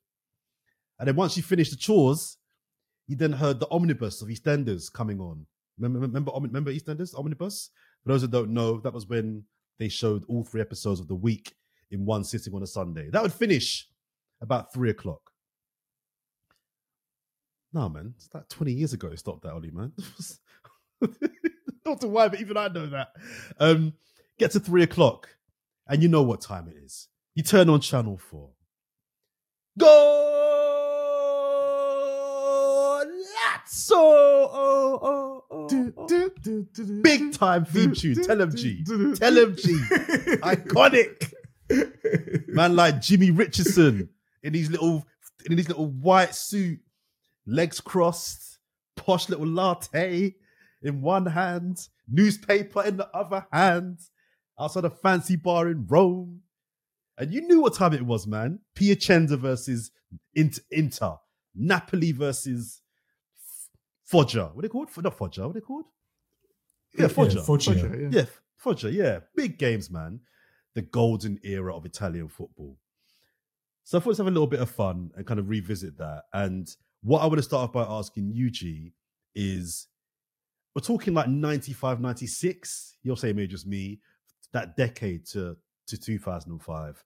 And 0.98 1.08
then 1.08 1.16
once 1.16 1.36
you 1.36 1.42
finished 1.42 1.72
the 1.72 1.76
chores, 1.76 2.38
you 3.06 3.16
then 3.16 3.32
heard 3.32 3.60
the 3.60 3.70
omnibus 3.70 4.22
of 4.22 4.28
EastEnders 4.28 4.92
coming 4.92 5.20
on. 5.20 5.46
Remember, 5.78 5.98
remember, 6.00 6.32
remember 6.34 6.72
EastEnders 6.72 7.18
omnibus? 7.18 7.70
For 8.02 8.10
those 8.10 8.22
who 8.22 8.28
don't 8.28 8.50
know, 8.50 8.80
that 8.80 8.92
was 8.92 9.06
when 9.06 9.44
they 9.78 9.88
showed 9.88 10.24
all 10.28 10.44
three 10.44 10.60
episodes 10.60 11.00
of 11.00 11.08
the 11.08 11.14
week 11.14 11.54
in 11.90 12.04
one 12.04 12.24
sitting 12.24 12.54
on 12.54 12.62
a 12.62 12.66
Sunday. 12.66 13.10
That 13.10 13.22
would 13.22 13.32
finish 13.32 13.88
about 14.40 14.72
three 14.72 14.90
o'clock. 14.90 15.20
No, 17.72 17.88
man, 17.88 18.14
it's 18.16 18.28
like 18.32 18.48
20 18.48 18.72
years 18.72 18.92
ago 18.92 19.08
it 19.08 19.18
stopped 19.18 19.42
that, 19.42 19.52
Ollie, 19.52 19.72
man. 19.72 19.92
Not 21.84 22.00
to 22.00 22.08
why, 22.08 22.28
but 22.28 22.40
even 22.40 22.56
I 22.56 22.68
know 22.68 22.86
that. 22.86 23.08
Um, 23.58 23.94
get 24.38 24.52
to 24.52 24.60
three 24.60 24.82
o'clock, 24.82 25.28
and 25.88 26.02
you 26.02 26.08
know 26.08 26.22
what 26.22 26.40
time 26.40 26.68
it 26.68 26.76
is. 26.82 27.08
You 27.34 27.42
turn 27.42 27.68
on 27.68 27.80
channel 27.80 28.16
four. 28.16 28.50
Golazzo! 29.78 29.90
Oh, 33.96 35.00
oh, 35.02 35.44
oh, 35.50 35.92
oh. 35.96 37.00
Big 37.02 37.32
time 37.32 37.64
theme 37.64 37.92
tune. 37.92 38.22
Tell 38.22 38.40
him, 38.40 38.54
G. 38.54 38.84
Tell 38.84 39.36
him, 39.36 39.56
G. 39.56 39.72
Iconic. 40.42 41.32
Man 42.48 42.76
like 42.76 43.00
Jimmy 43.00 43.32
Richardson 43.32 44.10
in 44.44 44.54
his 44.54 44.70
little 44.70 45.04
in 45.50 45.56
his 45.56 45.68
little 45.68 45.86
white 45.86 46.34
suit, 46.36 46.78
legs 47.46 47.80
crossed, 47.80 48.58
posh 48.96 49.28
little 49.28 49.46
latte 49.46 50.36
in 50.82 51.00
one 51.02 51.26
hand, 51.26 51.88
newspaper 52.08 52.84
in 52.84 52.96
the 52.96 53.08
other 53.16 53.46
hand, 53.50 53.98
outside 54.60 54.84
a 54.84 54.90
fancy 54.90 55.34
bar 55.36 55.68
in 55.68 55.86
Rome. 55.88 56.42
And 57.18 57.32
you 57.32 57.42
knew 57.42 57.60
what 57.60 57.74
time 57.74 57.92
it 57.92 58.04
was, 58.04 58.26
man. 58.26 58.58
Piacenza 58.74 59.36
versus 59.36 59.90
Inter, 60.34 60.62
Inter. 60.70 61.16
Napoli 61.54 62.12
versus 62.12 62.80
Foggia. 64.04 64.50
What 64.52 64.58
are 64.58 64.62
they 64.62 64.68
called? 64.68 64.90
Not 64.96 65.16
Foggia. 65.16 65.42
What 65.42 65.50
are 65.50 65.52
they 65.54 65.60
called? 65.60 65.84
Yeah, 66.98 67.08
Foggia. 67.08 67.42
Foggia. 67.42 67.74
Foggia, 67.74 67.98
yeah. 68.00 68.08
Yeah, 68.10 68.24
Foggia, 68.56 68.90
yeah. 68.90 69.20
Big 69.36 69.58
games, 69.58 69.90
man. 69.90 70.20
The 70.74 70.82
golden 70.82 71.38
era 71.44 71.74
of 71.74 71.86
Italian 71.86 72.28
football. 72.28 72.76
So 73.84 73.98
I 73.98 74.00
thought 74.00 74.08
let's 74.08 74.18
have 74.18 74.26
a 74.26 74.30
little 74.30 74.46
bit 74.46 74.60
of 74.60 74.70
fun 74.70 75.10
and 75.14 75.26
kind 75.26 75.38
of 75.38 75.48
revisit 75.48 75.98
that. 75.98 76.22
And 76.32 76.68
what 77.02 77.20
I 77.20 77.26
want 77.26 77.36
to 77.36 77.42
start 77.42 77.64
off 77.64 77.72
by 77.72 77.84
asking 77.84 78.32
you, 78.32 78.50
G, 78.50 78.92
is 79.34 79.88
we're 80.74 80.82
talking 80.82 81.14
like 81.14 81.28
95, 81.28 82.00
96. 82.00 82.96
You're 83.02 83.16
saying 83.16 83.36
maybe 83.36 83.48
just 83.48 83.66
me, 83.66 84.00
that 84.52 84.76
decade 84.76 85.26
to, 85.26 85.56
to 85.88 85.98
2005. 85.98 87.04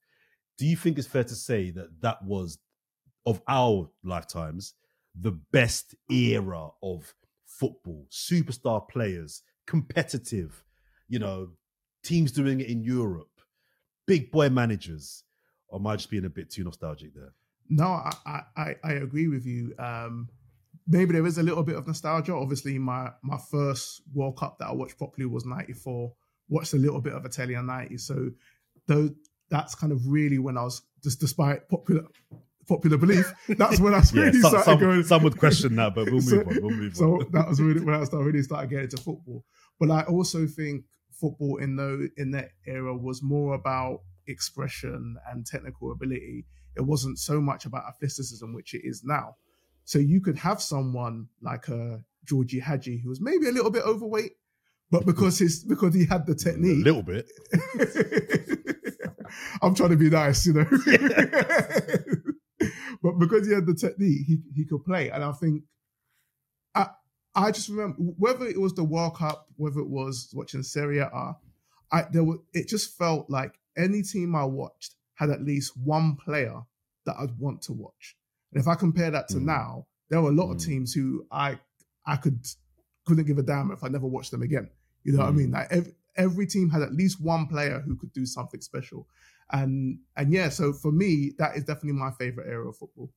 Do 0.58 0.66
you 0.66 0.76
think 0.76 0.98
it's 0.98 1.06
fair 1.06 1.24
to 1.24 1.34
say 1.34 1.70
that 1.70 2.00
that 2.00 2.24
was, 2.24 2.58
of 3.26 3.40
our 3.48 3.88
lifetimes, 4.02 4.74
the 5.18 5.32
best 5.52 5.94
era 6.10 6.68
of 6.82 7.14
football? 7.46 8.06
Superstar 8.10 8.88
players, 8.88 9.42
competitive, 9.66 10.64
you 11.08 11.18
know, 11.18 11.50
teams 12.02 12.32
doing 12.32 12.60
it 12.60 12.68
in 12.68 12.82
Europe, 12.82 13.40
big 14.06 14.30
boy 14.30 14.48
managers. 14.48 15.24
Or 15.68 15.78
am 15.78 15.86
I 15.86 15.96
just 15.96 16.10
being 16.10 16.24
a 16.24 16.30
bit 16.30 16.50
too 16.50 16.64
nostalgic 16.64 17.14
there? 17.14 17.34
No, 17.68 17.84
I, 17.84 18.42
I, 18.56 18.74
I- 18.82 18.92
agree 18.92 19.28
with 19.28 19.44
you. 19.44 19.74
Um, 19.78 20.28
maybe 20.86 21.12
there 21.12 21.26
is 21.26 21.36
a 21.36 21.42
little 21.42 21.62
bit 21.62 21.76
of 21.76 21.86
nostalgia. 21.86 22.32
Obviously, 22.34 22.78
my 22.78 23.10
my 23.22 23.36
first 23.50 24.00
World 24.14 24.38
Cup 24.38 24.58
that 24.58 24.68
I 24.68 24.72
watched 24.72 24.96
properly 24.96 25.26
was 25.26 25.44
'94. 25.44 26.12
Watched 26.48 26.72
a 26.72 26.78
little 26.78 27.02
bit 27.02 27.12
of 27.12 27.26
Italian 27.26 27.66
'90s, 27.66 28.00
so 28.00 28.30
though 28.88 29.10
that's 29.50 29.74
kind 29.76 29.92
of 29.92 30.00
really 30.06 30.38
when 30.38 30.58
I 30.58 30.64
was 30.64 30.82
just 31.04 31.20
despite 31.20 31.68
popular 31.68 32.02
popular 32.66 32.98
belief, 32.98 33.32
that's 33.48 33.80
when 33.80 33.94
I 33.94 34.02
Yeah, 34.12 34.22
really 34.24 34.40
some, 34.40 34.50
started 34.50 34.64
some, 34.64 34.78
going. 34.80 35.02
some 35.04 35.22
would 35.22 35.38
question 35.38 35.76
that, 35.76 35.94
but 35.94 36.06
we'll 36.10 36.14
move 36.20 36.24
So- 36.24 36.40
on. 36.40 36.58
We'll 36.62 36.76
move 36.76 36.96
so 36.96 37.04
on. 37.20 37.30
that 37.32 37.48
was 37.48 37.60
really 37.62 37.80
when 37.84 37.94
I 37.94 38.04
started 38.04 38.26
really 38.26 38.42
started 38.42 38.68
getting 38.70 38.84
into 38.84 38.96
football. 38.98 39.44
But 39.80 39.90
I 39.90 40.02
also 40.02 40.46
think 40.46 40.84
football 41.12 41.56
in 41.58 41.76
the 41.76 42.10
in 42.16 42.32
that 42.32 42.50
era 42.66 42.96
was 42.96 43.22
more 43.22 43.54
about 43.54 44.00
expression 44.26 45.16
and 45.30 45.46
technical 45.46 45.92
ability. 45.92 46.46
It 46.76 46.82
wasn't 46.82 47.18
so 47.18 47.40
much 47.40 47.64
about 47.64 47.84
athleticism, 47.88 48.52
which 48.54 48.74
it 48.74 48.82
is 48.84 49.02
now. 49.04 49.36
So 49.84 49.98
you 49.98 50.20
could 50.20 50.36
have 50.36 50.60
someone 50.60 51.28
like 51.40 51.68
a 51.68 52.02
Georgie 52.24 52.60
Hagi 52.60 52.98
who 52.98 53.08
was 53.08 53.20
maybe 53.20 53.48
a 53.48 53.52
little 53.52 53.70
bit 53.70 53.82
overweight, 53.84 54.32
but 54.90 55.04
because 55.06 55.38
his 55.38 55.64
because 55.64 55.94
he 55.94 56.04
had 56.06 56.26
the 56.26 56.34
technique, 56.34 56.80
a 56.80 56.84
little 56.84 57.02
bit. 57.02 57.26
I'm 59.62 59.74
trying 59.74 59.90
to 59.90 59.96
be 59.96 60.10
nice, 60.10 60.46
you 60.46 60.54
know. 60.54 60.64
but 63.02 63.12
because 63.18 63.46
he 63.46 63.54
had 63.54 63.66
the 63.66 63.74
technique, 63.74 64.26
he, 64.26 64.38
he 64.54 64.64
could 64.64 64.84
play. 64.84 65.10
And 65.10 65.22
I 65.22 65.32
think 65.32 65.62
at, 66.74 66.94
I 67.34 67.50
just 67.50 67.68
remember 67.68 67.96
whether 67.98 68.46
it 68.46 68.60
was 68.60 68.74
the 68.74 68.84
World 68.84 69.16
Cup, 69.16 69.46
whether 69.56 69.80
it 69.80 69.88
was 69.88 70.30
watching 70.34 70.62
Serie 70.62 70.98
A, 70.98 71.36
I 71.92 72.04
there 72.12 72.24
were 72.24 72.38
it 72.52 72.68
just 72.68 72.96
felt 72.96 73.28
like 73.30 73.58
any 73.76 74.02
team 74.02 74.34
I 74.34 74.44
watched 74.44 74.94
had 75.14 75.30
at 75.30 75.42
least 75.42 75.76
one 75.76 76.16
player 76.16 76.60
that 77.06 77.16
I'd 77.18 77.38
want 77.38 77.62
to 77.62 77.72
watch. 77.72 78.16
And 78.52 78.60
if 78.60 78.68
I 78.68 78.74
compare 78.74 79.10
that 79.10 79.28
to 79.28 79.36
Mm. 79.36 79.42
now, 79.44 79.86
there 80.08 80.20
were 80.22 80.30
a 80.30 80.34
lot 80.34 80.50
of 80.50 80.58
Mm. 80.58 80.64
teams 80.64 80.94
who 80.94 81.26
I 81.30 81.58
I 82.06 82.16
could 82.16 82.46
couldn't 83.06 83.26
give 83.26 83.38
a 83.38 83.42
damn 83.42 83.70
if 83.70 83.84
I 83.84 83.88
never 83.88 84.06
watched 84.06 84.30
them 84.30 84.42
again. 84.42 84.70
You 85.04 85.12
know 85.12 85.20
what 85.20 85.28
I 85.28 85.32
Mm. 85.32 85.36
mean? 85.36 85.50
Like 85.52 85.68
every, 85.70 85.94
every 86.16 86.46
team 86.46 86.70
had 86.70 86.82
at 86.82 86.92
least 86.92 87.20
one 87.20 87.46
player 87.46 87.80
who 87.80 87.96
could 87.96 88.12
do 88.12 88.26
something 88.26 88.60
special. 88.60 89.06
And 89.50 90.00
and 90.16 90.32
yeah, 90.32 90.48
so 90.50 90.72
for 90.72 90.92
me, 90.92 91.32
that 91.38 91.56
is 91.56 91.64
definitely 91.64 91.98
my 92.00 92.10
favorite 92.12 92.48
era 92.48 92.68
of 92.68 92.76
football. 92.76 93.12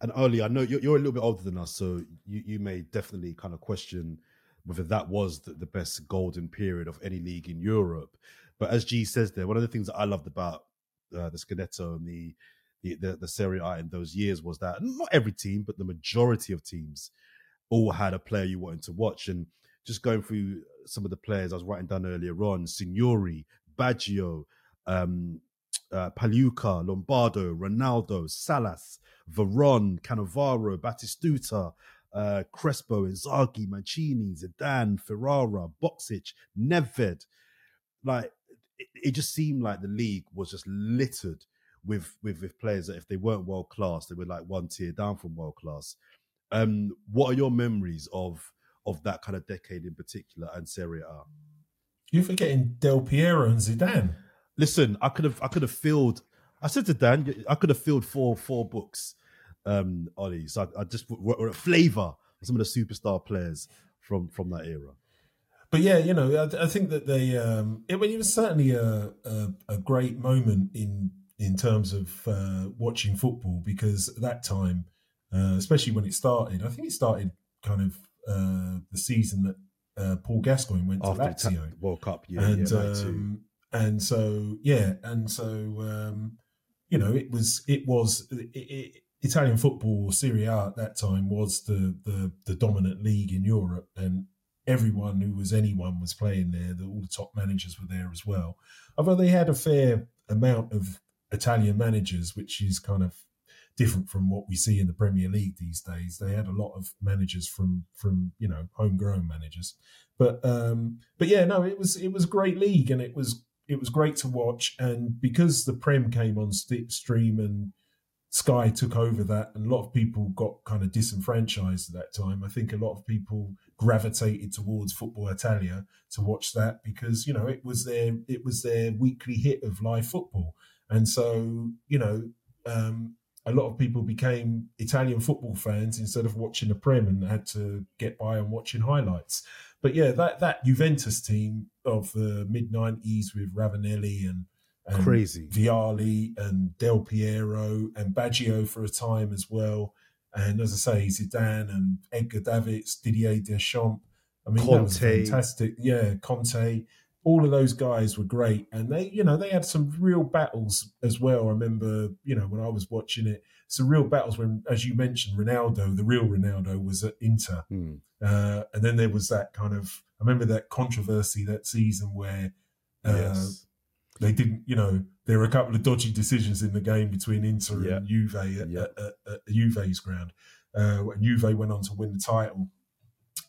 And 0.00 0.12
Oli, 0.14 0.42
I 0.42 0.48
know 0.48 0.60
you're, 0.62 0.80
you're 0.80 0.96
a 0.96 0.98
little 0.98 1.12
bit 1.12 1.22
older 1.22 1.42
than 1.42 1.58
us, 1.58 1.74
so 1.74 2.02
you, 2.26 2.42
you 2.46 2.58
may 2.58 2.82
definitely 2.82 3.34
kind 3.34 3.54
of 3.54 3.60
question 3.60 4.18
whether 4.66 4.82
that 4.84 5.08
was 5.08 5.40
the, 5.40 5.52
the 5.54 5.66
best 5.66 6.06
golden 6.08 6.48
period 6.48 6.88
of 6.88 6.98
any 7.02 7.20
league 7.20 7.48
in 7.48 7.60
Europe. 7.60 8.16
But 8.58 8.70
as 8.70 8.84
G 8.84 9.04
says 9.04 9.32
there, 9.32 9.46
one 9.46 9.56
of 9.56 9.62
the 9.62 9.68
things 9.68 9.88
that 9.88 9.96
I 9.96 10.04
loved 10.04 10.26
about 10.26 10.64
uh, 11.16 11.28
the 11.28 11.38
Scudetto 11.38 11.96
and 11.96 12.06
the, 12.06 12.34
the 12.82 12.94
the 12.94 13.16
the 13.16 13.28
Serie 13.28 13.60
A 13.62 13.78
in 13.78 13.88
those 13.88 14.14
years 14.14 14.42
was 14.42 14.58
that 14.58 14.82
not 14.82 15.08
every 15.12 15.32
team, 15.32 15.62
but 15.66 15.76
the 15.76 15.84
majority 15.84 16.52
of 16.52 16.62
teams 16.62 17.10
all 17.68 17.90
had 17.92 18.14
a 18.14 18.18
player 18.18 18.44
you 18.44 18.58
wanted 18.58 18.82
to 18.82 18.92
watch. 18.92 19.28
And 19.28 19.46
just 19.84 20.02
going 20.02 20.22
through 20.22 20.62
some 20.86 21.04
of 21.04 21.10
the 21.10 21.16
players 21.16 21.52
I 21.52 21.56
was 21.56 21.64
writing 21.64 21.86
down 21.86 22.06
earlier 22.06 22.36
on, 22.42 22.66
Signori, 22.66 23.46
Baggio, 23.78 24.44
um, 24.86 25.40
uh, 25.92 26.10
Pagliuca, 26.10 26.86
Lombardo, 26.86 27.54
Ronaldo, 27.54 28.28
Salas, 28.30 28.98
Veron, 29.32 30.00
Cannavaro, 30.00 30.76
Batistuta, 30.76 31.72
uh, 32.12 32.44
Crespo, 32.52 33.06
Inzaghi, 33.06 33.68
Mancini, 33.68 34.34
Zidane, 34.34 35.00
Ferrara, 35.00 35.68
Boksic, 35.82 36.32
Nedved. 36.58 37.26
Like 38.04 38.30
it, 38.78 38.88
it 38.94 39.10
just 39.12 39.34
seemed 39.34 39.62
like 39.62 39.80
the 39.80 39.88
league 39.88 40.24
was 40.34 40.50
just 40.50 40.66
littered 40.66 41.44
with, 41.84 42.16
with 42.22 42.40
with 42.40 42.58
players 42.58 42.86
that 42.86 42.96
if 42.96 43.08
they 43.08 43.16
weren't 43.16 43.46
world 43.46 43.68
class, 43.68 44.06
they 44.06 44.14
were 44.14 44.24
like 44.24 44.44
one 44.46 44.68
tier 44.68 44.92
down 44.92 45.16
from 45.16 45.36
world 45.36 45.56
class. 45.56 45.96
Um, 46.52 46.96
what 47.10 47.30
are 47.30 47.36
your 47.36 47.50
memories 47.50 48.08
of 48.12 48.52
of 48.86 49.02
that 49.04 49.22
kind 49.22 49.36
of 49.36 49.46
decade 49.46 49.84
in 49.84 49.94
particular 49.94 50.48
and 50.54 50.68
Serie 50.68 51.00
A? 51.00 51.22
You're 52.10 52.22
forgetting 52.22 52.76
Del 52.78 53.00
Piero 53.00 53.48
and 53.48 53.58
Zidane. 53.58 54.14
Listen, 54.56 54.96
I 55.00 55.08
could 55.08 55.24
have 55.24 55.42
I 55.42 55.48
could 55.48 55.62
have 55.62 55.70
filled. 55.70 56.22
I 56.62 56.68
said 56.68 56.86
to 56.86 56.94
Dan, 56.94 57.44
I 57.48 57.54
could 57.56 57.70
have 57.70 57.78
filled 57.78 58.04
four 58.04 58.36
four 58.36 58.68
books, 58.68 59.16
um, 59.66 60.08
Ollie. 60.16 60.46
So 60.46 60.62
I, 60.76 60.82
I 60.82 60.84
just 60.84 61.06
were 61.08 61.48
a 61.48 61.52
flavour 61.52 62.14
of 62.40 62.46
some 62.46 62.58
of 62.58 62.58
the 62.58 62.64
superstar 62.64 63.24
players 63.24 63.68
from 64.00 64.28
from 64.28 64.50
that 64.50 64.66
era. 64.66 64.92
But 65.70 65.80
yeah, 65.80 65.98
you 65.98 66.14
know, 66.14 66.36
I, 66.36 66.64
I 66.64 66.66
think 66.68 66.90
that 66.90 67.06
they. 67.06 67.36
Um, 67.36 67.82
it, 67.88 67.96
it 67.96 68.16
was 68.16 68.32
certainly 68.32 68.70
a, 68.70 69.10
a 69.24 69.48
a 69.68 69.78
great 69.78 70.16
moment 70.16 70.70
in 70.72 71.10
in 71.38 71.56
terms 71.56 71.92
of 71.92 72.28
uh, 72.28 72.68
watching 72.78 73.16
football 73.16 73.60
because 73.64 74.08
at 74.08 74.22
that 74.22 74.44
time, 74.44 74.84
uh, 75.34 75.54
especially 75.56 75.92
when 75.92 76.04
it 76.04 76.14
started, 76.14 76.64
I 76.64 76.68
think 76.68 76.86
it 76.86 76.92
started 76.92 77.32
kind 77.64 77.82
of 77.82 77.96
uh, 78.28 78.78
the 78.90 78.98
season 78.98 79.42
that 79.42 79.56
uh, 80.02 80.16
Paul 80.16 80.40
Gascoigne 80.40 80.86
went 80.86 81.02
to 81.02 81.10
After 81.10 81.22
the 81.22 81.56
Lazio. 81.56 81.70
ta- 81.70 81.76
World 81.80 82.00
Cup, 82.00 82.26
yeah, 82.28 82.42
and 82.42 82.70
yeah, 82.70 82.78
um, 82.78 83.40
and 83.72 84.02
so 84.02 84.58
yeah, 84.62 84.94
and 85.02 85.30
so 85.30 85.46
um, 85.46 86.38
you 86.88 86.98
know, 86.98 87.12
it 87.14 87.30
was 87.30 87.62
it 87.66 87.86
was 87.86 88.28
it, 88.30 88.50
it, 88.54 89.02
Italian 89.22 89.56
football, 89.56 90.10
Serie 90.12 90.44
A 90.44 90.66
at 90.66 90.76
that 90.76 90.96
time 90.98 91.28
was 91.30 91.64
the 91.64 91.96
the 92.04 92.32
the 92.46 92.54
dominant 92.54 93.02
league 93.02 93.32
in 93.32 93.44
Europe, 93.44 93.88
and 93.96 94.26
everyone 94.66 95.20
who 95.20 95.34
was 95.34 95.52
anyone 95.52 96.00
was 96.00 96.14
playing 96.14 96.50
there. 96.50 96.74
The, 96.74 96.84
all 96.84 97.00
the 97.00 97.08
top 97.08 97.32
managers 97.34 97.78
were 97.78 97.86
there 97.88 98.10
as 98.12 98.24
well. 98.26 98.56
Although 98.96 99.14
they 99.14 99.28
had 99.28 99.48
a 99.48 99.54
fair 99.54 100.08
amount 100.28 100.72
of 100.72 101.00
Italian 101.30 101.76
managers, 101.78 102.34
which 102.36 102.62
is 102.62 102.78
kind 102.78 103.02
of 103.02 103.14
different 103.76 104.08
from 104.08 104.30
what 104.30 104.44
we 104.48 104.56
see 104.56 104.78
in 104.78 104.86
the 104.86 104.92
Premier 104.92 105.28
League 105.28 105.56
these 105.58 105.80
days. 105.80 106.18
They 106.18 106.34
had 106.34 106.46
a 106.46 106.52
lot 106.52 106.74
of 106.76 106.92
managers 107.02 107.48
from 107.48 107.84
from 107.94 108.32
you 108.38 108.48
know 108.48 108.68
homegrown 108.74 109.26
managers, 109.26 109.74
but 110.18 110.44
um, 110.44 111.00
but 111.18 111.28
yeah, 111.28 111.44
no, 111.44 111.62
it 111.62 111.78
was 111.78 111.96
it 111.96 112.12
was 112.12 112.24
a 112.24 112.28
great 112.28 112.58
league 112.58 112.90
and 112.90 113.00
it 113.00 113.16
was 113.16 113.44
it 113.68 113.80
was 113.80 113.88
great 113.88 114.16
to 114.16 114.28
watch. 114.28 114.74
And 114.78 115.20
because 115.20 115.64
the 115.64 115.72
Prem 115.72 116.10
came 116.10 116.38
on 116.38 116.52
st- 116.52 116.92
stream 116.92 117.38
and 117.38 117.72
Sky 118.30 118.68
took 118.68 118.96
over 118.96 119.22
that, 119.22 119.52
and 119.54 119.66
a 119.66 119.72
lot 119.72 119.86
of 119.86 119.92
people 119.92 120.30
got 120.30 120.64
kind 120.64 120.82
of 120.82 120.90
disenfranchised 120.90 121.94
at 121.94 122.00
that 122.00 122.12
time. 122.12 122.42
I 122.42 122.48
think 122.48 122.72
a 122.72 122.76
lot 122.76 122.94
of 122.94 123.06
people 123.06 123.54
gravitated 123.76 124.52
towards 124.52 124.92
Football 124.92 125.28
Italia 125.28 125.86
to 126.12 126.20
watch 126.20 126.52
that 126.52 126.82
because 126.82 127.28
you 127.28 127.32
know 127.32 127.46
it 127.46 127.64
was 127.64 127.84
their 127.84 128.16
it 128.26 128.44
was 128.44 128.62
their 128.62 128.90
weekly 128.90 129.34
hit 129.34 129.62
of 129.62 129.80
live 129.80 130.06
football, 130.06 130.56
and 130.90 131.08
so 131.08 131.70
you 131.86 131.98
know 131.98 132.24
um, 132.66 133.14
a 133.46 133.52
lot 133.52 133.68
of 133.68 133.78
people 133.78 134.02
became 134.02 134.68
Italian 134.78 135.20
football 135.20 135.54
fans 135.54 135.98
instead 135.98 136.24
of 136.24 136.36
watching 136.36 136.68
the 136.70 136.74
Prem 136.74 137.06
and 137.06 137.22
had 137.24 137.46
to 137.48 137.84
get 137.98 138.18
by 138.18 138.38
on 138.38 138.50
watching 138.50 138.80
highlights. 138.80 139.42
But 139.82 139.94
yeah, 139.94 140.12
that 140.12 140.40
that 140.40 140.64
Juventus 140.64 141.20
team 141.20 141.66
of 141.84 142.10
the 142.12 142.46
mid 142.48 142.72
'90s 142.72 143.34
with 143.34 143.54
Ravanelli 143.54 144.28
and, 144.28 144.46
and 144.86 145.04
Crazy. 145.04 145.46
Vialli 145.48 146.32
and 146.38 146.76
Del 146.78 147.00
Piero 147.00 147.90
and 147.94 148.14
Baggio 148.14 148.66
for 148.66 148.82
a 148.84 148.88
time 148.88 149.32
as 149.32 149.46
well. 149.50 149.92
And 150.32 150.60
as 150.60 150.72
I 150.72 150.92
say, 150.92 151.06
Zidane 151.08 151.68
and 151.68 151.98
Edgar 152.10 152.40
Davids, 152.40 152.96
Didier 152.96 153.40
Deschamps. 153.40 154.00
I 154.46 154.50
mean, 154.50 154.66
that 154.66 154.82
was 154.82 154.98
Conte. 154.98 155.24
fantastic. 155.24 155.74
Yeah, 155.78 156.14
Conte. 156.20 156.84
All 157.24 157.44
of 157.44 157.50
those 157.50 157.72
guys 157.72 158.16
were 158.18 158.24
great, 158.24 158.66
and 158.70 158.88
they, 158.92 159.08
you 159.10 159.24
know, 159.24 159.36
they 159.36 159.48
had 159.50 159.64
some 159.64 159.92
real 159.98 160.22
battles 160.22 160.92
as 161.02 161.18
well. 161.20 161.46
I 161.48 161.52
remember, 161.52 162.10
you 162.22 162.34
know, 162.36 162.46
when 162.46 162.60
I 162.60 162.68
was 162.68 162.90
watching 162.90 163.26
it, 163.26 163.42
some 163.66 163.88
real 163.88 164.04
battles 164.04 164.36
when, 164.38 164.62
as 164.70 164.84
you 164.86 164.94
mentioned, 164.94 165.38
Ronaldo, 165.38 165.96
the 165.96 166.04
real 166.04 166.24
Ronaldo, 166.24 166.84
was 166.84 167.02
at 167.02 167.14
Inter, 167.20 167.64
Hmm. 167.70 167.94
uh, 168.22 168.64
and 168.74 168.82
then 168.84 168.96
there 168.96 169.08
was 169.08 169.28
that 169.28 169.52
kind 169.54 169.74
of. 169.74 170.02
I 170.20 170.24
remember 170.24 170.44
that 170.46 170.68
controversy 170.68 171.44
that 171.46 171.66
season 171.66 172.14
where 172.14 172.52
uh, 173.04 173.12
yes. 173.12 173.66
they 174.20 174.32
didn't, 174.32 174.62
you 174.66 174.76
know, 174.76 175.04
there 175.26 175.38
were 175.38 175.44
a 175.44 175.50
couple 175.50 175.74
of 175.74 175.82
dodgy 175.82 176.12
decisions 176.12 176.62
in 176.62 176.72
the 176.72 176.80
game 176.80 177.10
between 177.10 177.44
Inter 177.44 177.82
Yeah. 177.82 177.96
and 177.96 178.06
Juve 178.06 178.34
at, 178.36 178.68
Yeah. 178.70 178.80
at, 178.82 178.90
at, 178.98 179.12
at 179.26 179.40
Juve's 179.48 180.00
ground. 180.00 180.32
Uh, 180.74 181.08
and 181.10 181.22
Juve 181.22 181.42
went 181.56 181.72
on 181.72 181.82
to 181.82 181.94
win 181.94 182.12
the 182.12 182.18
title. 182.18 182.68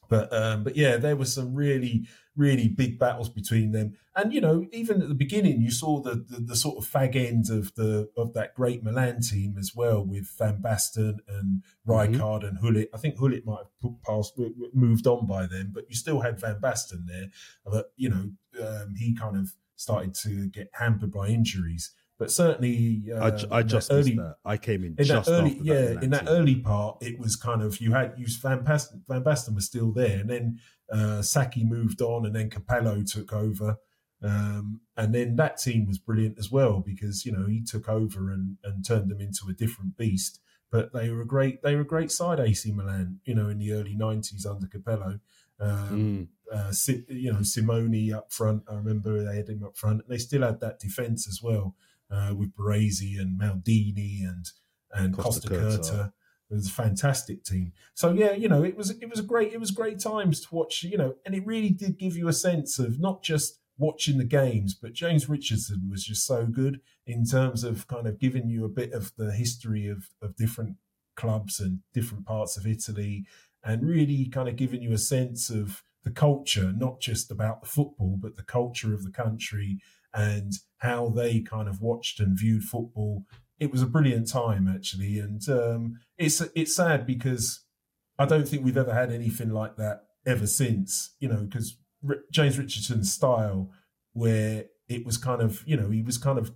But 0.10 0.32
um, 0.34 0.64
but 0.64 0.76
yeah, 0.76 0.98
there 0.98 1.16
were 1.16 1.26
some 1.26 1.54
really 1.54 2.08
really 2.36 2.68
big 2.68 3.00
battles 3.00 3.30
between 3.30 3.72
them, 3.72 3.94
and 4.16 4.34
you 4.34 4.42
know 4.42 4.66
even 4.72 5.02
at 5.02 5.08
the 5.08 5.16
beginning 5.16 5.62
you 5.62 5.72
saw 5.72 6.02
the 6.02 6.26
the, 6.28 6.42
the 6.42 6.56
sort 6.56 6.78
of 6.78 6.90
fag 6.90 7.16
end 7.16 7.50
of 7.50 7.74
the 7.76 8.10
of 8.18 8.34
that 8.34 8.56
great 8.56 8.84
Milan 8.84 9.22
team 9.22 9.56
as 9.58 9.72
well 9.76 10.04
with 10.04 10.34
Van 10.38 10.62
Basten 10.62 11.18
and 11.28 11.64
Rijkaard 11.88 12.48
and 12.48 12.60
Gullit. 12.60 12.90
I 12.94 12.98
think 12.98 13.18
Gullit 13.18 13.46
might 13.46 13.60
have 13.60 13.80
put 13.82 14.02
past 14.04 14.40
moved 14.74 15.08
on 15.08 15.26
by 15.26 15.46
then, 15.46 15.72
but 15.74 15.86
you 15.90 15.96
still 15.96 16.22
had 16.22 16.40
Van 16.40 16.60
Basten 16.62 17.06
there. 17.08 17.28
But 17.66 17.92
you 17.96 18.10
know 18.10 18.32
um, 18.66 18.96
he 18.98 19.16
kind 19.16 19.38
of 19.38 19.54
started 19.76 20.14
to 20.16 20.48
get 20.48 20.70
hampered 20.74 21.12
by 21.12 21.28
injuries. 21.28 21.94
But 22.18 22.32
certainly, 22.32 23.04
uh, 23.14 23.46
I, 23.52 23.58
I 23.58 23.64
just 23.64 23.92
early 23.92 24.16
that. 24.16 24.38
I 24.46 24.56
came 24.56 24.84
in, 24.86 24.96
in 24.98 25.04
just 25.04 25.28
that 25.28 25.34
early, 25.34 25.52
after 25.52 25.64
yeah, 25.64 25.74
that. 25.74 25.90
Milan 25.90 26.04
in 26.04 26.10
that 26.12 26.24
early 26.28 26.56
part, 26.56 26.98
it 27.02 27.20
was 27.20 27.36
kind 27.36 27.62
of 27.62 27.82
you 27.82 27.92
had 27.92 28.14
you 28.18 28.26
Van 28.42 28.64
Basten, 28.64 29.02
Van 29.08 29.24
Basten 29.24 29.54
was 29.54 29.66
still 29.66 29.92
there, 29.92 30.20
and 30.20 30.30
then 30.30 30.60
uh, 30.90 31.22
Sacchi 31.22 31.66
moved 31.66 32.02
on, 32.02 32.26
and 32.26 32.34
then 32.34 32.50
Capello 32.50 33.04
took 33.04 33.34
over, 33.34 33.78
um, 34.24 34.80
and 34.96 35.14
then 35.14 35.36
that 35.36 35.58
team 35.58 35.86
was 35.86 35.98
brilliant 35.98 36.40
as 36.40 36.50
well 36.50 36.80
because 36.80 37.26
you 37.26 37.34
know 37.34 37.48
he 37.48 37.62
took 37.62 37.90
over 37.90 38.32
and 38.32 38.58
and 38.64 38.86
turned 38.88 39.12
them 39.12 39.20
into 39.20 39.48
a 39.50 39.54
different 39.54 39.98
beast. 39.98 40.40
But 40.72 40.94
they 40.94 41.10
were 41.10 41.22
a 41.22 41.28
great 41.28 41.64
they 41.64 41.76
were 41.76 41.82
a 41.82 41.86
great 41.86 42.12
side 42.12 42.40
AC 42.40 42.72
Milan, 42.72 43.20
you 43.26 43.36
know, 43.36 43.50
in 43.50 43.58
the 43.60 43.74
early 43.74 43.96
nineties 43.96 44.46
under 44.46 44.68
Capello. 44.68 45.20
Um, 45.60 46.28
Mm. 46.28 46.28
uh, 46.52 46.72
you 47.08 47.32
know, 47.32 47.42
Simone 47.42 48.12
up 48.14 48.32
front. 48.32 48.64
I 48.70 48.76
remember 48.76 49.24
they 49.24 49.38
had 49.38 49.50
him 49.50 49.64
up 49.64 49.78
front. 49.78 50.02
And 50.02 50.10
they 50.10 50.18
still 50.18 50.42
had 50.44 50.60
that 50.60 50.80
defence 50.80 51.28
as 51.28 51.42
well 51.42 51.76
uh, 52.12 52.34
with 52.36 52.56
Baresi 52.56 53.20
and 53.20 53.40
Maldini 53.40 54.22
and 54.22 54.46
and 54.94 55.18
Costa, 55.18 55.50
Costacurta. 55.50 56.14
It 56.50 56.54
was 56.54 56.68
a 56.68 56.72
fantastic 56.72 57.44
team. 57.44 57.74
So 57.96 58.14
yeah, 58.14 58.34
you 58.34 58.48
know, 58.48 58.64
it 58.64 58.78
was 58.78 58.92
it 58.92 59.10
was 59.10 59.20
a 59.20 59.24
great 59.24 59.54
it 59.54 59.60
was 59.60 59.72
great 59.72 60.00
times 60.00 60.42
to 60.42 60.56
watch. 60.56 60.84
You 60.84 60.98
know, 60.98 61.16
and 61.26 61.34
it 61.34 61.46
really 61.46 61.70
did 61.70 61.98
give 61.98 62.16
you 62.16 62.28
a 62.28 62.34
sense 62.34 62.80
of 62.80 63.00
not 63.00 63.24
just 63.24 63.60
watching 63.78 64.18
the 64.18 64.26
games, 64.26 64.74
but 64.74 64.94
James 64.94 65.28
Richardson 65.28 65.90
was 65.90 66.06
just 66.06 66.26
so 66.26 66.46
good 66.46 66.80
in 67.06 67.26
terms 67.26 67.64
of 67.64 67.88
kind 67.88 68.08
of 68.08 68.20
giving 68.20 68.48
you 68.48 68.64
a 68.64 68.70
bit 68.70 68.94
of 68.94 69.12
the 69.18 69.32
history 69.34 69.88
of 69.88 70.10
of 70.22 70.36
different 70.36 70.78
clubs 71.16 71.60
and 71.60 71.80
different 71.94 72.26
parts 72.26 72.58
of 72.58 72.68
Italy 72.68 73.26
and 73.64 73.88
really 73.88 74.26
kind 74.26 74.48
of 74.48 74.56
giving 74.56 74.82
you 74.82 74.94
a 74.94 74.98
sense 74.98 75.50
of 75.50 75.84
the 76.04 76.12
culture, 76.12 76.72
not 76.72 77.00
just 77.00 77.32
about 77.32 77.62
the 77.62 77.68
football, 77.68 78.18
but 78.22 78.36
the 78.36 78.44
culture 78.44 78.94
of 78.94 79.04
the 79.04 79.12
country 79.12 79.80
and 80.16 80.54
how 80.78 81.10
they 81.10 81.42
kind 81.42 81.68
of 81.68 81.82
watched 81.82 82.20
and 82.20 82.38
viewed 82.38 82.64
football. 82.64 83.24
It 83.60 83.72
was 83.72 83.82
a 83.82 83.88
brilliant 83.88 84.30
time, 84.30 84.68
actually, 84.68 85.20
and 85.20 85.42
um, 85.50 86.00
it's 86.18 86.42
it's 86.56 86.76
sad 86.76 87.06
because 87.06 87.62
I 88.20 88.26
don't 88.26 88.48
think 88.48 88.64
we've 88.64 88.78
ever 88.78 88.94
had 88.94 89.12
anything 89.12 89.50
like 89.50 89.76
that 89.78 90.04
ever 90.26 90.48
since. 90.48 91.16
You 91.20 91.30
know, 91.30 91.38
because 91.44 91.78
R- 92.08 92.24
James 92.32 92.58
Richardson's 92.58 93.12
style, 93.14 93.72
where 94.14 94.66
it 94.88 95.06
was 95.06 95.18
kind 95.18 95.42
of, 95.42 95.64
you 95.66 95.76
know, 95.78 95.90
he 95.90 96.02
was 96.02 96.18
kind 96.18 96.38
of 96.38 96.54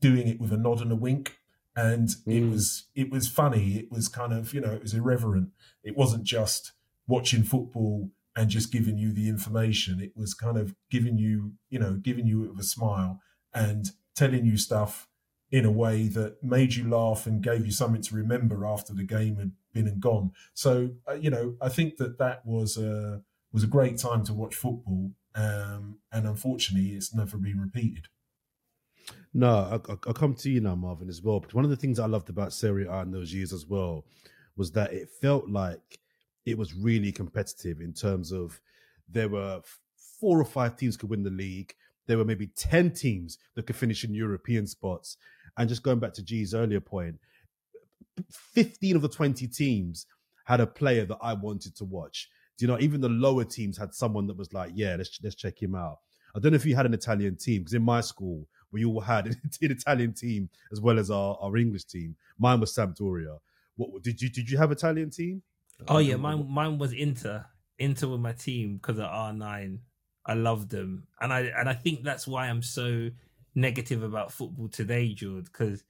doing 0.00 0.26
it 0.28 0.40
with 0.40 0.52
a 0.52 0.56
nod 0.56 0.80
and 0.80 0.92
a 0.92 0.96
wink, 0.96 1.38
and 1.76 2.08
it 2.26 2.42
Mm. 2.42 2.50
was 2.50 2.86
it 2.94 3.10
was 3.10 3.28
funny. 3.28 3.76
It 3.76 3.90
was 3.92 4.08
kind 4.08 4.32
of, 4.32 4.52
you 4.52 4.60
know, 4.60 4.72
it 4.72 4.82
was 4.82 4.94
irreverent. 4.94 5.50
It 5.84 5.96
wasn't 5.96 6.24
just 6.24 6.72
watching 7.06 7.42
football 7.44 8.10
and 8.40 8.48
just 8.48 8.72
giving 8.72 8.96
you 8.96 9.12
the 9.12 9.28
information. 9.28 10.00
It 10.00 10.12
was 10.16 10.32
kind 10.32 10.56
of 10.56 10.74
giving 10.90 11.18
you, 11.18 11.52
you 11.68 11.78
know, 11.78 12.00
giving 12.02 12.26
you 12.26 12.56
a 12.58 12.62
smile 12.62 13.20
and 13.52 13.90
telling 14.16 14.46
you 14.46 14.56
stuff 14.56 15.08
in 15.50 15.66
a 15.66 15.70
way 15.70 16.08
that 16.08 16.42
made 16.42 16.74
you 16.74 16.88
laugh 16.88 17.26
and 17.26 17.42
gave 17.42 17.66
you 17.66 17.72
something 17.72 18.00
to 18.00 18.14
remember 18.14 18.64
after 18.64 18.94
the 18.94 19.04
game 19.04 19.36
had 19.36 19.52
been 19.74 19.86
and 19.86 20.00
gone. 20.00 20.32
So, 20.54 20.92
uh, 21.06 21.14
you 21.14 21.28
know, 21.28 21.56
I 21.60 21.68
think 21.68 21.98
that 21.98 22.16
that 22.16 22.46
was 22.46 22.78
a 22.78 23.20
was 23.52 23.62
a 23.62 23.66
great 23.66 23.98
time 23.98 24.24
to 24.24 24.32
watch 24.32 24.54
football, 24.54 25.10
um, 25.34 25.98
and 26.10 26.26
unfortunately, 26.26 26.90
it's 26.90 27.12
never 27.14 27.36
been 27.36 27.60
repeated. 27.60 28.06
No, 29.34 29.50
I, 29.50 29.92
I, 29.92 29.96
I'll 30.06 30.14
come 30.14 30.34
to 30.36 30.50
you 30.50 30.62
now, 30.62 30.76
Marvin, 30.76 31.10
as 31.10 31.20
well. 31.20 31.40
But 31.40 31.52
one 31.52 31.64
of 31.64 31.70
the 31.70 31.76
things 31.76 31.98
I 31.98 32.06
loved 32.06 32.30
about 32.30 32.54
Serie 32.54 32.86
A 32.86 33.00
in 33.00 33.10
those 33.10 33.34
years 33.34 33.52
as 33.52 33.66
well 33.66 34.06
was 34.56 34.72
that 34.72 34.94
it 34.94 35.10
felt 35.20 35.48
like 35.48 35.99
it 36.50 36.58
was 36.58 36.74
really 36.74 37.12
competitive 37.12 37.80
in 37.80 37.92
terms 37.92 38.32
of 38.32 38.60
there 39.08 39.28
were 39.28 39.60
four 40.20 40.40
or 40.40 40.44
five 40.44 40.76
teams 40.76 40.96
could 40.96 41.10
win 41.10 41.22
the 41.22 41.30
league. 41.30 41.74
There 42.06 42.18
were 42.18 42.24
maybe 42.24 42.48
10 42.48 42.92
teams 42.92 43.38
that 43.54 43.66
could 43.66 43.76
finish 43.76 44.04
in 44.04 44.14
European 44.14 44.66
spots. 44.66 45.16
And 45.56 45.68
just 45.68 45.82
going 45.82 45.98
back 45.98 46.12
to 46.14 46.22
G's 46.22 46.54
earlier 46.54 46.80
point, 46.80 47.16
15 48.30 48.96
of 48.96 49.02
the 49.02 49.08
20 49.08 49.46
teams 49.46 50.06
had 50.44 50.60
a 50.60 50.66
player 50.66 51.04
that 51.06 51.18
I 51.22 51.32
wanted 51.34 51.76
to 51.76 51.84
watch. 51.84 52.28
Do 52.58 52.64
you 52.64 52.68
know, 52.68 52.78
even 52.80 53.00
the 53.00 53.08
lower 53.08 53.44
teams 53.44 53.78
had 53.78 53.94
someone 53.94 54.26
that 54.26 54.36
was 54.36 54.52
like, 54.52 54.72
yeah, 54.74 54.96
let's 54.96 55.18
let's 55.22 55.36
check 55.36 55.60
him 55.62 55.74
out. 55.74 55.98
I 56.34 56.38
don't 56.38 56.52
know 56.52 56.56
if 56.56 56.66
you 56.66 56.76
had 56.76 56.86
an 56.86 56.94
Italian 56.94 57.36
team 57.36 57.62
because 57.62 57.74
in 57.74 57.82
my 57.82 58.00
school 58.00 58.46
we 58.72 58.84
all 58.84 59.00
had 59.00 59.26
an 59.26 59.40
Italian 59.60 60.12
team 60.12 60.48
as 60.72 60.80
well 60.80 60.98
as 60.98 61.10
our, 61.10 61.38
our 61.40 61.56
English 61.56 61.84
team. 61.84 62.16
Mine 62.38 62.60
was 62.60 62.74
Sampdoria. 62.74 63.38
What 63.76 64.02
did 64.02 64.20
you 64.20 64.28
did 64.28 64.50
you 64.50 64.58
have 64.58 64.70
an 64.70 64.76
Italian 64.76 65.10
team? 65.10 65.42
Oh 65.88 65.98
yeah, 65.98 66.16
mine 66.16 66.46
mine 66.48 66.78
was 66.78 66.92
Inter. 66.92 67.46
Inter 67.78 68.08
with 68.08 68.20
my 68.20 68.32
team 68.32 68.76
because 68.76 68.98
of 68.98 69.06
R 69.06 69.32
nine. 69.32 69.80
I 70.26 70.34
loved 70.34 70.70
them, 70.70 71.06
and 71.20 71.32
I 71.32 71.40
and 71.56 71.68
I 71.68 71.74
think 71.74 72.02
that's 72.04 72.26
why 72.26 72.48
I'm 72.48 72.62
so 72.62 73.10
negative 73.54 74.02
about 74.02 74.32
football 74.32 74.68
today, 74.68 75.12
George. 75.14 75.46
Because 75.46 75.82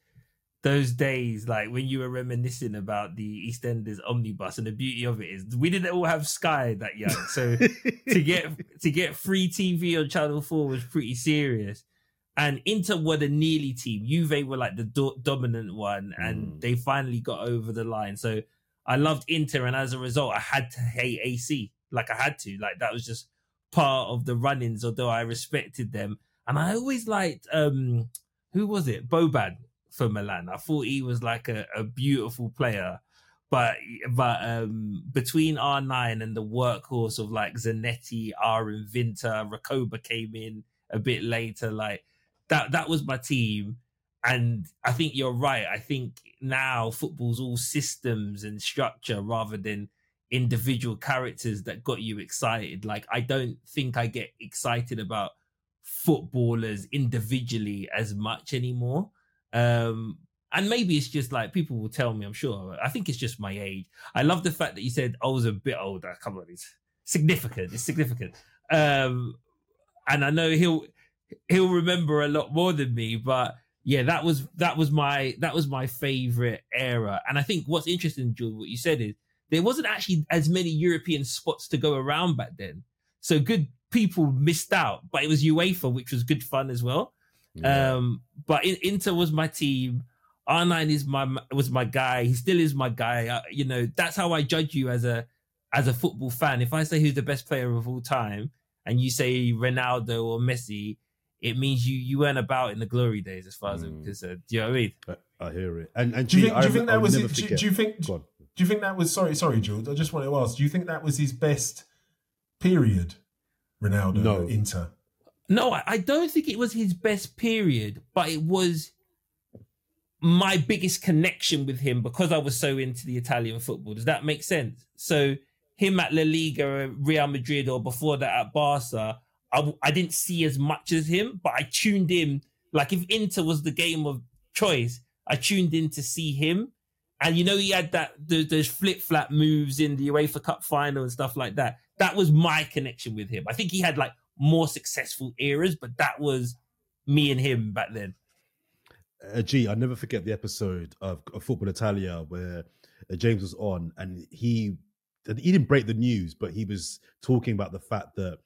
those 0.63 0.93
days, 0.93 1.49
like 1.49 1.71
when 1.71 1.87
you 1.87 1.99
were 1.99 2.09
reminiscing 2.09 2.75
about 2.75 3.17
the 3.17 3.49
EastEnders 3.49 3.99
omnibus, 4.09 4.59
and 4.59 4.67
the 4.67 4.73
beauty 4.73 5.05
of 5.05 5.21
it 5.21 5.27
is 5.31 5.57
we 5.57 5.69
didn't 5.71 5.91
all 5.91 6.05
have 6.05 6.29
Sky 6.29 6.75
that 6.75 6.97
young, 6.97 7.11
so 7.29 7.57
to 7.57 8.23
get 8.23 8.47
to 8.83 8.91
get 8.91 9.17
free 9.17 9.49
TV 9.49 9.99
on 9.99 10.09
Channel 10.09 10.41
Four 10.43 10.69
was 10.69 10.85
pretty 10.85 11.15
serious. 11.15 11.85
And 12.37 12.63
Inter 12.65 12.97
were 12.97 13.17
the 13.17 13.29
nearly 13.29 13.73
team. 13.73 14.07
Juve 14.07 14.47
were 14.47 14.57
like 14.57 14.77
the 14.77 14.85
do- 14.85 15.17
dominant 15.21 15.75
one, 15.75 16.15
and 16.17 16.53
Mm. 16.53 16.61
they 16.61 16.75
finally 16.77 17.21
got 17.21 17.47
over 17.47 17.73
the 17.73 17.85
line. 17.85 18.17
So 18.17 18.41
I 18.91 18.97
loved 18.97 19.25
Inter, 19.29 19.67
and 19.67 19.77
as 19.77 19.93
a 19.93 20.01
result, 20.01 20.35
I 20.35 20.41
had 20.41 20.73
to 20.73 20.81
hate 20.81 21.21
AC. 21.23 21.71
Like 21.93 22.11
I 22.11 22.17
had 22.17 22.41
to. 22.41 22.59
Like 22.61 22.81
that 22.81 22.93
was 22.93 23.07
just 23.07 23.29
part 23.71 24.09
of 24.09 24.25
the 24.27 24.35
run-ins. 24.35 24.85
Although 24.85 25.09
I 25.09 25.21
respected 25.21 25.93
them, 25.93 26.19
and 26.49 26.59
I 26.59 26.75
always 26.75 27.07
liked 27.07 27.47
um 27.53 28.09
who 28.53 28.67
was 28.67 28.89
it? 28.89 29.09
Boban 29.09 29.59
for 29.93 30.09
Milan. 30.09 30.49
I 30.53 30.57
thought 30.57 30.87
he 30.87 31.03
was 31.03 31.23
like 31.23 31.49
a, 31.49 31.67
a 31.77 31.85
beautiful 31.85 32.53
player. 32.57 32.99
But 33.49 33.77
but 34.11 34.39
um 34.43 35.05
between 35.13 35.57
R 35.57 35.81
nine 35.81 36.21
and 36.21 36.37
the 36.37 36.43
workhorse 36.43 37.21
of 37.21 37.31
like 37.31 37.55
Zanetti, 37.55 38.33
R 38.43 38.71
and 38.71 38.89
Vinter, 38.89 39.49
Recoba 39.49 40.03
came 40.03 40.35
in 40.35 40.65
a 40.91 40.99
bit 40.99 41.23
later. 41.23 41.71
Like 41.71 42.03
that 42.49 42.73
that 42.73 42.89
was 42.89 43.07
my 43.07 43.19
team. 43.19 43.77
And 44.23 44.67
I 44.85 44.93
think 44.93 45.15
you're 45.15 45.33
right. 45.33 45.67
I 45.67 45.79
think 45.79 46.21
now 46.41 46.91
football's 46.91 47.41
all 47.41 47.57
systems 47.57 48.45
and 48.45 48.61
structure 48.61 49.23
rather 49.23 49.57
than 49.57 49.89
individual 50.31 50.97
characters 50.97 51.63
that 51.65 51.83
got 51.83 52.01
you 52.01 52.19
excited. 52.19 52.85
Like 52.85 53.07
I 53.11 53.21
don't 53.21 53.57
think 53.67 53.97
I 53.97 54.07
get 54.07 54.33
excited 54.41 54.99
about 54.99 55.33
footballers 55.83 56.87
individually 56.93 57.89
as 57.97 58.15
much 58.15 58.55
anymore. 58.55 59.11
Um 59.53 60.19
and 60.53 60.69
maybe 60.69 60.97
it's 60.97 61.09
just 61.09 61.33
like 61.33 61.53
people 61.53 61.79
will 61.79 61.89
tell 61.89 62.13
me, 62.13 62.27
I'm 62.27 62.33
sure. 62.33 62.77
I 62.83 62.89
think 62.89 63.09
it's 63.09 63.19
just 63.19 63.41
my 63.41 63.53
age. 63.53 63.87
I 64.15 64.23
love 64.23 64.43
the 64.43 64.51
fact 64.51 64.75
that 64.75 64.83
you 64.83 64.91
said 64.91 65.17
I 65.23 65.29
was 65.29 65.47
a 65.47 65.53
bit 65.53 65.77
older. 65.81 66.17
Come 66.21 66.37
on, 66.39 66.47
it's 66.49 66.73
significant. 67.05 67.73
It's 67.73 67.83
significant. 67.83 68.37
Um 68.71 69.35
and 70.09 70.25
I 70.25 70.31
know 70.31 70.51
he'll 70.51 70.85
he'll 71.49 71.69
remember 71.73 72.23
a 72.23 72.29
lot 72.29 72.53
more 72.53 72.73
than 72.73 72.95
me, 72.95 73.17
but 73.17 73.57
yeah, 73.85 74.03
that 74.03 74.25
was 74.25 74.47
that 74.57 74.77
was 74.77 74.91
my 74.91 75.35
that 75.39 75.55
was 75.55 75.67
my 75.67 75.87
favorite 75.87 76.63
era. 76.75 77.21
And 77.29 77.39
I 77.39 77.43
think 77.43 77.65
what's 77.67 77.87
interesting, 77.87 78.35
Jules, 78.35 78.55
what 78.55 78.69
you 78.69 78.77
said 78.77 79.01
is 79.01 79.15
there 79.51 79.63
wasn't 79.63 79.87
actually 79.87 80.27
as 80.31 80.49
many 80.49 80.71
European 80.71 81.25
spots 81.25 81.69
to 81.69 81.77
go 81.77 81.95
around 81.95 82.37
back 82.37 82.51
then. 82.59 82.83
So 83.21 83.39
good 83.39 83.69
people 83.91 84.33
missed 84.33 84.73
out, 84.73 85.11
but 85.11 85.23
it 85.23 85.29
was 85.29 85.45
UEFA, 85.45 85.93
which 85.93 86.13
was 86.13 86.23
good 86.23 86.43
fun 86.43 86.71
as 86.71 86.83
well. 86.83 87.15
Yeah. 87.55 87.95
Um, 87.95 88.23
but 88.47 88.65
in, 88.65 88.77
Inter 88.83 89.15
was 89.15 89.33
my 89.33 89.49
team. 89.49 90.05
R9 90.49 90.91
is 90.91 91.07
my 91.07 91.27
was 91.53 91.71
my 91.71 91.85
guy. 91.85 92.25
He 92.25 92.35
still 92.35 92.61
is 92.61 92.75
my 92.75 92.89
guy. 92.89 93.29
Uh, 93.29 93.43
you 93.51 93.65
know, 93.65 93.89
that's 93.97 94.17
how 94.17 94.33
I 94.33 94.43
judge 94.43 94.75
you 94.75 94.91
as 94.91 95.05
a 95.05 95.27
as 95.73 95.89
a 95.89 95.95
football 95.95 96.31
fan. 96.31 96.61
If 96.61 96.73
I 96.73 96.83
say 96.83 97.01
who's 97.01 97.15
the 97.15 97.23
best 97.23 97.47
player 97.47 97.75
of 97.75 97.89
all 97.89 98.01
time, 98.01 98.51
and 98.85 99.01
you 99.01 99.11
say 99.11 99.53
Ronaldo 99.53 100.25
or 100.25 100.39
Messi, 100.39 100.97
it 101.41 101.57
means 101.59 101.87
you 101.87 101.97
you 101.97 102.19
weren't 102.19 102.39
about 102.39 102.73
in 102.73 102.79
the 102.79 102.87
glory 102.87 103.21
days, 103.23 103.47
as 103.47 103.55
far 103.57 103.75
as 103.75 103.83
I'm 103.83 104.03
Mm. 104.03 104.05
concerned. 104.05 104.43
Do 104.49 104.57
you 104.57 104.61
know 104.63 104.69
what 104.69 104.77
I 104.77 104.81
mean? 104.81 104.93
I, 105.09 105.47
I 105.47 105.53
hear 105.53 105.79
it. 105.81 105.91
And 105.95 106.15
and 106.15 106.29
Do 106.29 106.37
you 106.37 106.43
G, 106.43 106.49
think? 106.49 106.57
I 106.59 106.61
Do 106.63 106.67
you 106.69 106.73
think 106.75 106.87
that 106.87 106.93
I'll 106.95 107.01
was? 107.01 107.15
it? 107.15 107.35
Do, 107.35 107.57
do 107.57 107.65
you 107.65 107.71
think? 107.73 108.07
Go. 108.07 108.25
Do 108.57 108.63
you 108.65 108.67
think 108.67 108.81
that 108.83 108.97
was? 108.97 109.13
Sorry, 109.13 109.35
sorry, 109.35 109.61
Jules. 109.61 109.89
I 109.89 109.95
just 109.95 110.13
wanted 110.13 110.27
to 110.27 110.37
ask. 110.37 110.57
Do 110.57 110.63
you 110.63 110.69
think 110.69 110.87
that 110.87 111.03
was 111.03 111.17
his 111.19 111.33
best 111.33 111.85
period? 112.59 113.15
Ronaldo, 113.83 114.17
No. 114.23 114.47
Inter. 114.47 114.91
No, 115.49 115.73
I, 115.73 115.83
I 115.87 115.99
don't 115.99 116.31
think 116.31 116.49
it 116.49 116.59
was 116.59 116.73
his 116.75 116.93
best 116.95 117.37
period, 117.37 118.03
but 118.15 118.29
it 118.29 118.43
was 118.43 118.91
my 120.21 120.59
biggest 120.59 121.03
connection 121.03 121.65
with 121.67 121.81
him 121.81 122.03
because 122.03 122.31
I 122.31 122.39
was 122.39 122.57
so 122.57 122.77
into 122.79 123.07
the 123.07 123.17
Italian 123.17 123.59
football. 123.59 123.95
Does 123.95 124.05
that 124.05 124.25
make 124.25 124.43
sense? 124.43 124.85
So 124.97 125.37
him 125.77 125.99
at 125.99 126.13
La 126.13 126.23
Liga, 126.23 126.91
Real 126.99 127.27
Madrid, 127.27 127.69
or 127.69 127.83
before 127.83 128.19
that 128.19 128.31
at 128.47 128.53
Barca, 128.53 129.19
I, 129.53 129.73
I 129.83 129.91
didn't 129.91 130.15
see 130.15 130.45
as 130.45 130.59
much 130.59 130.93
as 130.93 131.07
him, 131.07 131.41
but 131.43 131.53
I 131.55 131.69
tuned 131.71 132.11
in. 132.11 132.43
Like 132.73 132.93
if 132.93 133.05
Inter 133.09 133.43
was 133.43 133.63
the 133.63 133.71
game 133.73 134.07
of 134.07 134.23
choice, 134.55 135.01
I 135.27 135.37
tuned 135.37 135.75
in 135.75 135.91
to 135.91 136.03
see 136.03 136.33
him. 136.33 136.73
And 137.21 137.37
you 137.37 137.45
know, 137.45 137.57
he 137.57 137.71
had 137.71 137.93
that 137.93 138.13
the, 138.25 138.45
those 138.45 138.69
flip 138.69 139.01
flap 139.01 139.31
moves 139.31 139.81
in 139.81 139.97
the 139.97 140.09
UEFA 140.09 140.43
Cup 140.43 140.65
final 140.65 141.03
and 141.03 141.13
stuff 141.13 141.37
like 141.37 141.57
that. 141.57 141.79
That 141.99 142.17
was 142.17 142.31
my 142.33 142.65
connection 142.73 143.15
with 143.15 143.29
him. 143.29 143.45
I 143.49 143.53
think 143.53 143.71
he 143.71 143.81
had 143.81 143.99
like 143.99 144.13
more 144.39 144.69
successful 144.69 145.35
eras, 145.39 145.77
but 145.77 145.97
that 145.99 146.19
was 146.19 146.57
me 147.07 147.31
and 147.31 147.41
him 147.41 147.73
back 147.73 147.89
then. 147.93 148.15
uh, 149.35 149.43
G, 149.43 149.69
I'll 149.69 149.77
never 149.77 149.97
forget 149.97 150.25
the 150.25 150.33
episode 150.33 150.95
of, 151.01 151.23
of 151.35 151.45
Football 151.45 151.69
Italia 151.69 152.25
where 152.29 152.65
uh, 153.13 153.17
James 153.17 153.43
was 153.43 153.55
on 153.55 153.93
and 153.99 154.27
he 154.31 154.77
he 155.37 155.53
didn't 155.53 155.69
break 155.69 155.87
the 155.87 155.95
news, 155.95 156.35
but 156.35 156.53
he 156.53 156.65
was 156.65 157.01
talking 157.23 157.53
about 157.53 157.73
the 157.73 157.79
fact 157.79 158.17
that 158.17 158.39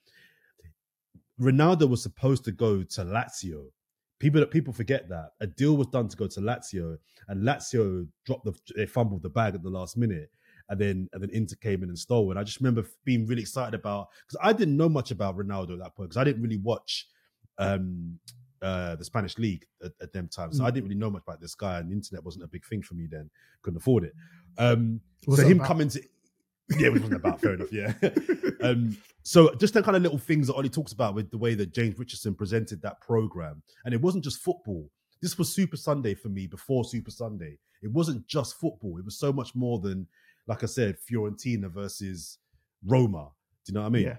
Ronaldo 1.41 1.89
was 1.89 2.03
supposed 2.03 2.45
to 2.45 2.53
go 2.53 2.83
to 2.83 3.05
Lazio. 3.05 3.67
People 4.21 4.45
people 4.47 4.73
forget 4.73 5.09
that 5.09 5.31
a 5.41 5.47
deal 5.47 5.77
was 5.77 5.89
done 5.89 6.09
to 6.09 6.17
go 6.17 6.27
to 6.27 6.41
Lazio, 6.41 6.97
and 7.29 7.43
Lazio 7.43 8.07
dropped 8.25 8.45
the 8.45 8.55
they 8.77 8.87
fumbled 8.87 9.23
the 9.23 9.29
bag 9.31 9.55
at 9.55 9.63
the 9.63 9.71
last 9.71 9.97
minute, 9.97 10.31
and 10.69 10.81
then 10.81 11.09
and 11.13 11.23
then 11.23 11.31
Inter 11.31 11.57
came 11.61 11.83
in 11.83 11.89
and 11.89 11.99
stole 11.99 12.31
it. 12.31 12.37
I 12.37 12.45
just 12.45 12.61
remember 12.61 12.89
being 13.05 13.27
really 13.27 13.43
excited 13.43 13.75
about 13.75 14.09
because 14.27 14.41
I 14.43 14.53
didn't 14.53 14.77
know 14.77 14.89
much 14.89 15.11
about 15.11 15.37
Ronaldo 15.37 15.73
at 15.73 15.79
that 15.81 15.97
point 15.97 16.11
because 16.11 16.17
I 16.17 16.25
didn't 16.25 16.43
really 16.43 16.59
watch 16.59 17.09
um 17.59 18.19
uh, 18.65 18.97
the 18.97 19.05
Spanish 19.05 19.37
league 19.37 19.67
at, 19.85 19.93
at 20.01 20.13
them 20.13 20.27
times. 20.27 20.57
So 20.57 20.65
I 20.65 20.71
didn't 20.71 20.85
really 20.85 20.99
know 20.99 21.11
much 21.11 21.23
about 21.27 21.41
this 21.41 21.55
guy, 21.55 21.79
and 21.79 21.91
the 21.91 21.95
internet 21.95 22.25
wasn't 22.25 22.45
a 22.45 22.49
big 22.49 22.65
thing 22.65 22.83
for 22.83 22.95
me 22.95 23.07
then. 23.11 23.29
Couldn't 23.63 23.77
afford 23.77 24.05
it. 24.05 24.15
Um, 24.57 25.01
so 25.29 25.43
him 25.43 25.59
about? 25.59 25.67
coming 25.67 25.89
to 25.91 26.03
yeah, 26.79 26.89
which 26.89 27.03
wasn't 27.03 27.21
about 27.21 27.41
fair 27.41 27.55
enough. 27.55 27.73
Yeah. 27.73 27.93
um, 28.63 28.97
so 29.23 29.55
just 29.57 29.75
the 29.75 29.83
kind 29.83 29.97
of 29.97 30.03
little 30.03 30.19
things 30.19 30.47
that 30.47 30.55
Ollie 30.55 30.69
talks 30.69 30.93
about 30.93 31.15
with 31.15 31.31
the 31.31 31.39
way 31.39 31.55
that 31.55 31.75
James 31.75 31.99
Richardson 31.99 32.35
presented 32.35 32.83
that 32.83 33.01
program, 33.01 33.63
and 33.85 33.95
it 33.95 34.01
wasn't 34.01 34.25
just 34.25 34.39
football. 34.39 34.91
This 35.21 35.39
was 35.39 35.53
Super 35.53 35.77
Sunday 35.77 36.15
for 36.15 36.29
me 36.29 36.47
before 36.47 36.85
Super 36.85 37.11
Sunday. 37.11 37.59
It 37.83 37.91
wasn't 37.93 38.27
just 38.27 38.59
football. 38.59 38.99
It 38.99 39.05
was 39.05 39.19
so 39.19 39.33
much 39.33 39.55
more 39.55 39.79
than, 39.79 40.07
like 40.47 40.63
I 40.63 40.67
said, 40.67 40.97
Fiorentina 40.99 41.71
versus 41.71 42.39
Roma. 42.85 43.31
Do 43.65 43.71
you 43.71 43.75
know 43.75 43.81
what 43.81 43.87
I 43.87 43.91
mean? 43.91 44.03
Yeah. 44.05 44.17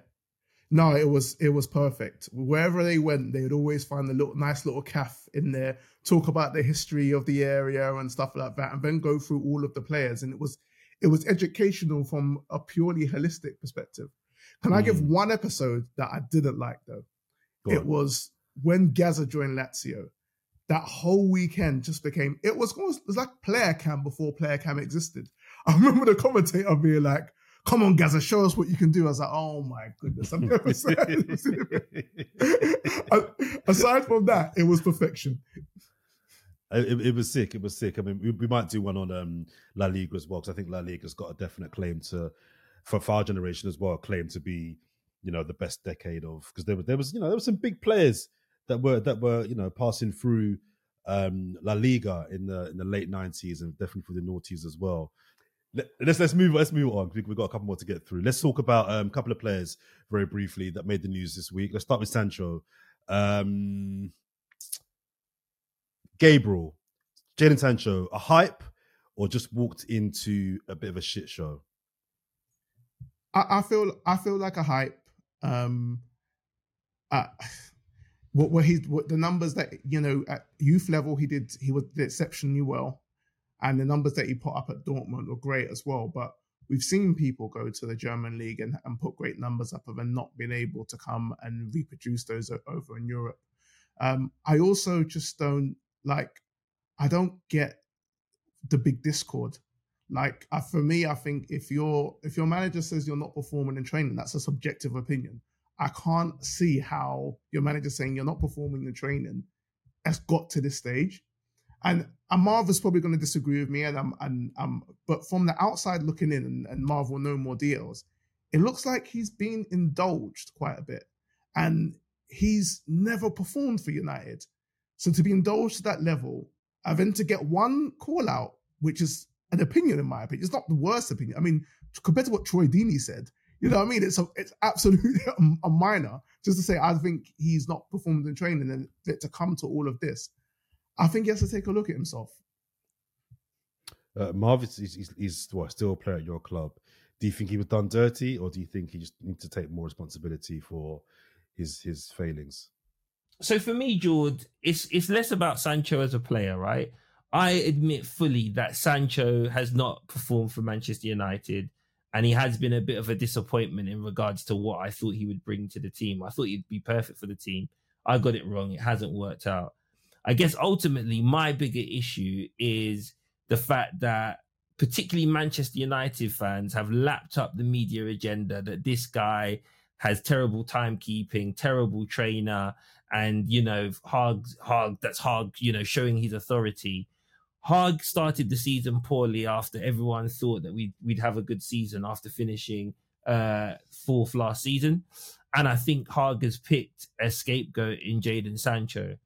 No, 0.72 0.96
it 0.96 1.08
was 1.08 1.36
it 1.40 1.50
was 1.50 1.68
perfect. 1.68 2.28
Wherever 2.32 2.84
they 2.84 2.98
went, 2.98 3.34
they 3.34 3.42
would 3.42 3.54
always 3.54 3.86
find 3.86 4.10
a 4.10 4.14
little 4.14 4.36
nice 4.36 4.66
little 4.66 4.82
calf 4.82 5.28
in 5.34 5.52
there, 5.52 5.78
talk 6.04 6.28
about 6.28 6.54
the 6.54 6.64
history 6.64 7.12
of 7.12 7.26
the 7.26 7.44
area 7.44 7.94
and 7.96 8.12
stuff 8.12 8.36
like 8.36 8.56
that, 8.56 8.74
and 8.74 8.82
then 8.82 9.00
go 9.00 9.20
through 9.20 9.44
all 9.44 9.64
of 9.64 9.74
the 9.74 9.82
players. 9.82 10.24
And 10.24 10.34
it 10.34 10.40
was 10.40 10.58
it 11.02 11.08
was 11.08 11.26
educational 11.28 12.04
from 12.04 12.40
a 12.50 12.60
purely 12.60 13.08
holistic 13.08 13.60
perspective. 13.62 14.10
Can 14.64 14.74
I 14.74 14.82
give 14.82 14.98
Mm. 14.98 15.08
one 15.08 15.32
episode 15.32 15.86
that 15.98 16.10
I 16.12 16.20
didn't 16.32 16.58
like 16.60 16.80
though? 16.88 17.04
Go 17.66 17.72
it 17.72 17.78
on. 17.80 17.88
was 17.88 18.32
when 18.62 18.92
Gaza 18.92 19.26
joined 19.26 19.58
Lazio. 19.58 20.10
That 20.70 20.84
whole 20.84 21.30
weekend 21.30 21.84
just 21.84 22.04
became 22.04 22.40
it 22.44 22.56
was 22.58 22.74
almost 22.74 23.00
it 23.02 23.08
was 23.08 23.18
like 23.18 23.30
player 23.44 23.74
cam 23.74 24.04
before 24.04 24.34
player 24.34 24.58
cam 24.58 24.80
existed. 24.80 25.30
I 25.68 25.74
remember 25.76 26.06
the 26.06 26.16
commentator 26.16 26.76
being 26.76 27.04
like, 27.04 27.28
"Come 27.66 27.84
on, 27.84 27.96
Gaza, 27.96 28.20
show 28.22 28.46
us 28.46 28.56
what 28.58 28.68
you 28.70 28.78
can 28.78 28.92
do." 28.92 29.06
I 29.06 29.10
was 29.10 29.20
like, 29.20 29.30
"Oh 29.32 29.62
my 29.64 29.88
goodness!" 30.00 30.32
I'm 30.32 30.48
never 30.48 30.74
sad. 30.74 30.98
Aside 33.68 34.06
from 34.06 34.26
that, 34.26 34.54
it 34.58 34.64
was 34.64 34.82
perfection. 34.82 35.40
It, 36.72 37.00
it 37.02 37.16
was 37.16 37.32
sick. 37.32 37.56
It 37.56 37.62
was 37.62 37.78
sick. 37.78 38.00
I 38.00 38.02
mean, 38.02 38.20
we, 38.22 38.32
we 38.32 38.48
might 38.48 38.70
do 38.70 38.82
one 38.82 38.98
on 38.98 39.12
um, 39.12 39.46
La 39.76 39.86
Liga 39.86 40.16
as 40.16 40.28
well 40.28 40.42
because 40.42 40.52
I 40.52 40.56
think 40.56 40.70
La 40.70 40.80
Liga's 40.80 41.14
got 41.14 41.30
a 41.32 41.34
definite 41.36 41.72
claim 41.72 42.00
to, 42.10 42.32
for, 42.84 43.00
for 43.00 43.12
our 43.14 43.24
generation 43.24 43.70
as 43.70 43.80
well, 43.80 43.98
claim 43.98 44.28
to 44.30 44.40
be, 44.40 44.76
you 45.24 45.32
know, 45.32 45.44
the 45.44 45.54
best 45.54 45.84
decade 45.84 46.24
of 46.26 46.44
because 46.54 46.66
there 46.66 46.76
was 46.76 46.86
there 46.86 46.98
was 46.98 47.14
you 47.14 47.20
know 47.20 47.28
there 47.28 47.36
were 47.36 47.40
some 47.40 47.56
big 47.56 47.82
players 47.82 48.30
that 48.68 48.78
were 48.80 49.00
that 49.00 49.20
were 49.20 49.46
you 49.46 49.56
know 49.56 49.70
passing 49.70 50.12
through 50.12 50.58
um, 51.08 51.56
La 51.62 51.74
Liga 51.74 52.26
in 52.32 52.46
the 52.48 52.70
in 52.72 52.78
the 52.78 52.86
late 52.86 53.10
nineties 53.10 53.62
and 53.62 53.78
definitely 53.78 54.02
for 54.04 54.14
the 54.14 54.22
noughties 54.22 54.66
as 54.66 54.78
well. 54.80 55.12
Let, 55.74 55.88
let's 56.02 56.20
let's 56.20 56.34
move 56.34 56.54
let's 56.56 56.72
move 56.72 56.94
on. 56.96 57.12
We- 57.14 57.22
We've 57.22 57.38
got 57.38 57.46
a 57.46 57.50
couple 57.50 57.68
more 57.68 57.76
to 57.76 57.86
get 57.86 58.08
through. 58.08 58.22
Let's 58.22 58.42
talk 58.42 58.60
about 58.60 58.90
um, 58.90 59.08
a 59.08 59.10
couple 59.12 59.32
of 59.32 59.40
players 59.40 59.78
very 60.12 60.26
briefly 60.26 60.70
that 60.72 60.86
made 60.86 61.02
the 61.02 61.08
news 61.08 61.36
this 61.36 61.52
week. 61.52 61.72
Let's 61.74 61.86
start 61.86 62.00
with 62.00 62.10
Sancho. 62.10 62.64
Um, 63.08 64.12
Gabriel, 66.20 66.76
Jadon 67.38 67.60
Sancho, 67.60 68.08
a 68.12 68.18
hype 68.18 68.64
or 69.16 69.28
just 69.28 69.54
walked 69.54 69.86
into 69.86 70.60
a 70.68 70.76
bit 70.76 70.90
of 70.90 70.98
a 70.98 71.02
shit 71.02 71.30
show? 71.30 71.62
I, 73.34 73.58
I 73.58 73.62
feel 73.62 73.92
I 74.06 74.18
feel 74.18 74.38
like 74.38 74.58
a 74.58 74.64
hype. 74.64 75.00
Um, 75.42 76.02
uh, 77.12 77.28
what 78.32 78.52
what 78.52 78.66
he 78.66 78.76
what 78.88 79.08
the 79.08 79.18
numbers 79.18 79.54
that 79.56 79.74
you 79.88 80.02
know 80.02 80.24
at 80.28 80.48
youth 80.60 80.90
level 80.90 81.16
he 81.16 81.28
did 81.28 81.52
he 81.62 81.72
was 81.72 81.84
did 81.96 82.06
exceptionally 82.06 82.62
well, 82.62 83.02
and 83.62 83.80
the 83.80 83.86
numbers 83.86 84.14
that 84.14 84.28
he 84.28 84.34
put 84.34 84.56
up 84.56 84.70
at 84.70 84.86
Dortmund 84.86 85.28
were 85.28 85.36
great 85.36 85.70
as 85.70 85.84
well. 85.86 86.12
But 86.14 86.34
we've 86.70 86.82
seen 86.82 87.16
people 87.16 87.48
go 87.50 87.70
to 87.70 87.86
the 87.86 87.96
German 87.96 88.38
league 88.38 88.60
and, 88.60 88.76
and 88.86 89.00
put 89.00 89.16
great 89.16 89.40
numbers 89.40 89.72
up 89.74 89.84
and 89.88 90.16
not 90.16 90.36
been 90.38 90.52
able 90.52 90.86
to 90.86 90.98
come 90.98 91.36
and 91.44 91.74
reproduce 91.74 92.24
those 92.24 92.50
over 92.68 92.98
in 92.98 93.08
Europe. 93.08 93.40
Um, 94.02 94.32
I 94.46 94.60
also 94.60 95.04
just 95.04 95.38
don't 95.38 95.76
like. 96.06 96.30
I 96.98 97.10
don't 97.10 97.34
get 97.50 97.82
the 98.70 98.78
big 98.78 99.02
discord. 99.02 99.58
Like 100.10 100.48
for 100.72 100.82
me, 100.82 101.06
I 101.06 101.16
think 101.16 101.48
if 101.50 101.72
your 101.72 102.16
if 102.24 102.38
your 102.38 102.46
manager 102.46 102.82
says 102.82 103.08
you're 103.08 103.18
not 103.18 103.34
performing 103.34 103.78
in 103.78 103.84
training, 103.84 104.16
that's 104.16 104.36
a 104.36 104.40
subjective 104.40 104.96
opinion. 104.96 105.42
I 105.80 105.90
can't 105.90 106.44
see 106.44 106.80
how 106.80 107.38
your 107.52 107.62
manager 107.62 107.90
saying 107.90 108.16
you're 108.16 108.24
not 108.24 108.40
performing 108.40 108.86
in 108.86 108.94
training 108.94 109.44
has 110.06 110.20
got 110.20 110.50
to 110.52 110.62
this 110.62 110.78
stage. 110.78 111.24
And, 111.84 112.08
and 112.32 112.42
Marv 112.42 112.70
is 112.70 112.80
probably 112.80 113.02
going 113.02 113.14
to 113.14 113.20
disagree 113.20 113.60
with 113.60 113.70
me, 113.70 113.84
and 113.84 113.98
I'm 113.98 114.14
and 114.22 114.52
um, 114.58 114.84
but 115.08 115.28
from 115.28 115.46
the 115.46 115.62
outside 115.62 116.04
looking 116.04 116.32
in, 116.32 116.46
and, 116.46 116.68
and 116.68 116.84
Marv 116.84 117.10
will 117.10 117.20
know 117.20 117.38
more 117.38 117.56
deals. 117.56 118.06
It 118.54 118.62
looks 118.62 118.86
like 118.86 119.06
he's 119.06 119.30
been 119.30 119.66
indulged 119.72 120.54
quite 120.56 120.80
a 120.80 120.84
bit, 120.84 121.04
and 121.56 121.96
he's 122.28 122.82
never 122.88 123.30
performed 123.30 123.82
for 123.82 123.92
United. 123.92 124.46
So 124.98 125.12
to 125.12 125.24
be 125.24 125.32
indulged 125.32 125.78
to 125.78 125.84
that 125.84 126.04
level, 126.04 126.50
and 126.86 126.98
then 126.98 127.14
to 127.14 127.24
get 127.24 127.44
one 127.44 127.92
call 128.00 128.30
out, 128.30 128.54
which 128.80 129.02
is 129.02 129.28
an 129.52 129.62
opinion 129.62 130.00
in 130.00 130.06
my 130.06 130.24
opinion, 130.24 130.44
it's 130.44 130.54
not 130.54 130.68
the 130.68 130.76
worst 130.76 131.12
opinion. 131.12 131.38
I 131.38 131.42
mean, 131.42 131.66
compared 132.04 132.26
to 132.28 132.32
what 132.32 132.46
Troy 132.46 132.68
Deeney 132.68 133.00
said, 133.00 133.30
you 133.60 133.70
know 133.70 133.78
what 133.78 133.86
I 133.86 133.90
mean? 133.90 134.04
It's 134.04 134.20
a, 134.20 134.26
it's 134.36 134.54
absolutely 134.62 135.12
a, 135.64 135.70
minor. 135.70 136.20
Just 136.44 136.58
to 136.58 136.64
say, 136.64 136.78
I 136.78 136.94
think 136.96 137.34
he's 137.38 137.68
not 137.68 137.90
performed 137.90 138.28
in 138.28 138.36
training, 138.36 138.70
and 138.70 139.20
to 139.20 139.30
come 139.30 139.56
to 139.58 139.66
all 139.66 139.88
of 139.88 140.00
this, 140.00 140.30
I 141.00 141.08
think 141.08 141.26
he 141.26 141.32
has 141.32 141.40
to 141.40 141.50
take 141.50 141.68
a 141.68 141.72
look 141.72 141.90
at 141.90 141.96
himself. 141.96 142.32
Uh, 144.18 144.32
Marv 144.34 144.64
is 144.64 144.78
he's, 144.78 145.14
he's 145.18 145.48
what, 145.52 145.72
still 145.72 145.94
a 145.94 145.96
player 145.96 146.18
at 146.18 146.24
your 146.24 146.40
club. 146.40 146.72
Do 147.20 147.28
you 147.28 147.34
think 147.34 147.50
he 147.50 147.58
was 147.58 147.66
done 147.66 147.88
dirty, 147.88 148.38
or 148.38 148.50
do 148.50 148.60
you 148.60 148.66
think 148.66 148.92
he 148.92 149.00
just 149.00 149.14
needs 149.22 149.42
to 149.42 149.50
take 149.50 149.72
more 149.72 149.86
responsibility 149.86 150.60
for 150.60 151.02
his 151.56 151.82
his 151.82 152.12
failings? 152.12 152.70
So 153.42 153.60
for 153.60 153.74
me, 153.74 153.98
George, 154.00 154.46
it's 154.64 154.88
it's 154.92 155.10
less 155.10 155.32
about 155.32 155.60
Sancho 155.60 156.02
as 156.02 156.14
a 156.14 156.20
player, 156.20 156.58
right? 156.58 156.92
I 157.34 157.52
admit 157.52 158.06
fully 158.06 158.50
that 158.56 158.76
Sancho 158.76 159.50
has 159.50 159.74
not 159.74 160.08
performed 160.08 160.54
for 160.54 160.62
Manchester 160.62 161.08
United, 161.08 161.70
and 162.14 162.26
he 162.26 162.32
has 162.32 162.58
been 162.58 162.74
a 162.74 162.82
bit 162.82 162.98
of 162.98 163.10
a 163.10 163.16
disappointment 163.16 163.90
in 163.90 164.04
regards 164.04 164.46
to 164.46 164.56
what 164.56 164.80
I 164.80 164.90
thought 164.90 165.16
he 165.16 165.26
would 165.26 165.44
bring 165.44 165.68
to 165.70 165.80
the 165.80 165.90
team. 165.90 166.24
I 166.24 166.30
thought 166.30 166.44
he'd 166.48 166.68
be 166.70 166.80
perfect 166.80 167.20
for 167.20 167.28
the 167.28 167.36
team. 167.36 167.68
I 168.06 168.20
got 168.20 168.36
it 168.36 168.48
wrong. 168.48 168.72
It 168.72 168.80
hasn't 168.80 169.12
worked 169.12 169.48
out. 169.48 169.74
I 170.24 170.34
guess 170.34 170.56
ultimately 170.56 171.22
my 171.22 171.52
bigger 171.52 171.82
issue 171.82 172.48
is 172.58 173.14
the 173.50 173.58
fact 173.58 174.00
that 174.00 174.40
particularly 174.78 175.26
Manchester 175.26 175.80
United 175.80 176.32
fans 176.32 176.74
have 176.74 176.92
lapped 176.92 177.38
up 177.38 177.56
the 177.56 177.64
media 177.64 178.06
agenda 178.08 178.62
that 178.62 178.84
this 178.84 179.08
guy 179.08 179.62
has 179.98 180.22
terrible 180.22 180.66
timekeeping, 180.66 181.56
terrible 181.56 182.06
trainer, 182.06 182.74
and 183.12 183.50
you 183.50 183.62
know, 183.62 183.92
Hog 184.04 184.46
Hog 184.62 184.98
that's 185.02 185.20
Hog, 185.20 185.56
you 185.60 185.72
know, 185.72 185.84
showing 185.84 186.18
his 186.18 186.34
authority. 186.34 187.08
Hog 187.62 188.04
started 188.04 188.50
the 188.50 188.56
season 188.56 189.02
poorly 189.02 189.48
after 189.48 189.84
everyone 189.84 190.30
thought 190.30 190.64
that 190.64 190.74
we'd 190.74 190.94
we'd 191.04 191.20
have 191.20 191.38
a 191.38 191.42
good 191.42 191.64
season 191.64 192.06
after 192.06 192.30
finishing 192.30 192.94
uh 193.26 193.74
fourth 194.06 194.36
last 194.36 194.62
season. 194.64 195.04
And 195.56 195.68
I 195.68 195.76
think 195.78 196.10
Hog 196.10 196.44
has 196.44 196.58
picked 196.58 197.08
a 197.20 197.32
scapegoat 197.32 198.00
in 198.00 198.20
Jadon 198.20 198.60
Sancho. 198.60 199.18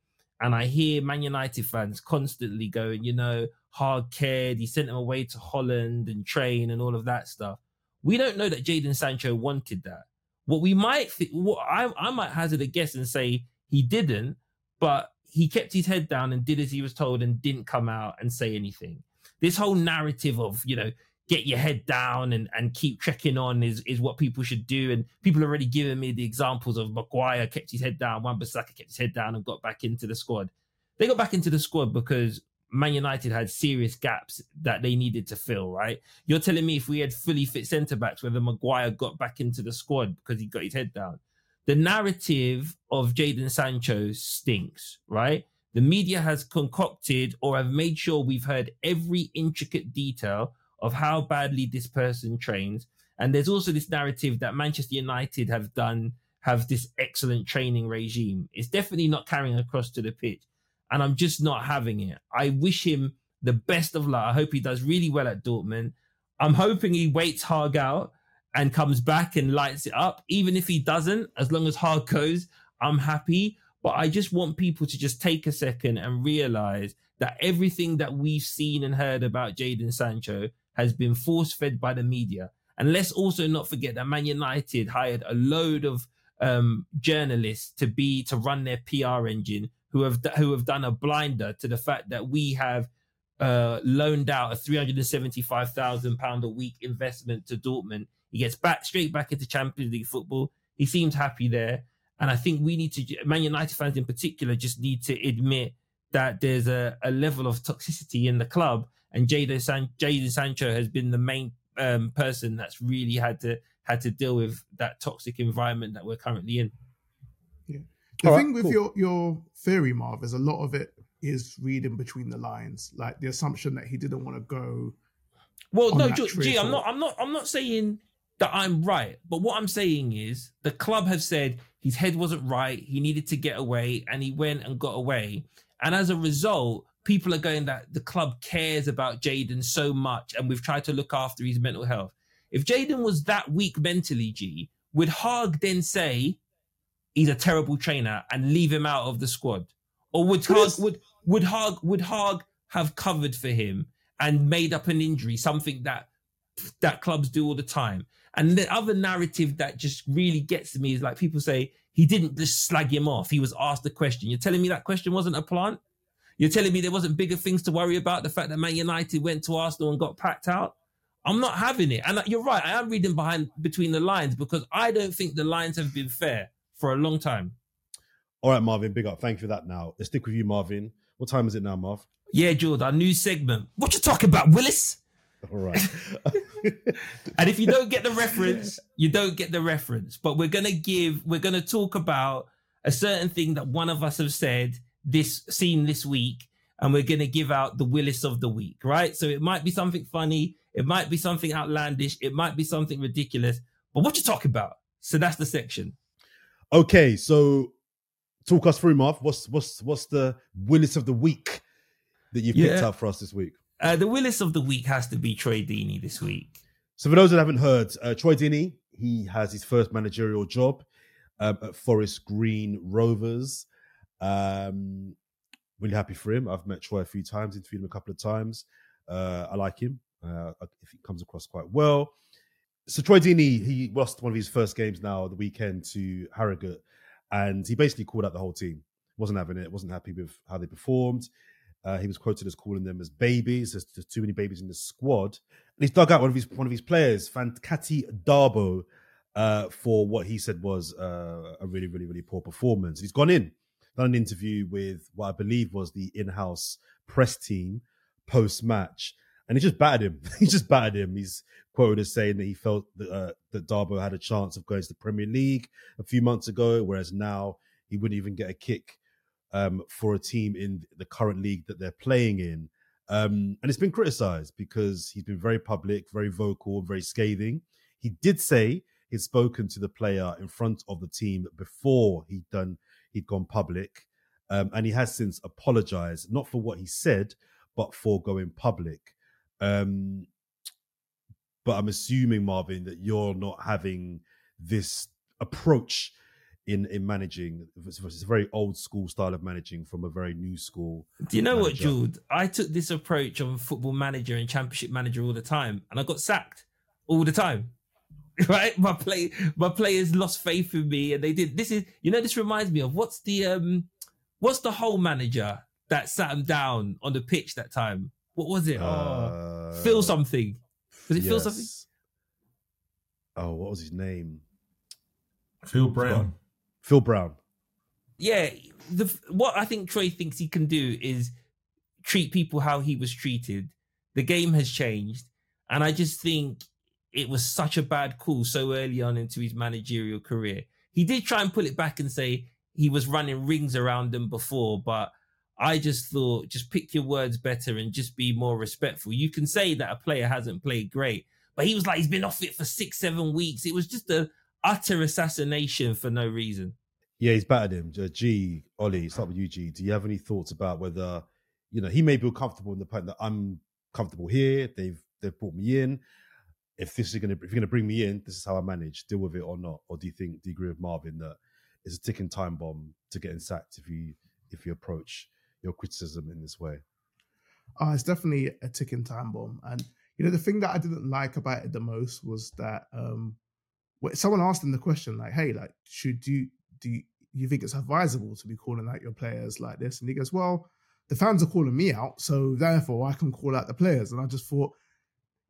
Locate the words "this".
19.42-19.58, 51.68-51.86, 53.72-53.88, 56.68-56.88, 195.06-195.44, 195.86-196.06, 213.22-213.34, 216.02-216.22, 294.60-295.08, 302.70-302.92, 311.58-311.72, 312.22-312.38, 366.96-367.14, 368.26-368.38, 376.42-376.60, 389.80-390.00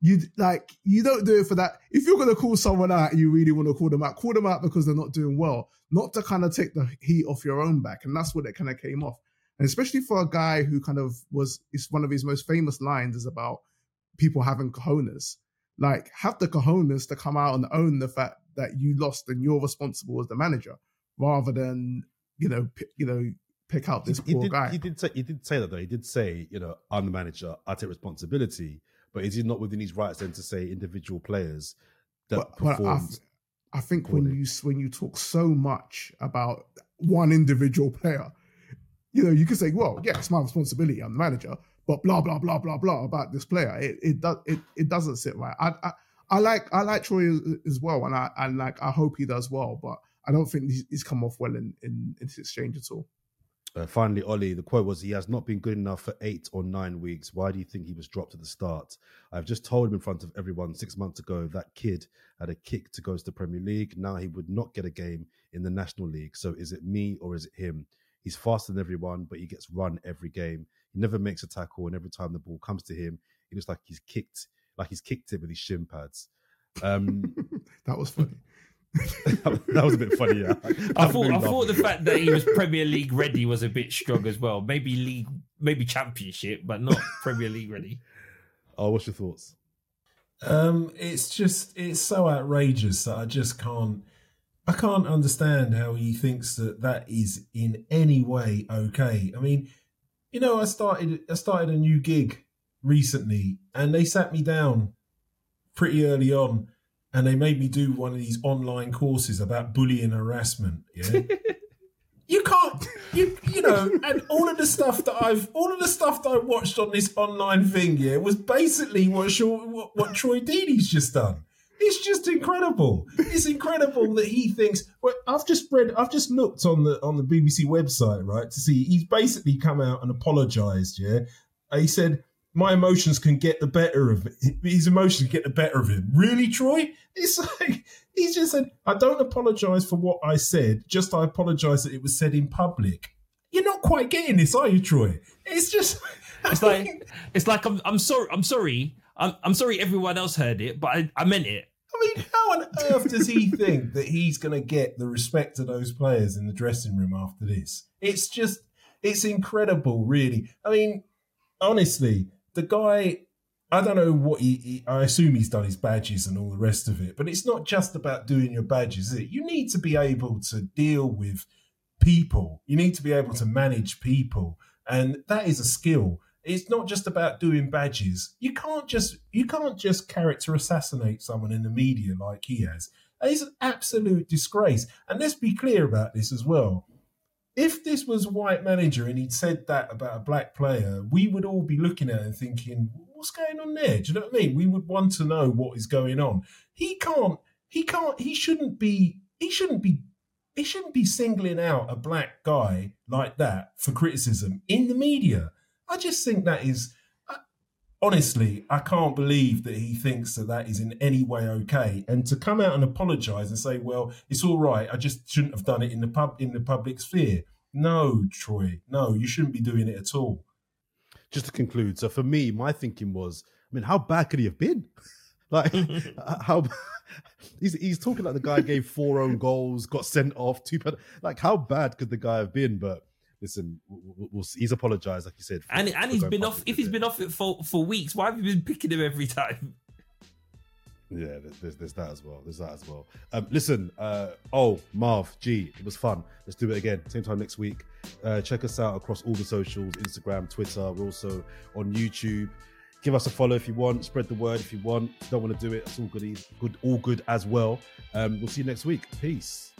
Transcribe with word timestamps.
you 0.01 0.19
like 0.37 0.71
you 0.83 1.03
don't 1.03 1.25
do 1.25 1.39
it 1.39 1.47
for 1.47 1.55
that. 1.55 1.79
If 1.91 2.05
you're 2.05 2.17
gonna 2.17 2.35
call 2.35 2.55
someone 2.55 2.91
out, 2.91 3.17
you 3.17 3.29
really 3.29 3.51
want 3.51 3.67
to 3.67 3.73
call 3.73 3.89
them 3.89 4.03
out. 4.03 4.15
Call 4.15 4.33
them 4.33 4.45
out 4.45 4.61
because 4.61 4.85
they're 4.85 4.95
not 4.95 5.11
doing 5.11 5.37
well, 5.37 5.69
not 5.91 6.13
to 6.13 6.23
kind 6.23 6.45
of 6.45 6.55
take 6.55 6.73
the 6.73 6.89
heat 7.01 7.25
off 7.25 7.43
your 7.43 7.61
own 7.61 7.81
back. 7.81 8.05
And 8.05 8.15
that's 8.15 8.33
what 8.33 8.45
it 8.45 8.55
kind 8.55 8.69
of 8.69 8.81
came 8.81 9.03
off. 9.03 9.17
And 9.57 9.65
especially 9.65 9.99
for 9.99 10.21
a 10.21 10.29
guy 10.29 10.63
who 10.63 10.79
kind 10.79 10.97
of 10.97 11.15
was, 11.31 11.59
it's 11.73 11.91
one 11.91 12.05
of 12.05 12.09
his 12.09 12.23
most 12.23 12.47
famous 12.47 12.79
lines 12.79 13.17
is 13.17 13.25
about 13.25 13.59
people 14.17 14.41
having 14.41 14.71
cojones. 14.71 15.35
like 15.77 16.09
have 16.15 16.39
the 16.39 16.47
cojones 16.47 17.07
to 17.09 17.15
come 17.17 17.35
out 17.35 17.55
and 17.55 17.65
own 17.73 17.99
the 17.99 18.07
fact 18.07 18.35
that 18.55 18.77
you 18.77 18.95
lost 18.97 19.29
and 19.29 19.41
you're 19.41 19.61
responsible 19.61 20.19
as 20.21 20.27
the 20.27 20.35
manager, 20.35 20.77
rather 21.17 21.51
than 21.51 22.03
you 22.37 22.49
know 22.49 22.67
p- 22.75 22.85
you 22.97 23.05
know 23.05 23.31
pick 23.67 23.87
out 23.87 24.05
this 24.05 24.19
he 24.25 24.33
poor 24.33 24.43
did, 24.43 24.51
guy. 24.51 24.69
He 24.69 24.77
did 24.77 24.99
say 24.99 25.09
he 25.13 25.23
did 25.23 25.45
say 25.45 25.59
that 25.59 25.69
though. 25.71 25.77
He 25.77 25.85
did 25.85 26.05
say, 26.05 26.47
you 26.49 26.59
know, 26.59 26.75
I'm 26.91 27.05
the 27.05 27.11
manager. 27.11 27.55
I 27.65 27.75
take 27.75 27.89
responsibility. 27.89 28.81
But 29.13 29.25
is 29.25 29.35
he 29.35 29.43
not 29.43 29.59
within 29.59 29.79
his 29.79 29.95
rights 29.95 30.19
then 30.19 30.31
to 30.33 30.41
say 30.43 30.67
individual 30.67 31.19
players 31.19 31.75
that 32.29 32.37
but, 32.37 32.57
but 32.59 32.67
I, 32.67 32.75
performed? 32.75 33.19
I 33.73 33.81
think 33.81 34.09
when 34.09 34.25
you 34.25 34.45
when 34.63 34.79
you 34.79 34.89
talk 34.89 35.17
so 35.17 35.47
much 35.47 36.11
about 36.19 36.67
one 36.97 37.31
individual 37.31 37.91
player, 37.91 38.31
you 39.13 39.23
know, 39.23 39.31
you 39.31 39.45
can 39.45 39.55
say, 39.55 39.71
well, 39.71 39.99
yeah, 40.03 40.17
it's 40.17 40.31
my 40.31 40.39
responsibility. 40.39 41.01
I'm 41.01 41.13
the 41.13 41.19
manager, 41.19 41.55
but 41.87 42.01
blah 42.03 42.21
blah 42.21 42.39
blah 42.39 42.59
blah 42.59 42.77
blah 42.77 43.03
about 43.03 43.31
this 43.31 43.45
player. 43.45 43.77
It 43.79 43.97
it 44.01 44.21
does 44.21 44.37
it, 44.45 44.59
it 44.75 44.89
doesn't 44.89 45.17
sit 45.17 45.35
right. 45.35 45.55
I, 45.59 45.73
I 45.83 45.91
I 46.29 46.39
like 46.39 46.67
I 46.73 46.81
like 46.81 47.03
Troy 47.03 47.29
as, 47.65 47.79
well, 47.81 48.05
and 48.05 48.15
I 48.15 48.29
and 48.37 48.57
like 48.57 48.81
I 48.81 48.91
hope 48.91 49.15
he 49.17 49.25
does 49.25 49.49
well, 49.49 49.79
but 49.81 49.97
I 50.27 50.31
don't 50.31 50.45
think 50.45 50.65
he's, 50.65 50.85
he's 50.89 51.03
come 51.03 51.23
off 51.23 51.37
well 51.39 51.55
in, 51.55 51.73
in 51.81 52.15
in 52.21 52.27
this 52.27 52.37
exchange 52.37 52.77
at 52.77 52.91
all. 52.91 53.07
Uh, 53.75 53.85
finally, 53.85 54.23
Ollie, 54.23 54.53
the 54.53 54.63
quote 54.63 54.85
was, 54.85 55.01
He 55.01 55.11
has 55.11 55.29
not 55.29 55.45
been 55.45 55.59
good 55.59 55.77
enough 55.77 56.01
for 56.01 56.15
eight 56.21 56.49
or 56.51 56.63
nine 56.63 56.99
weeks. 56.99 57.33
Why 57.33 57.51
do 57.51 57.59
you 57.59 57.65
think 57.65 57.85
he 57.85 57.93
was 57.93 58.07
dropped 58.07 58.33
at 58.33 58.39
the 58.39 58.45
start? 58.45 58.97
I've 59.31 59.45
just 59.45 59.63
told 59.63 59.87
him 59.87 59.93
in 59.93 59.99
front 59.99 60.23
of 60.23 60.31
everyone 60.37 60.73
six 60.73 60.97
months 60.97 61.19
ago 61.19 61.47
that 61.53 61.73
kid 61.75 62.07
had 62.39 62.49
a 62.49 62.55
kick 62.55 62.91
to 62.93 63.01
go 63.01 63.15
to 63.15 63.23
the 63.23 63.31
Premier 63.31 63.59
League. 63.59 63.93
Now 63.95 64.15
he 64.15 64.27
would 64.27 64.49
not 64.49 64.73
get 64.73 64.85
a 64.85 64.89
game 64.89 65.27
in 65.53 65.61
the 65.61 65.69
National 65.69 66.07
League. 66.07 66.35
So 66.35 66.55
is 66.57 66.71
it 66.71 66.83
me 66.83 67.17
or 67.21 67.35
is 67.35 67.45
it 67.45 67.53
him? 67.55 67.85
He's 68.23 68.35
faster 68.35 68.73
than 68.73 68.79
everyone, 68.79 69.25
but 69.29 69.39
he 69.39 69.45
gets 69.45 69.69
run 69.69 69.99
every 70.03 70.29
game. 70.29 70.65
He 70.93 70.99
never 70.99 71.19
makes 71.19 71.43
a 71.43 71.47
tackle, 71.47 71.85
and 71.87 71.95
every 71.95 72.09
time 72.09 72.33
the 72.33 72.39
ball 72.39 72.57
comes 72.59 72.83
to 72.83 72.95
him, 72.95 73.19
he 73.49 73.55
looks 73.55 73.69
like 73.69 73.79
he's 73.83 73.99
kicked, 73.99 74.47
like 74.79 74.89
he's 74.89 75.01
kicked 75.01 75.33
it 75.33 75.41
with 75.41 75.49
his 75.49 75.59
shin 75.59 75.85
pads. 75.85 76.29
Um, 76.81 77.35
that 77.85 77.97
was 77.97 78.09
funny. 78.09 78.37
that 78.95 79.83
was 79.83 79.93
a 79.93 79.97
bit 79.97 80.13
funny. 80.13 80.41
Yeah. 80.41 80.53
I 80.63 81.05
I'm 81.05 81.11
thought 81.11 81.31
I 81.31 81.39
thought 81.39 81.67
the 81.67 81.75
fact 81.75 82.05
that 82.05 82.17
he 82.17 82.31
was 82.31 82.43
Premier 82.43 82.85
League 82.85 83.13
ready 83.13 83.45
was 83.45 83.61
a 83.61 83.69
bit 83.69 83.91
strong 83.91 84.25
as 84.25 84.39
well. 84.39 84.61
Maybe 84.61 84.95
league, 84.95 85.27
maybe 85.59 85.85
Championship, 85.85 86.61
but 86.65 86.81
not 86.81 86.97
Premier 87.21 87.49
League 87.49 87.71
ready. 87.71 87.99
Oh, 88.77 88.89
what's 88.89 89.05
your 89.05 89.13
thoughts? 89.13 89.55
Um, 90.41 90.91
it's 90.95 91.29
just 91.29 91.77
it's 91.77 91.99
so 91.99 92.27
outrageous 92.27 93.03
that 93.03 93.17
I 93.17 93.25
just 93.25 93.59
can't 93.59 94.03
I 94.65 94.71
can't 94.71 95.05
understand 95.05 95.75
how 95.75 95.93
he 95.93 96.13
thinks 96.13 96.55
that 96.55 96.81
that 96.81 97.09
is 97.09 97.45
in 97.53 97.85
any 97.91 98.23
way 98.23 98.65
okay. 98.71 99.33
I 99.37 99.39
mean, 99.39 99.69
you 100.31 100.39
know, 100.39 100.61
I 100.61 100.65
started 100.65 101.19
I 101.29 101.33
started 101.35 101.69
a 101.69 101.77
new 101.77 101.99
gig 101.99 102.43
recently, 102.83 103.57
and 103.73 103.93
they 103.93 104.05
sat 104.05 104.31
me 104.31 104.41
down 104.41 104.93
pretty 105.75 106.05
early 106.05 106.33
on, 106.33 106.67
and 107.13 107.25
they 107.25 107.35
made 107.35 107.59
me 107.59 107.67
do 107.67 107.91
one 107.91 108.13
of 108.13 108.19
these 108.19 108.39
online 108.43 108.91
courses 108.91 109.39
about 109.39 109.73
bullying 109.73 110.05
and 110.05 110.13
harassment. 110.13 110.83
Yeah. 110.95 111.21
You 112.29 112.43
can't, 112.43 112.87
you 113.11 113.35
you 113.51 113.63
know, 113.63 113.89
and 114.03 114.21
all 114.29 114.49
of 114.49 114.57
the 114.57 114.67
stuff 114.67 115.03
that 115.05 115.15
I've, 115.19 115.49
all 115.55 115.73
of 115.73 115.79
the 115.79 115.87
stuff 115.87 116.21
that 116.21 116.29
I 116.29 116.37
watched 116.37 116.77
on 116.77 116.91
this 116.91 117.11
online 117.15 117.65
thing, 117.65 117.97
yeah, 117.97 118.17
was 118.17 118.35
basically 118.35 119.07
what 119.07 119.31
what, 119.39 119.97
what 119.97 120.13
Troy 120.13 120.39
Deeney's 120.39 120.87
just 120.87 121.15
done. 121.15 121.43
It's 121.79 122.05
just 122.05 122.27
incredible. 122.27 123.07
It's 123.17 123.47
incredible 123.47 124.13
that 124.13 124.27
he 124.27 124.49
thinks. 124.49 124.83
Well, 125.01 125.15
I've 125.25 125.47
just 125.47 125.71
read, 125.71 125.91
I've 125.97 126.11
just 126.11 126.29
looked 126.29 126.65
on 126.65 126.83
the 126.83 127.01
on 127.01 127.17
the 127.17 127.23
BBC 127.23 127.65
website, 127.65 128.23
right, 128.23 128.51
to 128.51 128.59
see 128.59 128.83
he's 128.83 129.05
basically 129.05 129.57
come 129.57 129.81
out 129.81 130.03
and 130.03 130.11
apologised. 130.11 130.99
Yeah, 130.99 131.21
he 131.73 131.87
said 131.87 132.23
my 132.53 132.73
emotions 132.73 133.19
can 133.19 133.37
get 133.37 133.59
the 133.59 133.67
better 133.67 134.11
of 134.11 134.27
his 134.63 134.87
emotions 134.87 135.29
get 135.29 135.43
the 135.43 135.49
better 135.49 135.79
of 135.79 135.89
him. 135.89 136.11
Really, 136.13 136.47
Troy? 136.47 136.91
It's 137.15 137.37
like 137.59 137.85
he 138.15 138.33
just 138.33 138.51
said, 138.51 138.71
I 138.85 138.95
don't 138.95 139.21
apologise 139.21 139.85
for 139.85 139.97
what 139.97 140.19
I 140.23 140.37
said, 140.37 140.83
just 140.87 141.13
I 141.13 141.23
apologise 141.23 141.83
that 141.83 141.93
it 141.93 142.01
was 142.01 142.17
said 142.17 142.33
in 142.33 142.47
public. 142.47 143.09
You're 143.51 143.63
not 143.63 143.81
quite 143.81 144.09
getting 144.09 144.37
this, 144.37 144.53
are 144.53 144.67
you, 144.67 144.79
Troy? 144.79 145.19
It's 145.45 145.71
just 145.71 146.01
It's 146.45 146.63
like 146.63 147.09
it's 147.33 147.47
like 147.47 147.65
I'm 147.65 147.81
I'm 147.85 147.99
sorry 147.99 148.27
I'm 148.31 148.43
sorry 148.43 148.95
I'm 149.17 149.33
I'm 149.43 149.53
sorry 149.53 149.79
everyone 149.79 150.17
else 150.17 150.35
heard 150.35 150.61
it, 150.61 150.79
but 150.79 150.87
I, 150.87 151.11
I 151.15 151.25
meant 151.25 151.47
it. 151.47 151.65
I 151.93 152.13
mean, 152.15 152.25
how 152.31 152.51
on 152.51 152.67
earth 152.91 153.09
does 153.09 153.27
he 153.27 153.49
think 153.57 153.93
that 153.93 154.07
he's 154.07 154.37
going 154.37 154.59
to 154.59 154.65
get 154.65 154.97
the 154.97 155.07
respect 155.07 155.59
of 155.59 155.67
those 155.67 155.91
players 155.91 156.37
in 156.37 156.47
the 156.47 156.53
dressing 156.53 156.95
room 156.95 157.13
after 157.13 157.45
this? 157.45 157.87
It's 157.99 158.29
just, 158.29 158.59
it's 159.03 159.25
incredible, 159.25 160.05
really. 160.05 160.49
I 160.63 160.69
mean, 160.69 161.03
honestly, 161.59 162.27
the 162.53 162.61
guy, 162.63 163.21
I 163.71 163.81
don't 163.81 163.95
know 163.95 164.11
what 164.11 164.41
he, 164.41 164.55
he- 164.55 164.83
I 164.87 165.03
assume 165.03 165.35
he's 165.35 165.49
done 165.49 165.63
his 165.65 165.77
badges 165.77 166.27
and 166.27 166.37
all 166.37 166.49
the 166.49 166.57
rest 166.57 166.87
of 166.87 167.01
it, 167.01 167.15
but 167.17 167.27
it's 167.29 167.45
not 167.45 167.65
just 167.65 167.95
about 167.95 168.27
doing 168.27 168.51
your 168.51 168.63
badges, 168.63 169.11
is 169.11 169.19
it? 169.19 169.29
You 169.29 169.45
need 169.45 169.69
to 169.69 169.77
be 169.77 169.95
able 169.95 170.39
to 170.49 170.61
deal 170.61 171.07
with 171.07 171.45
people, 172.01 172.61
you 172.65 172.77
need 172.77 172.95
to 172.95 173.03
be 173.03 173.11
able 173.13 173.33
to 173.35 173.45
manage 173.45 173.99
people, 173.99 174.57
and 174.87 175.17
that 175.27 175.47
is 175.47 175.59
a 175.59 175.65
skill. 175.65 176.19
It's 176.43 176.69
not 176.69 176.87
just 176.87 177.05
about 177.05 177.39
doing 177.39 177.69
badges. 177.69 178.35
You 178.39 178.53
can't 178.53 178.87
just 178.87 179.17
you 179.31 179.45
can't 179.45 179.77
just 179.77 180.07
character 180.07 180.55
assassinate 180.55 181.21
someone 181.21 181.51
in 181.51 181.63
the 181.63 181.69
media 181.69 182.13
like 182.19 182.45
he 182.45 182.63
has. 182.63 182.89
It's 183.21 183.41
an 183.41 183.53
absolute 183.59 184.29
disgrace. 184.29 184.87
And 185.09 185.19
let's 185.19 185.35
be 185.35 185.53
clear 185.53 185.83
about 185.83 186.13
this 186.13 186.31
as 186.31 186.45
well. 186.45 186.87
If 187.59 187.83
this 187.83 188.05
was 188.05 188.25
a 188.25 188.29
white 188.29 188.63
manager 188.63 189.05
and 189.05 189.19
he'd 189.19 189.33
said 189.33 189.67
that 189.67 189.91
about 189.91 190.15
a 190.15 190.21
black 190.21 190.55
player, 190.55 191.03
we 191.11 191.27
would 191.27 191.43
all 191.43 191.61
be 191.61 191.77
looking 191.77 192.09
at 192.09 192.21
it 192.21 192.25
and 192.25 192.33
thinking, 192.33 192.89
what's 192.93 193.31
going 193.31 193.59
on 193.59 193.73
there? 193.73 193.97
Do 193.97 194.03
you 194.07 194.13
know 194.13 194.27
what 194.27 194.33
I 194.33 194.45
mean? 194.45 194.55
We 194.55 194.65
would 194.65 194.87
want 194.87 195.11
to 195.15 195.25
know 195.25 195.49
what 195.49 195.75
is 195.77 195.85
going 195.85 196.21
on. 196.21 196.43
He 196.71 196.95
can't, 196.95 197.37
he 197.67 197.83
can't, 197.83 198.17
he 198.17 198.33
shouldn't 198.33 198.79
be, 198.79 199.19
he 199.41 199.51
shouldn't 199.51 199.83
be, 199.83 200.03
he 200.55 200.63
shouldn't 200.63 200.93
be 200.93 201.03
singling 201.03 201.59
out 201.59 201.91
a 201.91 201.97
black 201.97 202.43
guy 202.45 202.93
like 203.09 203.35
that 203.39 203.73
for 203.75 203.91
criticism 203.91 204.61
in 204.69 204.87
the 204.87 204.95
media. 204.95 205.51
I 205.89 205.97
just 205.97 206.23
think 206.23 206.45
that 206.45 206.63
is, 206.63 206.93
honestly, 208.01 208.65
I 208.69 208.79
can't 208.79 209.15
believe 209.15 209.63
that 209.63 209.75
he 209.77 209.95
thinks 209.95 210.35
that 210.35 210.47
that 210.47 210.67
is 210.69 210.79
in 210.79 210.93
any 211.01 211.23
way 211.23 211.41
okay. 211.47 212.03
And 212.07 212.25
to 212.27 212.35
come 212.35 212.61
out 212.61 212.73
and 212.73 212.83
apologise 212.83 213.49
and 213.49 213.57
say, 213.59 213.77
"Well, 213.77 214.11
it's 214.29 214.43
all 214.43 214.57
right. 214.59 214.89
I 214.91 214.97
just 214.97 215.29
shouldn't 215.29 215.53
have 215.53 215.65
done 215.65 215.81
it 215.81 215.91
in 215.91 215.99
the 216.01 216.07
pub 216.07 216.35
in 216.39 216.51
the 216.51 216.59
public 216.61 216.99
sphere." 216.99 217.43
No, 217.73 218.23
Troy. 218.31 218.81
No, 218.89 219.13
you 219.13 219.27
shouldn't 219.27 219.53
be 219.53 219.59
doing 219.61 219.87
it 219.87 219.97
at 219.97 220.15
all. 220.15 220.43
just 221.31 221.45
to 221.45 221.51
conclude, 221.51 221.99
so 221.99 222.09
for 222.09 222.23
me, 222.23 222.49
my 222.51 222.71
thinking 222.71 223.13
was, 223.13 223.43
I 223.71 223.75
mean, 223.75 223.83
how 223.83 223.99
bad 223.99 224.29
could 224.29 224.39
he 224.39 224.45
have 224.45 224.57
been? 224.57 224.85
like, 225.51 225.71
how 226.41 226.63
he's 227.59 227.73
he's 227.73 227.99
talking 227.99 228.25
like 228.25 228.33
the 228.33 228.39
guy 228.39 228.61
gave 228.61 228.87
four 228.87 229.19
own 229.21 229.37
goals, 229.37 229.85
got 229.85 230.05
sent 230.05 230.33
off, 230.35 230.63
two. 230.63 230.79
pen- 230.79 230.95
Like, 231.21 231.39
how 231.39 231.57
bad 231.57 231.97
could 231.97 232.09
the 232.09 232.17
guy 232.17 232.37
have 232.37 232.53
been? 232.53 232.77
But 232.79 233.05
listen, 233.41 233.79
we'll, 233.87 234.29
we'll 234.31 234.45
he's 234.57 234.71
apologized, 234.71 235.25
like 235.25 235.35
you 235.37 235.43
said, 235.43 235.63
for- 235.63 235.73
And 235.73 235.89
and 235.89 236.11
he's 236.11 236.23
been 236.23 236.43
off. 236.43 236.61
If 236.65 236.75
he's 236.77 236.87
it. 236.87 236.91
been 236.91 237.03
off 237.03 237.19
it 237.19 237.31
for 237.31 237.63
for 237.63 237.83
weeks, 237.85 238.15
why 238.15 238.25
have 238.25 238.37
you 238.37 238.43
been 238.55 238.61
picking 238.63 238.91
him 238.91 239.01
every 239.01 239.27
time? 239.27 239.75
Yeah, 241.11 241.39
there's, 241.61 241.75
there's 241.75 241.93
that 241.93 242.11
as 242.11 242.23
well. 242.23 242.41
There's 242.43 242.59
that 242.59 242.71
as 242.71 242.87
well. 242.87 243.07
Um, 243.33 243.47
listen, 243.49 243.89
uh, 243.97 244.27
oh, 244.53 244.79
Marv, 244.93 245.35
G, 245.39 245.73
it 245.79 245.83
was 245.83 245.95
fun. 245.97 246.23
Let's 246.45 246.55
do 246.55 246.69
it 246.69 246.77
again. 246.77 247.01
Same 247.09 247.23
time 247.23 247.39
next 247.39 247.57
week. 247.57 247.83
Uh, 248.23 248.41
check 248.41 248.63
us 248.63 248.79
out 248.79 248.95
across 248.95 249.23
all 249.23 249.33
the 249.33 249.43
socials 249.43 249.93
Instagram, 249.93 250.47
Twitter. 250.47 250.91
We're 250.91 251.05
also 251.05 251.43
on 251.75 251.91
YouTube. 251.95 252.49
Give 253.01 253.15
us 253.15 253.25
a 253.25 253.31
follow 253.31 253.55
if 253.55 253.67
you 253.67 253.73
want. 253.73 254.05
Spread 254.05 254.27
the 254.27 254.35
word 254.35 254.59
if 254.59 254.71
you 254.71 254.77
want. 254.83 255.09
If 255.19 255.27
you 255.27 255.31
don't 255.39 255.41
want 255.49 255.59
to 255.59 255.67
do 255.67 255.73
it, 255.73 255.79
it's 255.87 255.97
all 255.97 256.05
good. 256.07 256.45
Good, 256.59 256.77
all 256.83 256.99
good 256.99 257.23
as 257.27 257.47
well. 257.47 257.79
Um, 258.13 258.37
we'll 258.39 258.47
see 258.49 258.61
you 258.61 258.67
next 258.67 258.85
week. 258.85 259.07
Peace. 259.19 259.71